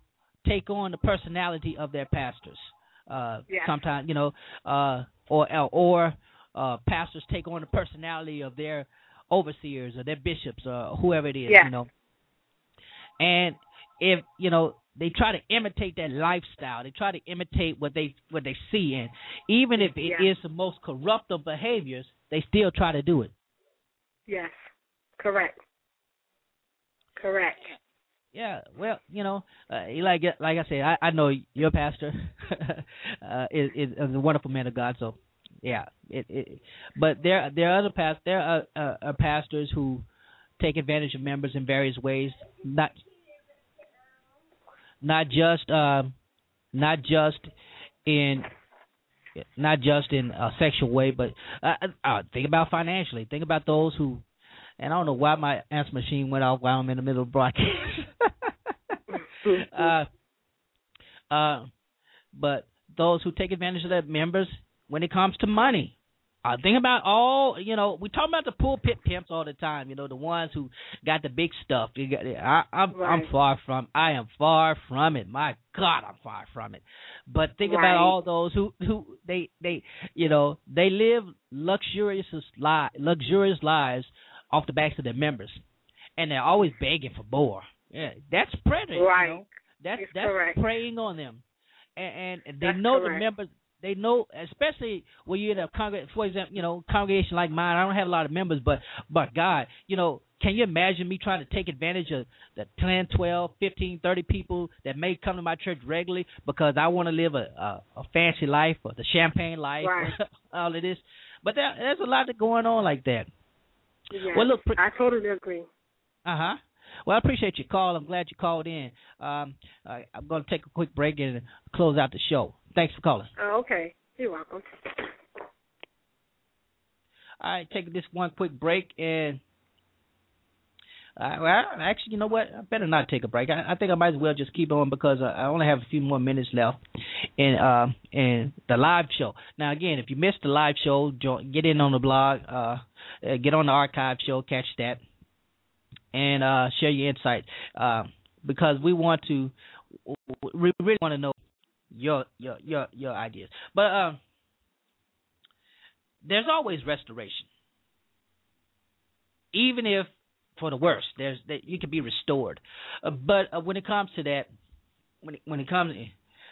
take 0.48 0.70
on 0.70 0.92
the 0.92 0.98
personality 0.98 1.76
of 1.78 1.92
their 1.92 2.06
pastors. 2.06 2.58
Uh. 3.12 3.42
Sometimes 3.66 4.08
you 4.08 4.14
know, 4.14 4.32
uh, 4.66 5.04
or 5.30 5.48
or 5.72 6.14
uh, 6.56 6.78
pastors 6.88 7.24
take 7.32 7.48
on 7.48 7.62
the 7.62 7.68
personality 7.68 8.42
of 8.42 8.56
their 8.56 8.86
overseers 9.32 9.96
or 9.98 10.04
their 10.04 10.16
bishops 10.16 10.64
or 10.66 10.96
whoever 10.98 11.28
it 11.28 11.36
is. 11.36 11.52
You 11.66 11.72
know, 11.72 11.88
and 13.20 13.56
if 14.00 14.24
you 14.40 14.50
know 14.50 14.76
they 14.98 15.10
try 15.10 15.32
to 15.32 15.56
imitate 15.56 15.96
that 15.98 16.12
lifestyle, 16.12 16.84
they 16.84 16.92
try 16.92 17.12
to 17.12 17.20
imitate 17.26 17.80
what 17.80 17.94
they 17.94 18.16
what 18.30 18.44
they 18.44 18.56
see, 18.72 18.96
and 18.96 19.10
even 19.48 19.82
if 19.82 19.92
it 19.96 20.22
is 20.24 20.38
the 20.44 20.50
most 20.50 20.82
corrupt 20.82 21.32
of 21.32 21.44
behaviors, 21.46 22.06
they 22.30 22.44
still 22.48 22.72
try 22.72 22.92
to 22.92 23.02
do 23.02 23.22
it. 23.22 23.32
Yes, 24.28 24.50
correct. 25.20 25.60
Correct. 27.16 27.60
Yeah, 28.34 28.62
well, 28.80 29.00
you 29.12 29.24
know, 29.24 29.44
uh, 29.70 29.84
like 30.02 30.22
like 30.40 30.58
I 30.58 30.64
said, 30.70 30.82
I, 30.82 30.98
I 31.02 31.12
know 31.12 31.32
your 31.54 31.72
pastor 31.72 32.14
uh, 33.30 33.48
is, 33.52 33.72
is 33.76 33.90
a 34.00 34.20
wonderful 34.20 34.50
man 34.50 34.68
of 34.68 34.74
God. 34.74 34.96
So, 35.00 35.16
yeah, 35.62 35.86
it, 36.10 36.26
it 36.30 36.62
but 36.98 37.18
there 37.24 37.52
there 37.54 37.72
are 37.74 37.80
other 37.80 37.90
past 37.94 38.20
there 38.24 38.40
are 38.40 38.64
uh, 38.76 38.96
uh, 39.08 39.14
pastors 39.20 39.70
who 39.76 40.02
take 40.62 40.78
advantage 40.78 41.14
of 41.14 41.22
members 41.22 41.52
in 41.56 41.66
various 41.66 41.98
ways, 41.98 42.32
not 42.64 42.92
not 45.02 45.28
just 45.28 45.70
uh, 45.70 46.04
not 46.72 47.00
just 47.02 47.40
in 48.06 48.44
not 49.58 49.80
just 49.80 50.12
in 50.12 50.32
a 50.32 50.52
sexual 50.60 50.90
way, 50.90 51.12
but 51.12 51.34
uh, 51.64 51.74
uh, 52.04 52.22
think 52.34 52.48
about 52.48 52.70
financially. 52.70 53.26
Think 53.30 53.44
about 53.44 53.66
those 53.66 53.94
who 53.98 54.20
and 54.82 54.92
I 54.92 54.98
don't 54.98 55.06
know 55.06 55.14
why 55.14 55.36
my 55.36 55.62
answer 55.70 55.92
machine 55.94 56.30
went 56.32 56.44
off 56.44 56.60
while 56.60 56.80
I'm 56.80 56.90
in 56.90 56.98
the 56.98 57.04
middle 57.04 57.22
of 57.22 57.32
broadcast. 57.32 57.68
uh, 59.80 60.06
uh, 61.34 61.66
but 62.34 62.68
those 62.98 63.22
who 63.24 63.32
take 63.32 63.52
advantage 63.52 63.84
of 63.84 63.92
their 63.92 64.02
members 64.02 64.48
when 64.88 65.04
it 65.04 65.14
comes 65.14 65.38
to 65.38 65.48
money. 65.48 65.98
Uh, 66.44 66.58
think 66.64 66.76
about 66.76 67.04
all 67.06 67.58
you 67.62 67.76
know. 67.76 68.00
We 68.02 68.10
talk 68.10 68.28
about 68.28 68.46
the 68.46 68.52
pulpit 68.52 68.98
pimps 69.06 69.28
all 69.30 69.46
the 69.46 69.54
time. 69.54 69.92
You 69.92 69.96
know 69.96 70.08
the 70.08 70.16
ones 70.16 70.50
who 70.56 70.72
got 71.06 71.22
the 71.22 71.30
big 71.30 71.52
stuff. 71.64 71.92
You 71.96 72.10
got, 72.10 72.26
I, 72.26 72.64
I'm 72.74 72.96
right. 72.96 73.14
I'm 73.14 73.32
far 73.32 73.60
from. 73.64 73.88
I 73.94 74.14
am 74.14 74.28
far 74.40 74.76
from 74.90 75.18
it. 75.18 75.30
My 75.30 75.56
God, 75.78 76.02
I'm 76.04 76.16
far 76.24 76.46
from 76.52 76.74
it. 76.74 76.82
But 77.28 77.52
think 77.60 77.74
right. 77.74 77.92
about 77.92 77.98
all 77.98 78.24
those 78.24 78.54
who 78.54 78.74
who 78.80 79.06
they 79.28 79.52
they 79.62 79.84
you 80.16 80.30
know 80.30 80.58
they 80.66 80.90
live 80.90 81.26
luxurious 81.52 82.26
li- 82.58 82.90
luxurious 82.98 83.60
lives 83.62 84.06
off 84.52 84.68
the 84.68 84.74
backs 84.74 84.96
of 84.98 85.04
their 85.04 85.14
members, 85.14 85.50
and 86.18 86.30
they're 86.32 86.42
always 86.44 86.72
begging 86.80 87.12
for 87.16 87.26
more. 87.32 87.62
Yeah, 87.90 88.12
that's 88.32 88.52
preying. 88.66 89.02
Right. 89.02 89.28
You 89.28 89.34
know? 89.36 89.46
That's 89.84 90.02
it's 90.04 90.12
that's 90.14 90.28
correct. 90.28 90.60
preying 90.62 90.98
on 91.00 91.18
them, 91.18 91.42
and, 91.98 92.42
and 92.46 92.60
they 92.60 92.68
that's 92.68 92.78
know 92.80 93.00
correct. 93.00 93.16
the 93.16 93.20
members. 93.20 93.48
They 93.82 93.96
know, 93.96 94.28
especially 94.44 95.04
when 95.26 95.40
you're 95.40 95.54
in 95.54 95.60
a 95.60 95.68
congregation. 95.76 96.12
For 96.14 96.26
example, 96.28 96.56
you 96.56 96.62
know, 96.62 96.84
congregation 96.92 97.36
like 97.36 97.50
mine. 97.50 97.78
I 97.78 97.84
don't 97.86 97.96
have 97.96 98.06
a 98.08 98.12
lot 98.12 98.26
of 98.28 98.32
members, 98.32 98.60
but 98.64 98.80
but 99.10 99.34
God, 99.34 99.66
you 99.88 99.98
know, 99.98 100.22
can 100.40 100.54
you 100.54 100.64
imagine 100.64 101.08
me 101.08 101.18
trying 101.18 101.44
to 101.44 101.52
take 101.52 101.68
advantage 101.68 102.12
of 102.12 102.28
the 102.56 102.66
10, 102.80 103.08
12, 103.16 103.52
15, 103.60 104.00
30 104.04 104.22
people 104.24 104.70
that 104.86 104.98
may 104.98 105.16
come 105.24 105.36
to 105.38 105.42
my 105.42 105.56
church 105.56 105.80
regularly 105.84 106.28
because 106.46 106.76
I 106.78 106.90
want 106.90 107.08
to 107.08 107.12
live 107.12 107.34
a, 107.34 107.48
a 107.60 107.82
a 108.02 108.04
fancy 108.14 108.46
life 108.46 108.78
or 108.84 108.92
the 108.96 109.04
champagne 109.12 109.58
life, 109.58 109.86
Right. 109.88 110.12
all 110.54 110.76
of 110.76 110.82
this. 110.84 110.98
But 111.44 111.56
there, 111.56 111.74
there's 111.76 112.00
a 112.00 112.08
lot 112.10 112.28
going 112.38 112.68
on 112.68 112.84
like 112.84 113.04
that. 113.06 113.26
Yes. 114.12 114.24
Well, 114.36 114.48
look, 114.48 114.64
pre- 114.66 114.76
I 114.78 114.90
totally 114.98 115.30
agree. 115.30 115.62
Uh 116.26 116.38
huh. 116.38 116.56
Well, 117.06 117.16
I 117.16 117.20
appreciate 117.20 117.58
your 117.58 117.68
call. 117.68 117.96
I'm 117.96 118.06
glad 118.06 118.28
you 118.30 118.38
called 118.38 118.68
in. 118.68 118.92
Um, 119.20 119.56
I, 119.86 120.06
I'm 120.14 120.28
going 120.28 120.44
to 120.44 120.50
take 120.50 120.66
a 120.66 120.70
quick 120.70 120.94
break 120.94 121.20
and 121.20 121.42
close 121.74 121.98
out 121.98 122.12
the 122.12 122.20
show. 122.30 122.56
Thanks 122.76 122.94
for 122.94 123.02
calling. 123.02 123.28
Oh, 123.42 123.60
okay. 123.60 123.94
You're 124.18 124.32
welcome. 124.32 124.62
All 127.44 127.52
right, 127.52 127.68
take 127.72 127.92
this 127.92 128.04
one 128.14 128.32
quick 128.38 128.52
break, 128.52 128.90
and 129.00 129.40
Well, 131.18 131.64
actually, 131.80 132.14
you 132.14 132.18
know 132.18 132.28
what? 132.28 132.48
I 132.58 132.62
better 132.62 132.88
not 132.88 133.10
take 133.10 133.24
a 133.24 133.28
break. 133.28 133.50
I, 133.50 133.74
I 133.74 133.76
think 133.76 133.92
I 133.92 133.96
might 133.96 134.16
as 134.16 134.20
well 134.20 134.34
just 134.34 134.54
keep 134.54 134.72
on 134.72 134.90
because 134.90 135.20
uh, 135.22 135.26
I 135.26 135.48
only 135.48 135.66
have 135.66 135.80
a 135.80 135.86
few 135.90 136.02
more 136.02 136.20
minutes 136.20 136.50
left 136.54 136.78
in 137.38 137.56
uh, 137.56 137.88
in 138.12 138.54
the 138.68 138.78
live 138.78 139.06
show. 139.18 139.34
Now, 139.58 139.72
again, 139.72 140.00
if 140.00 140.10
you 140.10 140.16
missed 140.16 140.40
the 140.42 140.50
live 140.50 140.76
show, 140.84 141.12
join, 141.12 141.52
get 141.52 141.66
in 141.66 141.82
on 141.82 141.92
the 141.92 142.00
blog, 142.00 142.40
uh, 142.48 142.54
uh, 142.54 143.38
get 143.44 143.54
on 143.54 143.66
the 143.66 143.72
archive 143.72 144.18
show, 144.26 144.42
catch 144.42 144.66
that, 144.78 144.96
and 146.14 146.44
uh, 146.44 146.70
share 146.80 146.90
your 146.90 147.10
insight 147.10 147.46
uh, 147.76 148.04
because 148.46 148.78
we 148.82 148.94
want 148.94 149.22
to, 149.28 149.52
we 150.54 150.72
really 150.80 150.98
want 151.02 151.12
to 151.14 151.18
know 151.18 151.34
your 151.94 152.26
your 152.40 152.58
your 152.64 152.88
your 152.94 153.14
ideas. 153.14 153.50
But 153.76 153.82
uh, 153.82 154.12
there's 156.28 156.46
always 156.50 156.80
restoration, 156.86 157.48
even 159.54 159.86
if 159.86 160.08
for 160.62 160.70
the 160.70 160.78
worst. 160.78 161.08
There's 161.18 161.40
that 161.50 161.66
you 161.66 161.78
can 161.78 161.90
be 161.90 162.00
restored, 162.00 162.62
uh, 163.04 163.10
but 163.10 163.54
uh, 163.54 163.60
when 163.60 163.76
it 163.76 163.86
comes 163.86 164.10
to 164.16 164.24
that, 164.24 164.44
when 165.20 165.36
it, 165.36 165.42
when 165.44 165.60
it 165.60 165.68
comes 165.68 165.94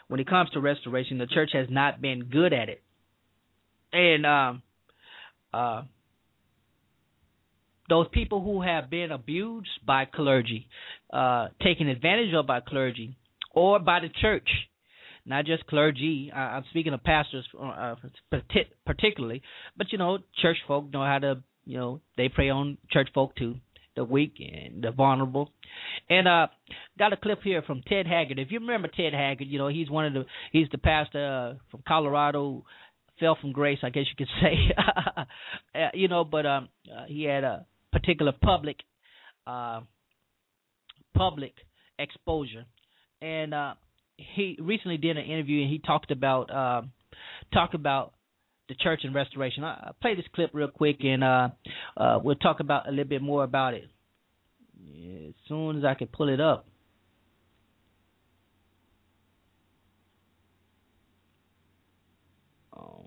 when 0.10 0.20
it 0.20 0.28
comes 0.28 0.49
to 0.49 0.60
restoration, 0.60 1.18
the 1.18 1.28
church 1.28 1.51
has 1.53 1.68
not 1.70 2.01
been 2.01 2.26
good 2.26 2.51
at 2.51 2.68
it, 2.68 2.84
and 3.93 4.26
um, 4.26 4.64
uh, 5.53 5.84
those 7.88 8.07
people 8.12 8.43
who 8.43 8.62
have 8.62 8.89
been 8.89 9.12
abused 9.12 9.70
by 9.86 10.05
clergy, 10.05 10.68
uh, 11.14 11.47
taken 11.64 11.88
advantage 11.88 12.34
of 12.34 12.45
by 12.47 12.60
clergy, 12.60 13.16
or 13.53 13.80
by 13.80 13.99
the 13.99 14.10
church, 14.22 14.49
not 15.26 15.45
just 15.45 15.66
clergy. 15.68 16.32
I'm 16.34 16.64
speaking 16.72 16.93
of 16.93 17.03
pastors 17.03 17.45
uh, 17.62 17.95
particularly, 18.86 19.41
but 19.78 19.91
you 19.91 19.97
know, 19.97 20.18
church 20.41 20.57
folk 20.68 20.91
know 20.91 21.03
how 21.05 21.20
to, 21.20 21.43
you 21.66 21.78
know, 21.78 22.01
they 22.18 22.30
prey 22.30 22.49
on 22.49 22.78
church 22.91 23.10
folk 23.14 23.36
too 23.36 23.55
the 24.00 24.06
weak 24.06 24.36
and 24.39 24.82
the 24.82 24.91
vulnerable. 24.91 25.52
And 26.10 26.26
uh 26.28 26.47
got 26.97 27.12
a 27.12 27.18
clip 27.18 27.41
here 27.43 27.62
from 27.62 27.82
Ted 27.86 28.08
Haggard. 28.08 28.39
If 28.39 28.50
you 28.50 28.60
remember 28.60 28.88
Ted 28.88 29.14
Haggard, 29.14 29.47
you 29.47 29.58
know, 29.58 29.68
he's 29.68 29.89
one 29.89 30.06
of 30.06 30.14
the 30.14 30.26
he's 30.54 30.68
the 30.72 30.78
pastor 30.78 31.56
uh, 31.58 31.60
from 31.70 31.84
Colorado 31.86 32.64
fell 33.20 33.38
from 33.41 33.52
grace, 33.52 33.80
I 33.84 33.89
guess 33.89 34.06
you 34.10 34.16
could 34.26 34.34
say. 34.41 34.74
uh, 35.76 35.89
you 35.93 36.08
know, 36.08 36.24
but 36.24 36.45
um 36.45 36.70
uh, 36.89 37.06
he 37.08 37.24
had 37.26 37.43
a 37.43 37.66
particular 37.91 38.32
public 38.41 38.78
uh 39.45 39.82
public 41.14 41.54
exposure. 42.00 42.66
And 43.22 43.54
uh 43.54 43.74
he 44.36 44.58
recently 44.62 44.97
did 44.97 45.18
an 45.18 45.26
interview 45.26 45.62
and 45.64 45.70
he 45.70 45.80
talked 45.80 46.12
about 46.12 46.50
uh, 46.50 46.82
talked 47.54 47.76
about 47.76 48.14
the 48.70 48.76
church 48.76 49.01
and 49.03 49.13
restoration. 49.13 49.63
I, 49.63 49.88
will 49.88 49.95
play 50.01 50.15
this 50.15 50.26
clip 50.34 50.51
real 50.53 50.70
quick, 50.70 50.97
and 51.01 51.24
uh, 51.24 51.49
uh, 51.97 52.20
we'll 52.24 52.36
talk 52.36 52.61
about 52.61 52.88
a 52.88 52.91
little 52.91 53.05
bit 53.05 53.22
more 53.22 53.43
about 53.43 53.74
it 53.74 53.89
as 55.28 55.34
soon 55.47 55.78
as 55.78 55.84
I 55.84 55.95
can 55.95 56.07
pull 56.07 56.30
it 56.30 56.39
up. 56.39 56.65
Um, 62.78 63.03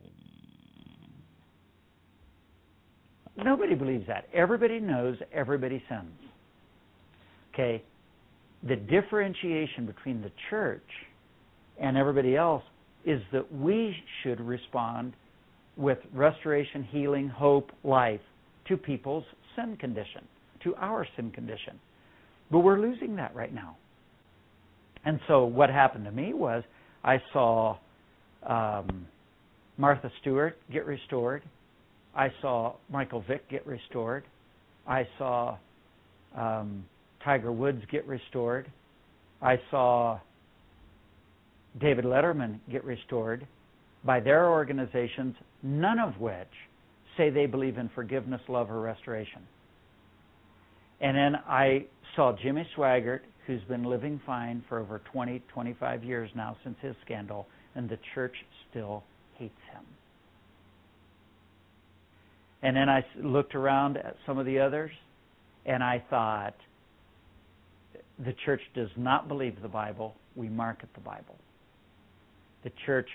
Nobody 3.36 3.74
believes 3.74 4.06
that. 4.08 4.26
Everybody 4.34 4.80
knows 4.80 5.16
everybody 5.32 5.82
sins. 5.88 6.12
Okay? 7.54 7.82
The 8.66 8.76
differentiation 8.76 9.86
between 9.86 10.22
the 10.22 10.30
church 10.50 10.82
and 11.80 11.96
everybody 11.96 12.36
else 12.36 12.62
is 13.04 13.20
that 13.32 13.52
we 13.52 13.94
should 14.22 14.40
respond 14.40 15.14
with 15.76 15.98
restoration, 16.12 16.84
healing, 16.84 17.28
hope, 17.28 17.70
life 17.84 18.20
to 18.68 18.76
people's 18.76 19.24
sin 19.56 19.76
condition, 19.76 20.26
to 20.64 20.74
our 20.76 21.06
sin 21.16 21.30
condition. 21.30 21.78
But 22.50 22.60
we're 22.60 22.80
losing 22.80 23.16
that 23.16 23.34
right 23.34 23.52
now. 23.52 23.76
And 25.04 25.18
so 25.26 25.44
what 25.44 25.70
happened 25.70 26.04
to 26.04 26.12
me 26.12 26.32
was 26.32 26.62
I 27.02 27.20
saw 27.32 27.78
um, 28.46 29.06
Martha 29.78 30.10
Stewart 30.20 30.58
get 30.72 30.86
restored. 30.86 31.42
I 32.14 32.28
saw 32.40 32.74
Michael 32.90 33.24
Vick 33.26 33.48
get 33.48 33.66
restored. 33.66 34.24
I 34.86 35.06
saw 35.18 35.56
um, 36.36 36.84
Tiger 37.24 37.52
Woods 37.52 37.82
get 37.90 38.06
restored. 38.06 38.70
I 39.40 39.56
saw 39.70 40.20
David 41.80 42.04
Letterman 42.04 42.58
get 42.70 42.84
restored 42.84 43.46
by 44.04 44.20
their 44.20 44.50
organizations, 44.50 45.34
none 45.62 45.98
of 45.98 46.20
which 46.20 46.48
say 47.16 47.30
they 47.30 47.46
believe 47.46 47.78
in 47.78 47.90
forgiveness, 47.94 48.40
love, 48.48 48.70
or 48.70 48.80
restoration. 48.80 49.42
And 51.00 51.16
then 51.16 51.36
I 51.46 51.86
saw 52.16 52.34
Jimmy 52.42 52.66
Swaggart, 52.76 53.20
who's 53.46 53.62
been 53.68 53.84
living 53.84 54.20
fine 54.24 54.64
for 54.68 54.78
over 54.78 55.00
20, 55.12 55.42
25 55.52 56.04
years 56.04 56.30
now 56.34 56.56
since 56.62 56.76
his 56.80 56.94
scandal, 57.04 57.46
and 57.74 57.88
the 57.88 57.98
church 58.14 58.34
still 58.70 59.02
hates 59.36 59.54
him. 59.72 59.84
And 62.62 62.76
then 62.76 62.88
I 62.88 63.04
looked 63.20 63.54
around 63.54 63.96
at 63.96 64.16
some 64.24 64.38
of 64.38 64.46
the 64.46 64.60
others, 64.60 64.92
and 65.66 65.82
I 65.82 66.02
thought, 66.08 66.54
the 68.24 68.34
church 68.44 68.60
does 68.74 68.90
not 68.96 69.26
believe 69.26 69.60
the 69.60 69.68
Bible. 69.68 70.14
We 70.36 70.48
market 70.48 70.88
the 70.94 71.00
Bible. 71.00 71.36
The 72.62 72.70
church 72.86 73.08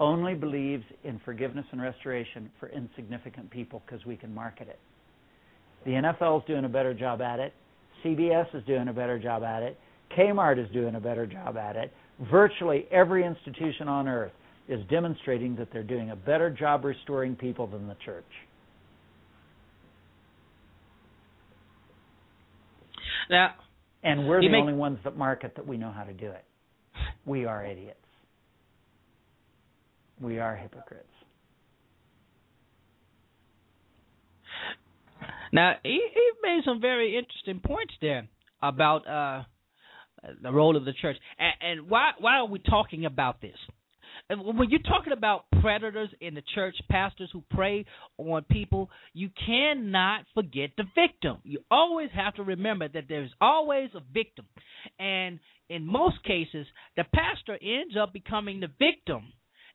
only 0.00 0.34
believes 0.34 0.84
in 1.04 1.20
forgiveness 1.24 1.66
and 1.70 1.80
restoration 1.80 2.50
for 2.58 2.70
insignificant 2.70 3.50
people 3.50 3.82
because 3.86 4.04
we 4.06 4.16
can 4.16 4.34
market 4.34 4.66
it. 4.66 4.78
The 5.84 5.90
NFL 5.90 6.40
is 6.40 6.46
doing 6.46 6.64
a 6.64 6.68
better 6.68 6.94
job 6.94 7.20
at 7.20 7.38
it. 7.38 7.52
CBS 8.04 8.52
is 8.54 8.64
doing 8.66 8.88
a 8.88 8.92
better 8.92 9.18
job 9.18 9.42
at 9.42 9.62
it. 9.62 9.78
Kmart 10.18 10.62
is 10.62 10.70
doing 10.72 10.94
a 10.94 11.00
better 11.00 11.26
job 11.26 11.56
at 11.56 11.76
it. 11.76 11.92
Virtually 12.30 12.86
every 12.90 13.24
institution 13.24 13.88
on 13.88 14.08
earth 14.08 14.32
is 14.68 14.80
demonstrating 14.88 15.54
that 15.56 15.68
they're 15.72 15.82
doing 15.82 16.10
a 16.10 16.16
better 16.16 16.50
job 16.50 16.84
restoring 16.84 17.36
people 17.36 17.66
than 17.66 17.86
the 17.86 17.96
church. 18.04 18.24
Now, 23.28 23.54
and 24.02 24.26
we're 24.26 24.40
the 24.40 24.48
make... 24.48 24.60
only 24.62 24.72
ones 24.72 24.98
that 25.04 25.16
market 25.16 25.54
that 25.56 25.66
we 25.66 25.76
know 25.76 25.92
how 25.92 26.04
to 26.04 26.12
do 26.12 26.30
it. 26.30 26.44
We 27.26 27.44
are 27.44 27.64
idiots 27.64 28.00
we 30.20 30.38
are 30.38 30.56
hypocrites. 30.56 31.06
Now 35.52 35.74
he, 35.82 36.00
he 36.14 36.30
made 36.42 36.62
some 36.64 36.80
very 36.80 37.16
interesting 37.16 37.60
points 37.60 37.94
there 38.00 38.28
about 38.62 39.06
uh, 39.08 39.42
the 40.42 40.52
role 40.52 40.76
of 40.76 40.84
the 40.84 40.92
church, 40.92 41.16
and, 41.38 41.54
and 41.80 41.90
why 41.90 42.12
why 42.18 42.36
are 42.36 42.46
we 42.46 42.58
talking 42.58 43.04
about 43.04 43.40
this? 43.40 43.56
When 44.28 44.70
you're 44.70 44.78
talking 44.80 45.12
about 45.12 45.46
predators 45.60 46.10
in 46.20 46.34
the 46.34 46.42
church, 46.54 46.76
pastors 46.88 47.30
who 47.32 47.42
prey 47.50 47.84
on 48.16 48.44
people, 48.44 48.88
you 49.12 49.28
cannot 49.44 50.24
forget 50.34 50.70
the 50.76 50.84
victim. 50.94 51.38
You 51.42 51.60
always 51.68 52.10
have 52.14 52.34
to 52.34 52.44
remember 52.44 52.86
that 52.86 53.06
there's 53.08 53.32
always 53.40 53.90
a 53.96 54.00
victim. 54.14 54.46
And 55.00 55.40
in 55.68 55.84
most 55.84 56.22
cases, 56.22 56.66
the 56.96 57.04
pastor 57.12 57.58
ends 57.60 57.96
up 58.00 58.12
becoming 58.12 58.60
the 58.60 58.68
victim 58.78 59.32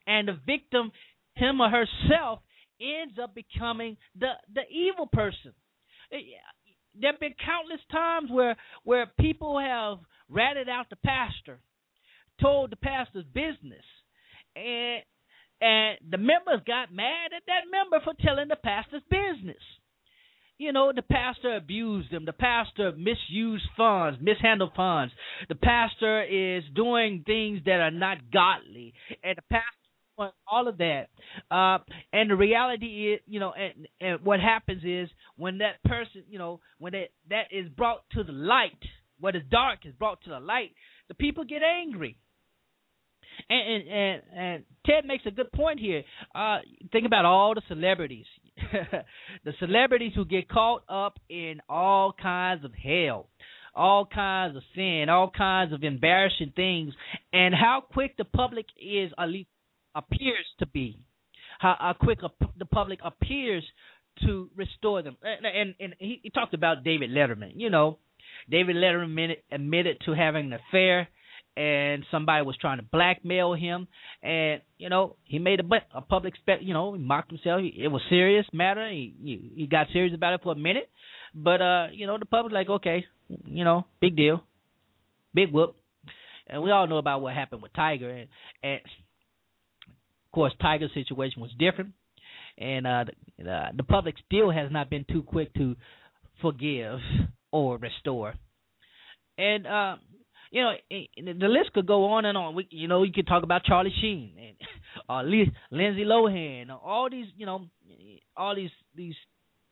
and 0.07 0.27
the 0.27 0.39
victim, 0.45 0.91
him 1.35 1.61
or 1.61 1.69
herself, 1.69 2.39
ends 2.79 3.15
up 3.21 3.35
becoming 3.35 3.97
the 4.19 4.31
the 4.53 4.63
evil 4.69 5.07
person. 5.07 5.53
Eh, 6.11 6.17
there 6.99 7.11
have 7.11 7.19
been 7.19 7.35
countless 7.43 7.81
times 7.91 8.29
where 8.31 8.55
where 8.83 9.07
people 9.19 9.59
have 9.59 9.99
ratted 10.29 10.69
out 10.69 10.89
the 10.89 10.95
pastor, 10.97 11.59
told 12.41 12.71
the 12.71 12.77
pastor's 12.77 13.25
business, 13.33 13.85
and 14.55 15.03
and 15.61 15.97
the 16.09 16.17
members 16.17 16.61
got 16.67 16.93
mad 16.93 17.31
at 17.35 17.43
that 17.47 17.63
member 17.71 18.03
for 18.03 18.13
telling 18.21 18.47
the 18.47 18.57
pastor's 18.57 19.03
business. 19.09 19.61
You 20.57 20.71
know, 20.71 20.93
the 20.95 21.01
pastor 21.01 21.55
abused 21.55 22.11
them. 22.11 22.25
The 22.25 22.33
pastor 22.33 22.93
misused 22.93 23.65
funds, 23.75 24.19
mishandled 24.21 24.71
funds. 24.75 25.13
The 25.49 25.55
pastor 25.55 26.23
is 26.23 26.63
doing 26.73 27.23
things 27.25 27.59
that 27.65 27.81
are 27.81 27.91
not 27.91 28.31
godly. 28.31 28.93
And 29.21 29.37
the 29.37 29.41
pastor 29.49 29.84
all 30.17 30.67
of 30.67 30.77
that. 30.77 31.07
Uh, 31.51 31.79
and 32.13 32.29
the 32.29 32.35
reality 32.35 33.13
is, 33.13 33.19
you 33.27 33.39
know, 33.39 33.53
and, 33.53 33.87
and 33.99 34.25
what 34.25 34.39
happens 34.39 34.83
is 34.83 35.09
when 35.37 35.59
that 35.59 35.83
person, 35.83 36.23
you 36.29 36.39
know, 36.39 36.59
when 36.79 36.93
that 36.93 37.09
that 37.29 37.45
is 37.51 37.67
brought 37.69 38.03
to 38.11 38.23
the 38.23 38.31
light, 38.31 38.71
what 39.19 39.35
is 39.35 39.43
dark 39.49 39.79
is 39.85 39.93
brought 39.93 40.21
to 40.23 40.29
the 40.29 40.39
light, 40.39 40.71
the 41.07 41.13
people 41.13 41.43
get 41.43 41.61
angry. 41.63 42.17
And 43.49 43.73
and 43.73 43.89
and, 43.89 44.21
and 44.37 44.63
Ted 44.85 45.05
makes 45.05 45.25
a 45.25 45.31
good 45.31 45.51
point 45.51 45.79
here. 45.79 46.03
Uh, 46.33 46.59
think 46.91 47.05
about 47.05 47.25
all 47.25 47.53
the 47.53 47.61
celebrities, 47.67 48.25
the 49.43 49.53
celebrities 49.59 50.13
who 50.15 50.25
get 50.25 50.47
caught 50.47 50.83
up 50.87 51.19
in 51.29 51.61
all 51.67 52.13
kinds 52.13 52.63
of 52.63 52.71
hell 52.73 53.29
all 53.77 54.05
kinds 54.05 54.55
of 54.55 54.63
sin, 54.73 55.07
all 55.09 55.29
kinds 55.29 55.73
of 55.73 55.83
embarrassing 55.83 56.53
things, 56.55 56.93
and 57.33 57.53
how 57.53 57.83
quick 57.91 58.15
the 58.15 58.23
public 58.23 58.65
is, 58.81 59.11
at 59.19 59.27
least 59.27 59.49
appears 59.95 60.45
to 60.59 60.65
be, 60.67 60.99
how, 61.59 61.75
how 61.79 61.93
quick 61.93 62.19
a, 62.23 62.29
the 62.57 62.65
public 62.65 62.99
appears 63.03 63.63
to 64.23 64.49
restore 64.55 65.01
them. 65.01 65.17
And, 65.23 65.45
and, 65.45 65.75
and 65.79 65.95
he, 65.99 66.19
he 66.23 66.29
talked 66.29 66.53
about 66.53 66.83
David 66.83 67.09
Letterman. 67.11 67.53
You 67.55 67.69
know, 67.69 67.99
David 68.49 68.75
Letterman 68.75 69.35
admitted, 69.51 69.97
to 70.05 70.13
having 70.13 70.47
an 70.47 70.59
affair, 70.69 71.07
and 71.57 72.03
somebody 72.11 72.45
was 72.45 72.57
trying 72.59 72.79
to 72.79 72.83
blackmail 72.83 73.53
him, 73.53 73.87
and 74.21 74.61
you 74.77 74.89
know 74.89 75.15
he 75.23 75.39
made 75.39 75.61
a, 75.61 75.97
a 75.97 76.01
public 76.01 76.35
spec. 76.35 76.59
You 76.61 76.73
know, 76.73 76.93
he 76.93 76.99
mocked 76.99 77.31
himself. 77.31 77.61
It 77.63 77.87
was 77.87 78.01
serious 78.09 78.45
matter. 78.51 78.89
He, 78.89 79.15
he 79.23 79.51
he 79.55 79.67
got 79.67 79.87
serious 79.93 80.13
about 80.13 80.33
it 80.33 80.41
for 80.43 80.51
a 80.51 80.57
minute, 80.57 80.89
but 81.33 81.61
uh, 81.61 81.87
you 81.93 82.07
know, 82.07 82.17
the 82.17 82.25
public 82.25 82.53
like, 82.53 82.69
okay, 82.69 83.05
you 83.45 83.63
know, 83.63 83.85
big 84.01 84.17
deal, 84.17 84.43
big 85.33 85.51
whoop, 85.51 85.77
and 86.47 86.61
we 86.61 86.71
all 86.71 86.87
know 86.87 86.97
about 86.97 87.21
what 87.21 87.33
happened 87.33 87.61
with 87.61 87.73
Tiger, 87.73 88.09
and, 88.09 88.27
and 88.61 88.81
course, 90.35 90.53
Tiger's 90.61 90.93
situation 90.93 91.41
was 91.41 91.51
different, 91.57 91.93
and 92.57 92.85
uh, 92.85 93.05
the, 93.37 93.51
uh, 93.51 93.67
the 93.75 93.83
public 93.83 94.15
still 94.25 94.51
has 94.51 94.69
not 94.71 94.89
been 94.89 95.05
too 95.09 95.23
quick 95.23 95.53
to 95.55 95.75
forgive 96.41 96.99
or 97.51 97.77
restore, 97.77 98.33
and 99.37 99.65
uh, 99.65 99.95
you 100.51 100.61
know, 100.61 100.73
the 101.17 101.47
list 101.47 101.73
could 101.73 101.87
go 101.87 102.05
on 102.13 102.25
and 102.25 102.37
on. 102.37 102.55
We, 102.55 102.67
you 102.69 102.87
know, 102.87 103.03
you 103.03 103.11
could 103.13 103.27
talk 103.27 103.43
about 103.43 103.63
Charlie 103.63 103.93
Sheen 104.01 104.33
and 104.37 104.55
uh, 105.09 105.21
Lindsay 105.71 106.05
Lohan, 106.05 106.69
all 106.69 107.09
these, 107.09 107.27
you 107.37 107.45
know, 107.45 107.65
all 108.37 108.55
these 108.55 108.71
these 108.95 109.15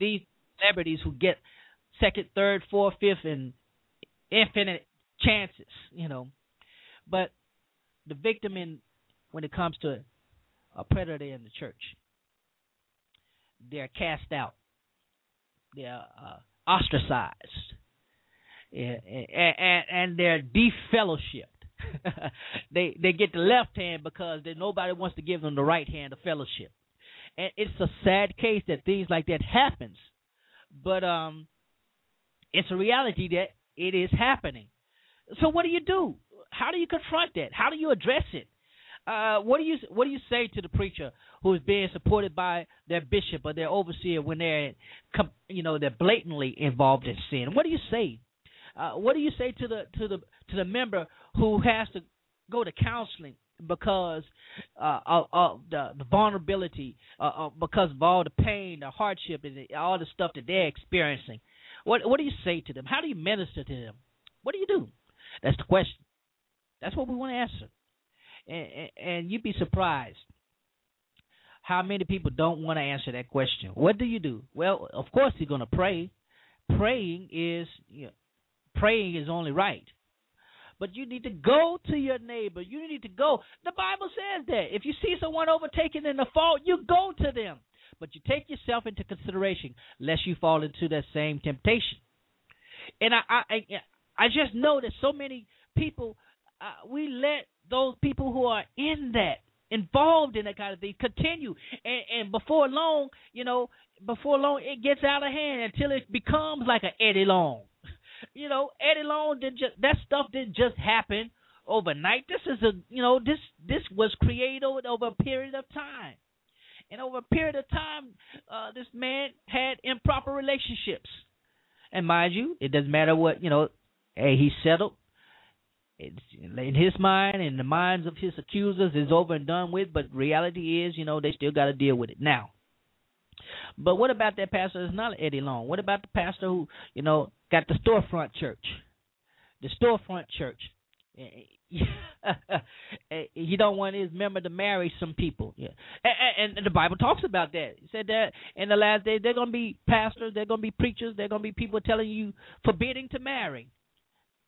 these 0.00 0.20
celebrities 0.58 0.98
who 1.04 1.12
get 1.12 1.36
second, 2.00 2.26
third, 2.34 2.62
fourth, 2.70 2.94
fifth, 3.00 3.24
and 3.24 3.52
infinite 4.30 4.86
chances, 5.20 5.66
you 5.92 6.08
know. 6.08 6.28
But 7.10 7.30
the 8.06 8.14
victim 8.14 8.56
in 8.56 8.78
when 9.30 9.44
it 9.44 9.52
comes 9.52 9.76
to 9.82 10.04
a 10.74 10.84
predator 10.84 11.24
in 11.24 11.44
the 11.44 11.50
church, 11.58 11.80
they're 13.70 13.88
cast 13.88 14.30
out, 14.32 14.54
they're 15.74 16.02
uh, 16.22 16.70
ostracized, 16.70 17.34
and, 18.72 19.00
and, 19.06 19.84
and 19.90 20.18
they're 20.18 20.42
defellowshipped. 20.42 21.48
they 22.72 22.96
they 23.00 23.12
get 23.12 23.32
the 23.32 23.38
left 23.38 23.76
hand 23.76 24.02
because 24.02 24.40
nobody 24.56 24.92
wants 24.92 25.16
to 25.16 25.22
give 25.22 25.42
them 25.42 25.54
the 25.54 25.62
right 25.62 25.88
hand 25.88 26.12
of 26.12 26.18
fellowship, 26.20 26.72
and 27.36 27.50
it's 27.56 27.78
a 27.80 27.88
sad 28.04 28.36
case 28.36 28.62
that 28.68 28.84
things 28.84 29.06
like 29.10 29.26
that 29.26 29.42
happens. 29.42 29.96
But 30.82 31.04
um, 31.04 31.46
it's 32.52 32.70
a 32.70 32.76
reality 32.76 33.28
that 33.30 33.48
it 33.76 33.94
is 33.94 34.10
happening. 34.16 34.68
So 35.40 35.48
what 35.48 35.64
do 35.64 35.68
you 35.68 35.80
do? 35.80 36.16
How 36.50 36.70
do 36.70 36.78
you 36.78 36.86
confront 36.86 37.34
that? 37.34 37.52
How 37.52 37.70
do 37.70 37.76
you 37.76 37.90
address 37.90 38.24
it? 38.32 38.46
Uh, 39.06 39.38
what 39.40 39.58
do 39.58 39.64
you 39.64 39.76
what 39.90 40.04
do 40.04 40.10
you 40.10 40.18
say 40.30 40.46
to 40.48 40.62
the 40.62 40.68
preacher 40.68 41.12
who 41.42 41.52
is 41.52 41.60
being 41.66 41.88
supported 41.92 42.34
by 42.34 42.66
their 42.88 43.02
bishop 43.02 43.42
or 43.44 43.52
their 43.52 43.68
overseer 43.68 44.22
when 44.22 44.38
they're 44.38 44.72
you 45.48 45.62
know 45.62 45.78
they're 45.78 45.90
blatantly 45.90 46.54
involved 46.56 47.06
in 47.06 47.16
sin? 47.30 47.54
What 47.54 47.64
do 47.64 47.70
you 47.70 47.78
say? 47.90 48.18
Uh, 48.76 48.92
what 48.92 49.14
do 49.14 49.20
you 49.20 49.30
say 49.36 49.52
to 49.52 49.68
the 49.68 49.82
to 49.98 50.08
the 50.08 50.18
to 50.50 50.56
the 50.56 50.64
member 50.64 51.06
who 51.36 51.60
has 51.60 51.86
to 51.92 52.00
go 52.50 52.64
to 52.64 52.72
counseling 52.72 53.34
because 53.66 54.22
uh, 54.80 55.00
of, 55.06 55.26
of 55.32 55.60
the, 55.70 55.90
the 55.98 56.04
vulnerability, 56.04 56.96
uh, 57.20 57.50
because 57.60 57.90
of 57.90 58.02
all 58.02 58.24
the 58.24 58.42
pain, 58.42 58.80
the 58.80 58.90
hardship, 58.90 59.42
and 59.44 59.56
the, 59.56 59.74
all 59.74 59.98
the 59.98 60.06
stuff 60.12 60.32
that 60.34 60.46
they're 60.46 60.66
experiencing? 60.66 61.40
What 61.84 62.06
what 62.08 62.18
do 62.18 62.24
you 62.24 62.32
say 62.44 62.62
to 62.62 62.72
them? 62.72 62.86
How 62.86 63.00
do 63.00 63.08
you 63.08 63.14
minister 63.14 63.64
to 63.64 63.74
them? 63.74 63.94
What 64.42 64.54
do 64.54 64.58
you 64.58 64.66
do? 64.66 64.88
That's 65.42 65.56
the 65.56 65.64
question. 65.64 66.04
That's 66.80 66.96
what 66.96 67.08
we 67.08 67.14
want 67.14 67.32
to 67.32 67.36
answer. 67.36 67.70
And, 68.46 68.90
and, 69.02 69.30
you'd 69.30 69.42
be 69.42 69.54
surprised 69.58 70.18
how 71.62 71.82
many 71.82 72.04
people 72.04 72.30
don't 72.30 72.62
want 72.62 72.76
to 72.76 72.82
answer 72.82 73.12
that 73.12 73.28
question. 73.28 73.70
What 73.72 73.96
do 73.96 74.04
you 74.04 74.18
do? 74.18 74.42
Well, 74.52 74.88
of 74.92 75.06
course 75.12 75.32
you're 75.38 75.48
going 75.48 75.60
to 75.60 75.66
pray. 75.66 76.10
Praying 76.76 77.30
is 77.32 77.68
you 77.88 78.06
know, 78.06 78.12
praying 78.74 79.16
is 79.16 79.28
only 79.30 79.50
right. 79.50 79.84
But 80.78 80.94
you 80.94 81.06
need 81.06 81.22
to 81.22 81.30
go 81.30 81.78
to 81.86 81.96
your 81.96 82.18
neighbor. 82.18 82.60
You 82.60 82.86
need 82.88 83.02
to 83.02 83.08
go. 83.08 83.40
The 83.64 83.72
Bible 83.76 84.10
says 84.10 84.46
that. 84.48 84.66
If 84.72 84.84
you 84.84 84.92
see 85.00 85.14
someone 85.20 85.48
overtaken 85.48 86.04
in 86.04 86.16
the 86.16 86.26
fault, 86.34 86.60
you 86.64 86.84
go 86.86 87.12
to 87.18 87.32
them 87.32 87.58
but 88.00 88.14
you 88.14 88.20
take 88.26 88.48
yourself 88.48 88.86
into 88.86 89.04
consideration 89.04 89.74
lest 90.00 90.26
you 90.26 90.36
fall 90.40 90.62
into 90.62 90.88
that 90.88 91.04
same 91.12 91.40
temptation. 91.40 91.98
And 93.00 93.14
I 93.14 93.42
I 93.48 93.56
I 94.18 94.26
just 94.28 94.54
know 94.54 94.80
that 94.80 94.92
so 95.00 95.12
many 95.12 95.46
people 95.76 96.16
uh, 96.60 96.86
we 96.88 97.08
let 97.08 97.46
those 97.70 97.94
people 98.02 98.32
who 98.32 98.46
are 98.46 98.64
in 98.76 99.12
that 99.14 99.36
involved 99.70 100.36
in 100.36 100.44
that 100.44 100.56
kind 100.56 100.72
of 100.72 100.80
thing 100.80 100.94
continue 101.00 101.54
and, 101.84 102.02
and 102.20 102.32
before 102.32 102.68
long 102.68 103.08
you 103.32 103.44
know 103.44 103.70
before 104.04 104.38
long 104.38 104.60
it 104.62 104.82
gets 104.82 105.02
out 105.02 105.22
of 105.22 105.32
hand 105.32 105.72
until 105.72 105.90
it 105.90 106.10
becomes 106.12 106.64
like 106.66 106.82
an 106.82 106.90
Eddie 107.00 107.24
Long 107.24 107.62
you 108.34 108.48
know 108.48 108.70
Eddie 108.80 109.06
Long 109.06 109.40
did 109.40 109.54
just 109.54 109.80
that 109.80 109.96
stuff 110.06 110.26
didn't 110.32 110.54
just 110.54 110.76
happen 110.76 111.30
overnight 111.66 112.24
this 112.28 112.40
is 112.46 112.62
a 112.62 112.72
you 112.90 113.02
know 113.02 113.18
this 113.18 113.38
this 113.66 113.82
was 113.90 114.14
created 114.20 114.64
over, 114.64 115.06
a 115.06 115.22
period 115.22 115.54
of 115.54 115.64
time 115.72 116.14
and 116.90 117.00
over 117.00 117.18
a 117.18 117.22
period 117.22 117.56
of 117.56 117.68
time, 117.70 118.08
uh, 118.48 118.70
this 118.72 118.86
man 118.92 119.30
had 119.46 119.78
improper 119.82 120.30
relationships. 120.30 121.08
And 121.92 122.06
mind 122.06 122.34
you, 122.34 122.56
it 122.60 122.72
doesn't 122.72 122.90
matter 122.90 123.16
what 123.16 123.42
you 123.42 123.50
know. 123.50 123.68
Hey, 124.14 124.36
he 124.36 124.50
settled. 124.62 124.94
It's 125.98 126.18
in 126.40 126.74
his 126.74 126.92
mind 126.98 127.40
and 127.40 127.58
the 127.58 127.64
minds 127.64 128.06
of 128.06 128.16
his 128.16 128.32
accusers 128.36 128.92
is 128.94 129.12
over 129.12 129.34
and 129.34 129.46
done 129.46 129.70
with. 129.70 129.92
But 129.92 130.12
reality 130.12 130.84
is, 130.84 130.96
you 130.96 131.04
know, 131.04 131.20
they 131.20 131.32
still 131.32 131.52
got 131.52 131.66
to 131.66 131.72
deal 131.72 131.94
with 131.94 132.10
it 132.10 132.20
now. 132.20 132.50
But 133.78 133.96
what 133.96 134.10
about 134.10 134.36
that 134.36 134.50
pastor 134.50 134.84
that's 134.84 134.96
not 134.96 135.16
Eddie 135.18 135.40
Long? 135.40 135.68
What 135.68 135.78
about 135.78 136.02
the 136.02 136.08
pastor 136.08 136.46
who, 136.46 136.68
you 136.94 137.02
know, 137.02 137.32
got 137.50 137.66
the 137.68 137.74
storefront 137.74 138.34
church? 138.34 138.64
The 139.62 139.68
storefront 139.80 140.24
church. 140.36 140.60
he 143.34 143.56
don't 143.56 143.76
want 143.76 143.94
his 143.94 144.10
member 144.12 144.40
to 144.40 144.50
marry 144.50 144.92
some 144.98 145.14
people. 145.14 145.54
Yeah, 145.56 145.68
and, 146.38 146.58
and 146.58 146.66
the 146.66 146.70
Bible 146.70 146.96
talks 146.96 147.22
about 147.24 147.52
that. 147.52 147.74
He 147.78 147.88
said 147.92 148.08
that 148.08 148.32
in 148.56 148.68
the 148.68 148.76
last 148.76 149.04
days 149.04 149.20
they're 149.22 149.34
gonna 149.34 149.50
be 149.50 149.78
pastors, 149.88 150.32
they're 150.34 150.46
gonna 150.46 150.62
be 150.62 150.72
preachers, 150.72 151.14
they're 151.16 151.28
gonna 151.28 151.42
be 151.42 151.52
people 151.52 151.80
telling 151.80 152.08
you 152.08 152.32
forbidding 152.64 153.08
to 153.10 153.18
marry. 153.18 153.68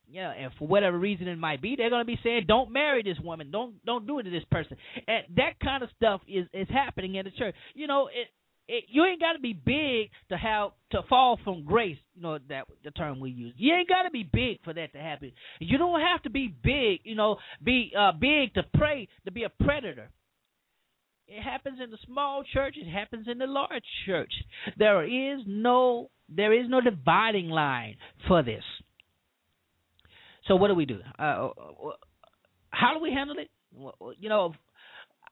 Yeah, 0.09 0.30
and 0.30 0.52
for 0.59 0.68
whatever 0.68 0.98
reason 0.98 1.26
it 1.26 1.38
might 1.38 1.61
be, 1.61 1.74
they're 1.76 1.90
gonna 1.90 2.04
be 2.04 2.18
saying, 2.22 2.44
"Don't 2.46 2.70
marry 2.70 3.02
this 3.02 3.18
woman. 3.18 3.50
Don't 3.50 3.84
don't 3.84 4.07
do 4.07 4.18
it 4.20 4.22
to 4.24 4.30
this 4.30 4.44
person." 4.50 4.76
And 5.09 5.24
that 5.36 5.59
kind 5.61 5.82
of 5.82 5.90
stuff 5.96 6.20
is 6.28 6.46
is 6.52 6.68
happening 6.68 7.16
in 7.16 7.24
the 7.24 7.32
church. 7.32 7.57
You 7.74 7.88
know, 7.88 8.07
it 8.07 8.28
it, 8.68 8.84
you 8.88 9.04
ain't 9.04 9.20
got 9.20 9.34
to 9.34 9.38
be 9.38 9.52
big 9.52 10.11
to 10.28 10.36
have 10.36 10.70
to 10.90 11.02
fall 11.09 11.38
from 11.44 11.64
grace. 11.64 11.98
You 12.14 12.22
know 12.22 12.38
that 12.48 12.66
the 12.84 12.90
term 12.92 13.20
we 13.20 13.30
use. 13.30 13.54
You 13.57 13.74
ain't 13.74 13.88
got 13.88 14.02
to 14.02 14.11
be 14.11 14.22
big 14.22 14.62
for 14.64 14.72
that 14.74 14.92
to 14.92 14.98
happen. 14.98 15.32
You 15.61 15.78
don't 15.78 16.00
have 16.00 16.22
to 16.22 16.30
be 16.30 16.48
big. 16.48 17.00
You 17.04 17.14
know, 17.14 17.36
be 17.62 17.92
uh, 17.98 18.12
big 18.12 18.54
to 18.54 18.64
pray 18.74 19.09
to 19.24 19.30
be 19.30 19.44
a 19.44 19.64
predator. 19.64 20.11
It 21.28 21.42
happens 21.42 21.80
in 21.82 21.90
the 21.90 21.98
small 22.07 22.44
church. 22.52 22.76
It 22.76 22.88
happens 22.88 23.26
in 23.28 23.38
the 23.38 23.46
large 23.46 23.84
church. 24.04 24.32
There 24.76 25.04
is 25.04 25.40
no 25.46 26.11
there 26.28 26.52
is 26.52 26.68
no 26.68 26.80
dividing 26.80 27.48
line 27.48 27.96
for 28.26 28.42
this. 28.42 28.64
So 30.49 30.57
what 30.57 30.68
do 30.68 30.74
we 30.74 30.86
do? 30.86 31.01
Uh, 31.18 31.22
uh 31.22 31.51
how 32.70 32.92
do 32.94 33.01
we 33.01 33.11
handle 33.11 33.36
it? 33.38 33.49
You 34.18 34.28
know, 34.28 34.53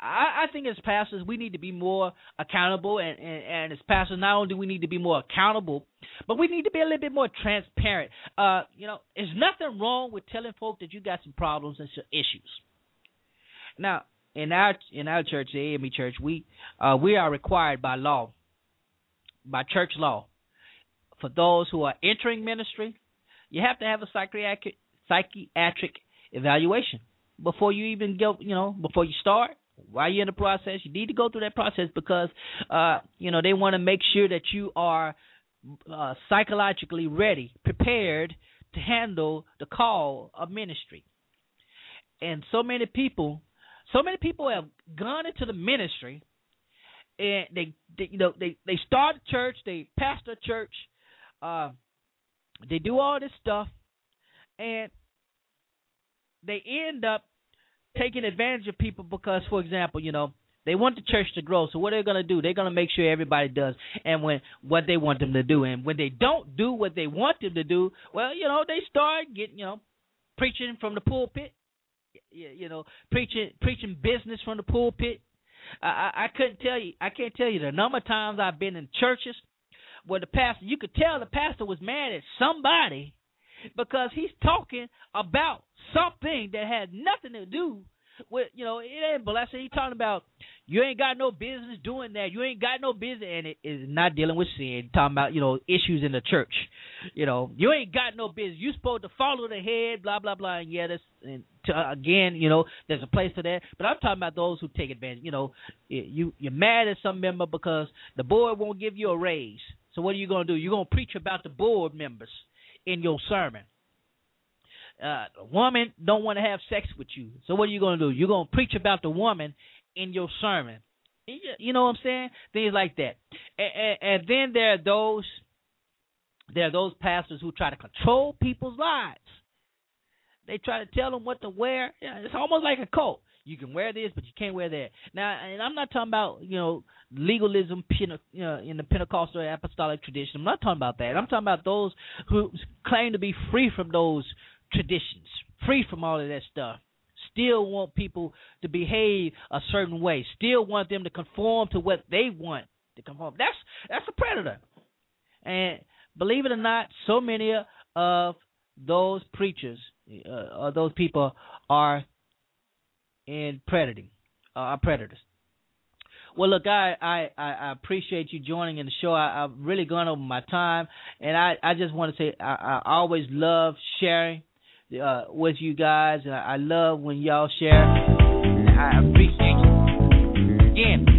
I, 0.01 0.45
I 0.45 0.53
think 0.53 0.67
as 0.67 0.77
pastors 0.85 1.25
we 1.27 1.37
need 1.37 1.53
to 1.53 1.59
be 1.59 1.73
more 1.73 2.13
accountable, 2.39 2.99
and, 2.99 3.19
and, 3.19 3.45
and 3.45 3.73
as 3.73 3.79
pastors 3.89 4.19
not 4.19 4.37
only 4.37 4.49
do 4.49 4.57
we 4.57 4.67
need 4.67 4.83
to 4.83 4.89
be 4.89 4.99
more 4.99 5.21
accountable, 5.21 5.87
but 6.27 6.39
we 6.39 6.49
need 6.49 6.63
to 6.63 6.71
be 6.71 6.81
a 6.81 6.85
little 6.85 6.99
bit 6.99 7.13
more 7.13 7.29
transparent. 7.43 8.11
Uh, 8.37 8.63
you 8.77 8.87
know, 8.87 8.99
there's 9.17 9.31
nothing 9.35 9.79
wrong 9.79 10.11
with 10.13 10.27
telling 10.27 10.53
folk 10.59 10.81
that 10.81 10.93
you 10.93 11.01
got 11.01 11.21
some 11.23 11.35
problems 11.37 11.79
and 11.81 11.89
some 11.95 12.05
issues. 12.13 12.49
Now, 13.79 14.03
in 14.35 14.53
our 14.53 14.75
in 14.93 15.09
our 15.09 15.23
church, 15.23 15.51
the 15.53 15.75
AME 15.75 15.91
Church, 15.95 16.15
we 16.21 16.45
uh, 16.81 16.97
we 17.01 17.17
are 17.17 17.31
required 17.31 17.81
by 17.81 17.97
law, 17.97 18.33
by 19.45 19.63
church 19.63 19.93
law, 19.97 20.27
for 21.21 21.29
those 21.29 21.69
who 21.71 21.85
are 21.85 21.95
entering 22.03 22.45
ministry, 22.45 22.97
you 23.51 23.63
have 23.63 23.79
to 23.79 23.85
have 23.85 24.03
a 24.03 24.09
psychiatric 24.13 24.77
psychiatric 25.09 25.95
evaluation 26.33 27.01
before 27.43 27.73
you 27.73 27.87
even 27.87 28.17
go. 28.19 28.37
You 28.41 28.55
know, 28.55 28.73
before 28.73 29.05
you 29.05 29.13
start 29.21 29.53
while 29.91 30.11
you're 30.11 30.23
in 30.23 30.27
the 30.27 30.33
process, 30.33 30.81
you 30.85 30.93
need 30.93 31.07
to 31.07 31.15
go 31.15 31.29
through 31.29 31.43
that 31.43 31.55
process 31.55 31.89
because 31.95 32.29
uh, 32.71 33.01
you 33.19 33.31
know 33.31 33.41
they 33.43 33.53
want 33.53 33.75
to 33.75 33.79
make 33.79 34.01
sure 34.13 34.29
that 34.29 34.43
you 34.53 34.73
are 34.77 35.15
uh, 35.93 36.15
psychologically 36.29 37.07
ready, 37.07 37.53
prepared 37.65 38.35
to 38.75 38.81
handle 38.81 39.47
the 39.61 39.67
call 39.67 40.31
of 40.35 40.51
ministry. 40.51 41.05
And 42.21 42.45
so 42.53 42.63
many 42.63 42.87
people, 42.87 43.43
so 43.93 44.03
many 44.03 44.17
people 44.17 44.49
have 44.51 44.65
gone 44.97 45.27
into 45.27 45.45
the 45.47 45.53
ministry, 45.53 46.23
and 47.19 47.47
they, 47.55 47.75
they 47.97 48.09
you 48.11 48.19
know, 48.19 48.33
they 48.39 48.57
they 48.67 48.79
start 48.87 49.17
a 49.17 49.31
church, 49.31 49.57
they 49.67 49.89
pastor 49.99 50.33
a 50.33 50.37
church, 50.37 50.73
uh, 51.43 51.71
they 52.69 52.79
do 52.79 52.99
all 52.99 53.19
this 53.21 53.33
stuff, 53.41 53.69
and 54.59 54.91
they 56.47 56.63
end 56.89 57.05
up 57.05 57.25
taking 57.97 58.25
advantage 58.25 58.67
of 58.69 58.77
people 58.79 59.05
because, 59.05 59.43
for 59.49 59.61
example, 59.61 60.01
you 60.01 60.13
know, 60.13 60.33
They 60.67 60.75
want 60.75 60.97
the 60.97 61.03
church 61.03 61.27
to 61.35 61.43
grow. 61.43 61.69
So 61.73 61.79
what 61.79 61.93
are 61.93 61.97
they're 61.97 62.05
going 62.05 62.17
to 62.17 62.23
do? 62.23 62.41
They're 62.41 62.55
going 62.55 62.71
to 62.71 62.75
make 62.75 62.91
sure 62.95 63.11
everybody 63.11 63.49
does 63.49 63.75
and 64.05 64.23
when 64.23 64.41
what 64.63 64.85
they 64.87 64.97
want 64.97 65.21
them 65.21 65.35
to 65.35 65.43
do. 65.43 65.65
And 65.65 65.85
when 65.85 65.97
they 65.97 66.09
don't 66.09 66.57
do 66.57 66.73
what 66.73 66.95
they 66.95 67.07
want 67.07 67.41
them 67.41 67.55
to 67.55 67.65
do, 67.65 67.93
well, 68.15 68.35
you 68.35 68.49
know, 68.49 68.65
they 68.67 68.79
start 68.89 69.27
getting, 69.37 69.59
you 69.59 69.67
know, 69.67 69.81
preaching 70.39 70.77
from 70.81 70.95
the 70.95 71.01
pulpit. 71.01 71.53
You 72.31 72.69
know, 72.69 72.85
preaching 73.13 73.51
preaching 73.61 73.97
business 74.03 74.41
from 74.45 74.57
the 74.57 74.65
pulpit. 74.65 75.21
I, 75.81 76.11
I 76.15 76.27
couldn't 76.37 76.61
tell 76.61 76.81
you. 76.81 76.95
I 77.01 77.11
can't 77.11 77.35
tell 77.35 77.49
you 77.49 77.61
the 77.61 77.71
number 77.71 77.99
of 77.99 78.07
times 78.07 78.41
I've 78.41 78.59
been 78.59 78.75
in 78.75 78.89
churches 78.99 79.37
where 80.07 80.19
the 80.19 80.27
pastor. 80.27 80.65
You 80.65 80.77
could 80.77 80.95
tell 80.95 81.21
the 81.21 81.27
pastor 81.27 81.65
was 81.65 81.79
mad 81.81 82.13
at 82.13 82.23
somebody 82.39 83.15
because 83.77 84.11
he's 84.15 84.31
talking 84.43 84.89
about 85.15 85.63
something 85.93 86.51
that 86.53 86.67
had 86.67 86.91
nothing 86.93 87.33
to 87.33 87.47
do 87.47 87.83
with 88.31 88.49
you 88.55 88.65
know 88.65 88.79
it 88.79 88.89
ain't 89.15 89.25
blessing. 89.25 89.61
He's 89.61 89.71
talking 89.71 89.93
about 89.93 90.25
you 90.67 90.83
ain't 90.83 90.99
got 90.99 91.19
no 91.19 91.31
business 91.31 91.79
doing 91.83 92.15
that. 92.15 92.29
You 92.33 92.43
ain't 92.43 92.61
got 92.61 92.81
no 92.81 92.93
business, 92.93 93.29
and 93.31 93.47
it 93.47 93.59
is 93.63 93.87
not 93.89 94.15
dealing 94.15 94.37
with 94.37 94.49
sin. 94.57 94.91
Talking 94.93 95.15
about 95.15 95.35
you 95.35 95.41
know 95.41 95.59
issues 95.69 96.03
in 96.05 96.13
the 96.13 96.21
church. 96.21 96.53
You 97.15 97.27
know 97.27 97.51
you 97.57 97.73
ain't 97.73 97.93
got 97.93 98.17
no 98.17 98.29
business. 98.29 98.57
You 98.59 98.73
supposed 98.73 99.03
to 99.03 99.09
follow 99.19 99.49
the 99.49 99.61
head. 99.61 100.03
Blah 100.03 100.21
blah 100.21 100.35
blah. 100.35 100.59
And 100.59 100.73
yeah, 100.73 100.87
that's 100.87 101.03
and 101.23 101.45
to, 101.67 101.91
again, 101.91 102.37
you 102.37 102.49
know, 102.49 102.65
there's 102.89 103.03
a 103.03 103.07
place 103.07 103.33
for 103.35 103.43
that. 103.43 103.61
But 103.79 103.87
I'm 103.87 103.97
talking 103.99 104.19
about 104.19 104.37
those 104.37 104.61
who 104.61 104.69
take 104.69 104.91
advantage. 104.91 105.25
You 105.25 105.31
know, 105.31 105.53
you 105.89 106.33
you're 106.39 106.53
mad 106.53 106.89
at 106.89 106.99
some 107.03 107.21
member 107.21 107.47
because 107.47 107.89
the 108.17 108.25
board 108.25 108.59
won't 108.59 108.81
give 108.81 108.97
you 108.97 109.11
a 109.11 109.19
raise. 109.19 109.61
So 109.95 110.03
what 110.03 110.11
are 110.11 110.19
you 110.19 110.29
gonna 110.29 110.45
do? 110.45 110.55
You're 110.55 110.73
gonna 110.73 110.85
preach 110.87 111.15
about 111.15 111.43
the 111.43 111.49
board 111.49 111.95
members 111.95 112.31
in 112.87 113.03
your 113.03 113.19
sermon 113.29 113.63
uh, 115.03 115.27
woman 115.51 115.93
don't 116.03 116.23
want 116.23 116.39
to 116.39 116.43
have 116.43 116.61
sex 116.69 116.87
with 116.97 117.09
you. 117.17 117.31
So 117.47 117.55
what 117.55 117.65
are 117.65 117.73
you 117.73 117.81
going 117.81 117.99
to 117.99 118.07
do? 118.07 118.11
You're 118.11 118.29
going 118.29 118.47
to 118.47 118.51
preach 118.51 118.75
about 118.75 119.03
the 119.03 119.11
woman 119.11 119.55
in 119.97 120.13
your 120.13 120.29
sermon. 120.41 120.79
You 121.59 121.73
know 121.73 121.85
what 121.85 121.91
I'm 121.91 121.99
saying? 122.03 122.29
Things 122.53 122.73
like 122.75 122.97
that. 122.97 123.17
And, 123.59 123.71
and, 123.75 123.99
and 124.03 124.29
then 124.29 124.53
there 124.53 124.75
are 124.75 124.79
those 124.83 125.25
there 126.55 126.67
are 126.67 126.73
those 126.73 126.93
pastors 127.01 127.41
who 127.41 127.53
try 127.53 127.71
to 127.71 127.77
control 127.77 128.37
people's 128.41 128.79
lives. 128.79 129.19
They 130.47 130.59
try 130.59 130.85
to 130.85 130.91
tell 130.91 131.11
them 131.11 131.25
what 131.25 131.41
to 131.41 131.49
wear. 131.49 131.95
Yeah, 132.03 132.19
it's 132.19 132.35
almost 132.35 132.63
like 132.63 132.79
a 132.79 132.87
cult. 132.87 133.23
You 133.45 133.59
can 133.59 133.75
wear 133.75 133.93
this, 133.93 134.11
but 134.15 134.25
you 134.25 134.33
can't 134.39 134.55
wear 134.55 134.69
that. 134.69 134.89
Now, 135.13 135.39
and 135.45 135.61
I'm 135.61 135.75
not 135.75 135.91
talking 135.91 136.09
about 136.09 136.39
you 136.43 136.57
know 136.57 136.85
legalism 137.13 137.85
you 137.99 138.19
know, 138.33 138.59
in 138.59 138.77
the 138.77 138.83
Pentecostal 138.83 139.47
apostolic 139.53 140.03
tradition. 140.03 140.37
I'm 140.37 140.45
not 140.45 140.61
talking 140.61 140.79
about 140.79 140.99
that. 140.99 141.17
I'm 141.17 141.27
talking 141.27 141.45
about 141.45 141.65
those 141.65 141.93
who 142.29 142.51
claim 142.87 143.13
to 143.13 143.19
be 143.19 143.35
free 143.51 143.71
from 143.75 143.91
those 143.91 144.25
traditions, 144.73 145.27
free 145.67 145.85
from 145.89 146.05
all 146.05 146.21
of 146.21 146.29
that 146.29 146.43
stuff. 146.51 146.79
Still 147.33 147.67
want 147.67 147.95
people 147.95 148.33
to 148.63 148.69
behave 148.69 149.33
a 149.51 149.61
certain 149.73 150.01
way. 150.01 150.25
Still 150.37 150.65
want 150.65 150.89
them 150.89 151.05
to 151.05 151.11
conform 151.11 151.69
to 151.73 151.81
what 151.81 152.05
they 152.11 152.31
want 152.37 152.67
to 152.97 153.03
conform. 153.03 153.35
That's 153.39 153.57
that's 153.89 154.05
a 154.09 154.13
predator. 154.13 154.59
And 155.45 155.81
believe 156.17 156.47
it 156.47 156.53
or 156.53 156.57
not, 156.57 156.87
so 157.07 157.21
many 157.21 157.53
of 157.97 158.35
those 158.87 159.23
preachers, 159.33 159.79
uh, 160.27 160.57
or 160.59 160.73
those 160.73 160.93
people, 160.95 161.35
are 161.69 162.05
in 163.27 163.61
predating 163.69 164.09
uh, 164.57 164.61
our 164.61 164.79
predators. 164.79 165.19
Well, 166.37 166.51
look, 166.51 166.67
I, 166.67 166.95
I, 167.01 167.29
I 167.39 167.73
appreciate 167.73 168.33
you 168.33 168.41
joining 168.41 168.79
in 168.79 168.87
the 168.87 168.93
show. 169.01 169.13
I, 169.13 169.45
I've 169.45 169.53
really 169.57 169.85
gone 169.85 170.09
over 170.09 170.21
my 170.21 170.41
time, 170.51 170.89
and 171.21 171.37
I, 171.37 171.55
I 171.63 171.75
just 171.75 171.95
want 171.95 172.17
to 172.17 172.23
say 172.23 172.35
I, 172.41 172.81
I 172.85 172.93
always 172.93 173.27
love 173.31 173.75
sharing 174.01 174.43
uh, 175.01 175.25
with 175.29 175.57
you 175.61 175.75
guys, 175.75 176.21
and 176.25 176.35
I, 176.35 176.55
I 176.55 176.57
love 176.57 177.01
when 177.01 177.19
y'all 177.19 177.49
share. 177.61 177.73
I 177.73 178.99
appreciate 178.99 179.59
you. 179.63 180.73
Again, 180.73 181.14